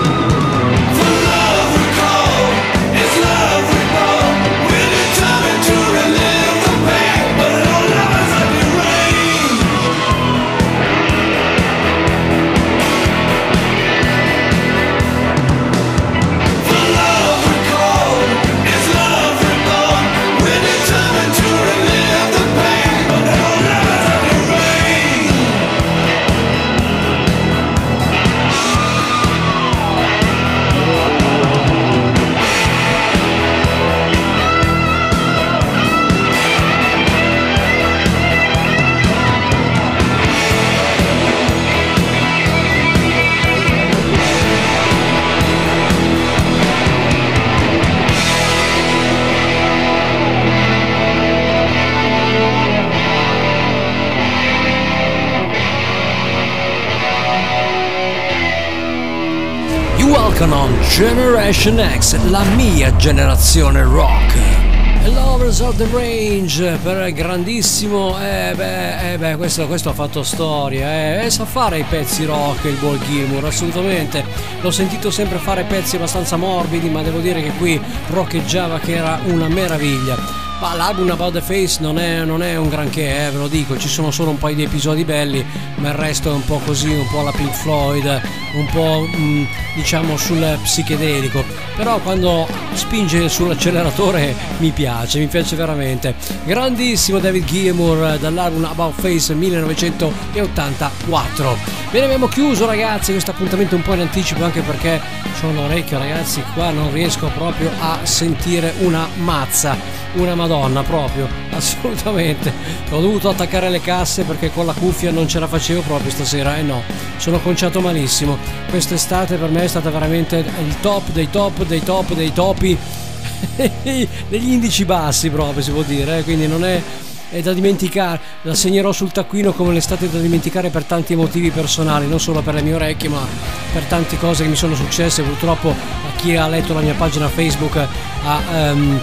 Generation 61.01 61.82
X, 61.97 62.14
la 62.28 62.44
mia 62.56 62.94
generazione 62.97 63.82
rock. 63.85 64.35
Lovers 65.06 65.60
of 65.60 65.77
the 65.77 65.89
Range 65.90 66.78
per 66.82 67.10
grandissimo, 67.12 68.20
eh 68.20 68.52
beh, 68.55 69.12
eh 69.12 69.16
beh 69.16 69.36
questo, 69.36 69.66
questo 69.66 69.89
ha 69.89 69.93
fatto 69.94 70.22
storia, 70.22 71.22
eh, 71.22 71.31
sa 71.31 71.47
fare 71.47 71.78
i 71.78 71.85
pezzi 71.89 72.27
rock 72.27 72.64
il 72.64 72.74
buon 72.74 73.01
Gilmour, 73.02 73.47
assolutamente. 73.47 74.22
L'ho 74.60 74.70
sentito 74.70 75.10
sempre 75.10 75.39
fare 75.39 75.64
pezzi 75.64 75.97
abbastanza 75.97 76.36
morbidi, 76.36 76.90
ma 76.90 77.01
devo 77.01 77.20
dire 77.20 77.40
che 77.40 77.52
qui 77.52 77.81
roccheggiava 78.09 78.78
che 78.78 78.94
era 78.94 79.20
una 79.24 79.48
meraviglia. 79.48 80.40
Ma 80.61 80.74
l'album 80.74 81.09
About 81.09 81.32
the 81.32 81.41
Face 81.41 81.78
non 81.81 81.99
è, 81.99 82.23
non 82.23 82.43
è 82.43 82.55
un 82.57 82.69
granché, 82.69 83.27
eh, 83.27 83.31
ve 83.31 83.39
lo 83.39 83.49
dico, 83.49 83.78
ci 83.78 83.89
sono 83.89 84.11
solo 84.11 84.28
un 84.28 84.37
paio 84.37 84.57
di 84.57 84.65
episodi 84.65 85.07
belli, 85.07 85.43
ma 85.77 85.89
il 85.89 85.95
resto 85.95 86.31
è 86.31 86.35
un 86.35 86.45
po' 86.45 86.59
così, 86.59 86.93
un 86.93 87.07
po' 87.11 87.20
alla 87.20 87.31
Pink 87.31 87.55
Floyd, 87.55 88.05
un 88.53 88.66
po' 88.70 89.09
mm, 89.16 89.45
diciamo 89.74 90.19
sul 90.19 90.59
psichedelico. 90.62 91.43
Però 91.77 91.99
quando 92.01 92.47
spinge 92.74 93.31
sull'acceleratore 93.31 94.35
mi 94.59 94.70
piace, 94.70 95.19
mi 95.19 95.28
piace 95.28 95.57
veramente. 95.57 96.15
Grandissimo 96.45 97.20
David 97.20 97.47
Gilmour 97.47 98.19
dall'album 98.19 98.65
About 98.65 99.01
Face 99.01 99.32
1984. 99.32 101.57
Bene, 101.91 102.05
abbiamo 102.05 102.28
chiuso 102.28 102.66
ragazzi 102.66 103.12
questo 103.12 103.31
appuntamento 103.31 103.77
un 103.77 103.82
po' 103.82 103.95
in 103.95 104.01
anticipo 104.01 104.45
anche 104.45 104.61
perché 104.61 105.01
ho 105.43 105.53
l'orecchio 105.53 105.97
ragazzi, 105.97 106.45
qua 106.53 106.69
non 106.69 106.93
riesco 106.93 107.28
proprio 107.28 107.70
a 107.81 108.01
sentire 108.03 108.74
una 108.81 109.09
mazza 109.15 109.99
una 110.15 110.35
madonna 110.35 110.82
proprio, 110.82 111.28
assolutamente. 111.51 112.53
Ho 112.91 113.01
dovuto 113.01 113.28
attaccare 113.28 113.70
le 113.70 113.81
casse 113.81 114.24
perché 114.24 114.51
con 114.51 114.66
la 114.66 114.73
cuffia 114.73 115.11
non 115.11 115.28
ce 115.28 115.39
la 115.39 115.47
facevo 115.47 115.82
proprio 115.82 116.11
stasera 116.11 116.57
e 116.57 116.62
no, 116.62 116.82
sono 117.16 117.41
conciato 117.41 117.81
malissimo. 117.81 118.37
Quest'estate 118.69 119.37
per 119.37 119.51
me 119.51 119.65
è 119.65 119.69
stata 119.69 119.91
veramente 119.91 120.39
il 120.39 120.81
top 120.81 121.11
dei 121.11 121.31
top 121.31 121.65
dei 121.65 121.82
top 121.82 122.15
dei 122.15 122.32
topi 122.32 122.77
degli 123.82 124.53
indici 124.53 124.85
bassi 124.85 125.31
proprio 125.31 125.62
si 125.62 125.70
può 125.70 125.82
dire, 125.82 126.19
eh, 126.19 126.23
quindi 126.24 126.47
non 126.47 126.65
è 126.65 126.82
è 127.31 127.41
da 127.41 127.53
dimenticare, 127.53 128.20
la 128.43 128.55
segnerò 128.55 128.91
sul 128.91 129.12
taccuino 129.12 129.53
come 129.53 129.73
l'estate 129.73 130.11
da 130.11 130.19
dimenticare 130.19 130.69
per 130.69 130.82
tanti 130.82 131.15
motivi 131.15 131.51
personali, 131.51 132.09
non 132.09 132.19
solo 132.19 132.43
per 132.43 132.55
le 132.55 132.62
mie 132.62 132.74
orecchie, 132.74 133.09
ma 133.09 133.24
per 133.73 133.85
tante 133.85 134.19
cose 134.19 134.43
che 134.43 134.49
mi 134.49 134.57
sono 134.57 134.74
successe. 134.74 135.23
Purtroppo 135.23 135.70
a 135.70 136.16
chi 136.16 136.35
ha 136.35 136.49
letto 136.49 136.74
la 136.74 136.81
mia 136.81 136.95
pagina 136.95 137.28
Facebook 137.28 137.77
ha 137.77 138.43
ehm, 138.53 139.01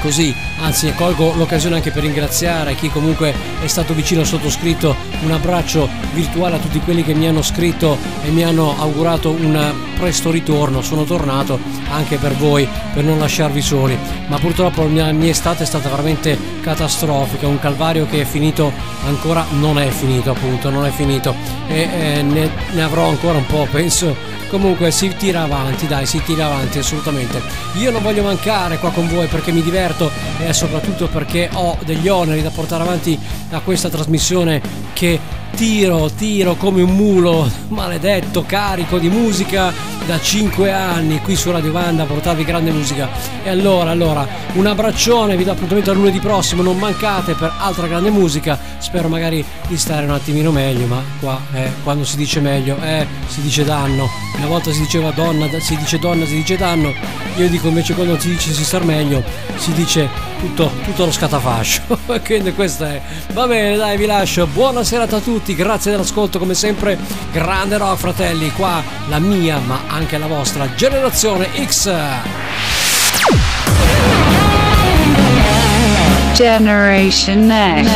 così, 0.00 0.34
anzi 0.60 0.92
colgo 0.94 1.34
l'occasione 1.34 1.76
anche 1.76 1.90
per 1.90 2.02
ringraziare 2.02 2.74
chi 2.74 2.88
comunque 2.90 3.34
è 3.60 3.66
stato 3.66 3.94
vicino 3.94 4.20
al 4.20 4.26
sottoscritto, 4.26 4.94
un 5.22 5.30
abbraccio 5.30 5.88
virtuale 6.14 6.56
a 6.56 6.58
tutti 6.58 6.80
quelli 6.80 7.02
che 7.04 7.14
mi 7.14 7.28
hanno 7.28 7.42
scritto 7.42 7.98
e 8.22 8.30
mi 8.30 8.44
hanno 8.44 8.74
augurato 8.78 9.30
un 9.30 9.74
presto 9.98 10.30
ritorno, 10.30 10.82
sono 10.82 11.04
tornato 11.04 11.58
anche 11.90 12.16
per 12.16 12.34
voi, 12.34 12.68
per 12.94 13.04
non 13.04 13.18
lasciarvi 13.18 13.60
soli, 13.60 13.98
ma 14.28 14.38
purtroppo 14.38 14.82
la 14.82 14.88
mia, 14.88 15.12
mia 15.12 15.30
estate 15.30 15.64
è 15.64 15.66
stata 15.66 15.88
veramente 15.88 16.38
catastrofica, 16.60 17.46
un 17.46 17.58
calvario 17.58 18.06
che 18.06 18.22
è 18.22 18.24
finito 18.24 18.72
ancora, 19.04 19.44
non 19.58 19.78
è 19.78 19.88
finito 19.88 20.30
appunto, 20.30 20.70
non 20.70 20.84
è 20.86 20.90
finito. 20.90 21.34
E 21.66 21.80
eh, 21.80 22.22
ne, 22.22 22.50
ne 22.72 22.82
avrò 22.82 23.08
ancora 23.08 23.38
un 23.38 23.46
po', 23.46 23.66
penso 23.70 24.37
Comunque 24.48 24.90
si 24.90 25.14
tira 25.16 25.42
avanti, 25.42 25.86
dai, 25.86 26.06
si 26.06 26.22
tira 26.22 26.46
avanti 26.46 26.78
assolutamente. 26.78 27.40
Io 27.74 27.90
non 27.90 28.02
voglio 28.02 28.22
mancare 28.22 28.78
qua 28.78 28.90
con 28.90 29.06
voi 29.08 29.26
perché 29.26 29.52
mi 29.52 29.62
diverto 29.62 30.10
e 30.38 30.52
soprattutto 30.52 31.06
perché 31.06 31.50
ho 31.52 31.76
degli 31.84 32.08
oneri 32.08 32.42
da 32.42 32.50
portare 32.50 32.82
avanti 32.82 33.18
a 33.50 33.60
questa 33.60 33.88
trasmissione 33.88 34.60
che 34.94 35.20
tiro, 35.54 36.10
tiro 36.10 36.54
come 36.54 36.82
un 36.82 36.94
mulo 36.94 37.50
maledetto, 37.68 38.44
carico 38.46 38.98
di 38.98 39.08
musica 39.08 39.72
da 40.08 40.18
5 40.18 40.72
anni 40.72 41.20
qui 41.20 41.36
su 41.36 41.50
Radio 41.50 41.70
Vanda 41.70 42.04
a 42.04 42.06
portarvi 42.06 42.42
grande 42.42 42.70
musica. 42.70 43.10
E 43.42 43.50
allora, 43.50 43.90
allora, 43.90 44.26
un 44.54 44.64
abbraccione, 44.64 45.36
vi 45.36 45.44
do 45.44 45.50
appuntamento 45.50 45.90
a 45.90 45.92
lunedì 45.92 46.18
prossimo, 46.18 46.62
non 46.62 46.78
mancate 46.78 47.34
per 47.34 47.52
altra 47.58 47.86
grande 47.86 48.08
musica. 48.08 48.58
Spero 48.78 49.08
magari 49.08 49.44
di 49.66 49.76
stare 49.76 50.06
un 50.06 50.12
attimino 50.12 50.50
meglio, 50.50 50.86
ma 50.86 51.02
qua 51.20 51.38
eh, 51.52 51.72
quando 51.82 52.06
si 52.06 52.16
dice 52.16 52.40
meglio, 52.40 52.78
eh, 52.80 53.06
si 53.26 53.42
dice 53.42 53.64
danno. 53.64 54.08
Una 54.38 54.46
volta 54.46 54.72
si 54.72 54.80
diceva 54.80 55.10
donna, 55.10 55.46
si 55.60 55.76
dice 55.76 55.98
donna, 55.98 56.24
si 56.24 56.36
dice 56.36 56.56
danno. 56.56 56.94
Io 57.36 57.48
dico 57.50 57.68
invece 57.68 57.94
quando 57.94 58.18
si 58.18 58.30
dice 58.30 58.52
si 58.52 58.64
star 58.64 58.84
meglio, 58.84 59.22
si 59.56 59.72
dice 59.72 60.08
tutto, 60.40 60.72
tutto 60.84 61.04
lo 61.04 61.12
scatafascio. 61.12 61.98
Quindi 62.24 62.54
questa 62.54 62.94
è. 62.94 63.02
Va 63.32 63.46
bene, 63.46 63.76
dai, 63.76 63.96
vi 63.96 64.06
lascio. 64.06 64.46
Buona 64.46 64.82
serata 64.82 65.16
a 65.16 65.20
tutti, 65.20 65.54
grazie 65.54 65.90
dell'ascolto 65.90 66.38
come 66.38 66.54
sempre. 66.54 66.98
Grande 67.30 67.76
rock, 67.76 67.98
fratelli, 67.98 68.50
qua 68.52 68.82
la 69.08 69.18
mia, 69.18 69.58
ma 69.58 69.82
anche 69.98 70.16
la 70.16 70.28
vostra 70.28 70.72
generazione 70.76 71.48
X. 71.66 71.92
Generation 76.34 77.52
X. 77.82 77.90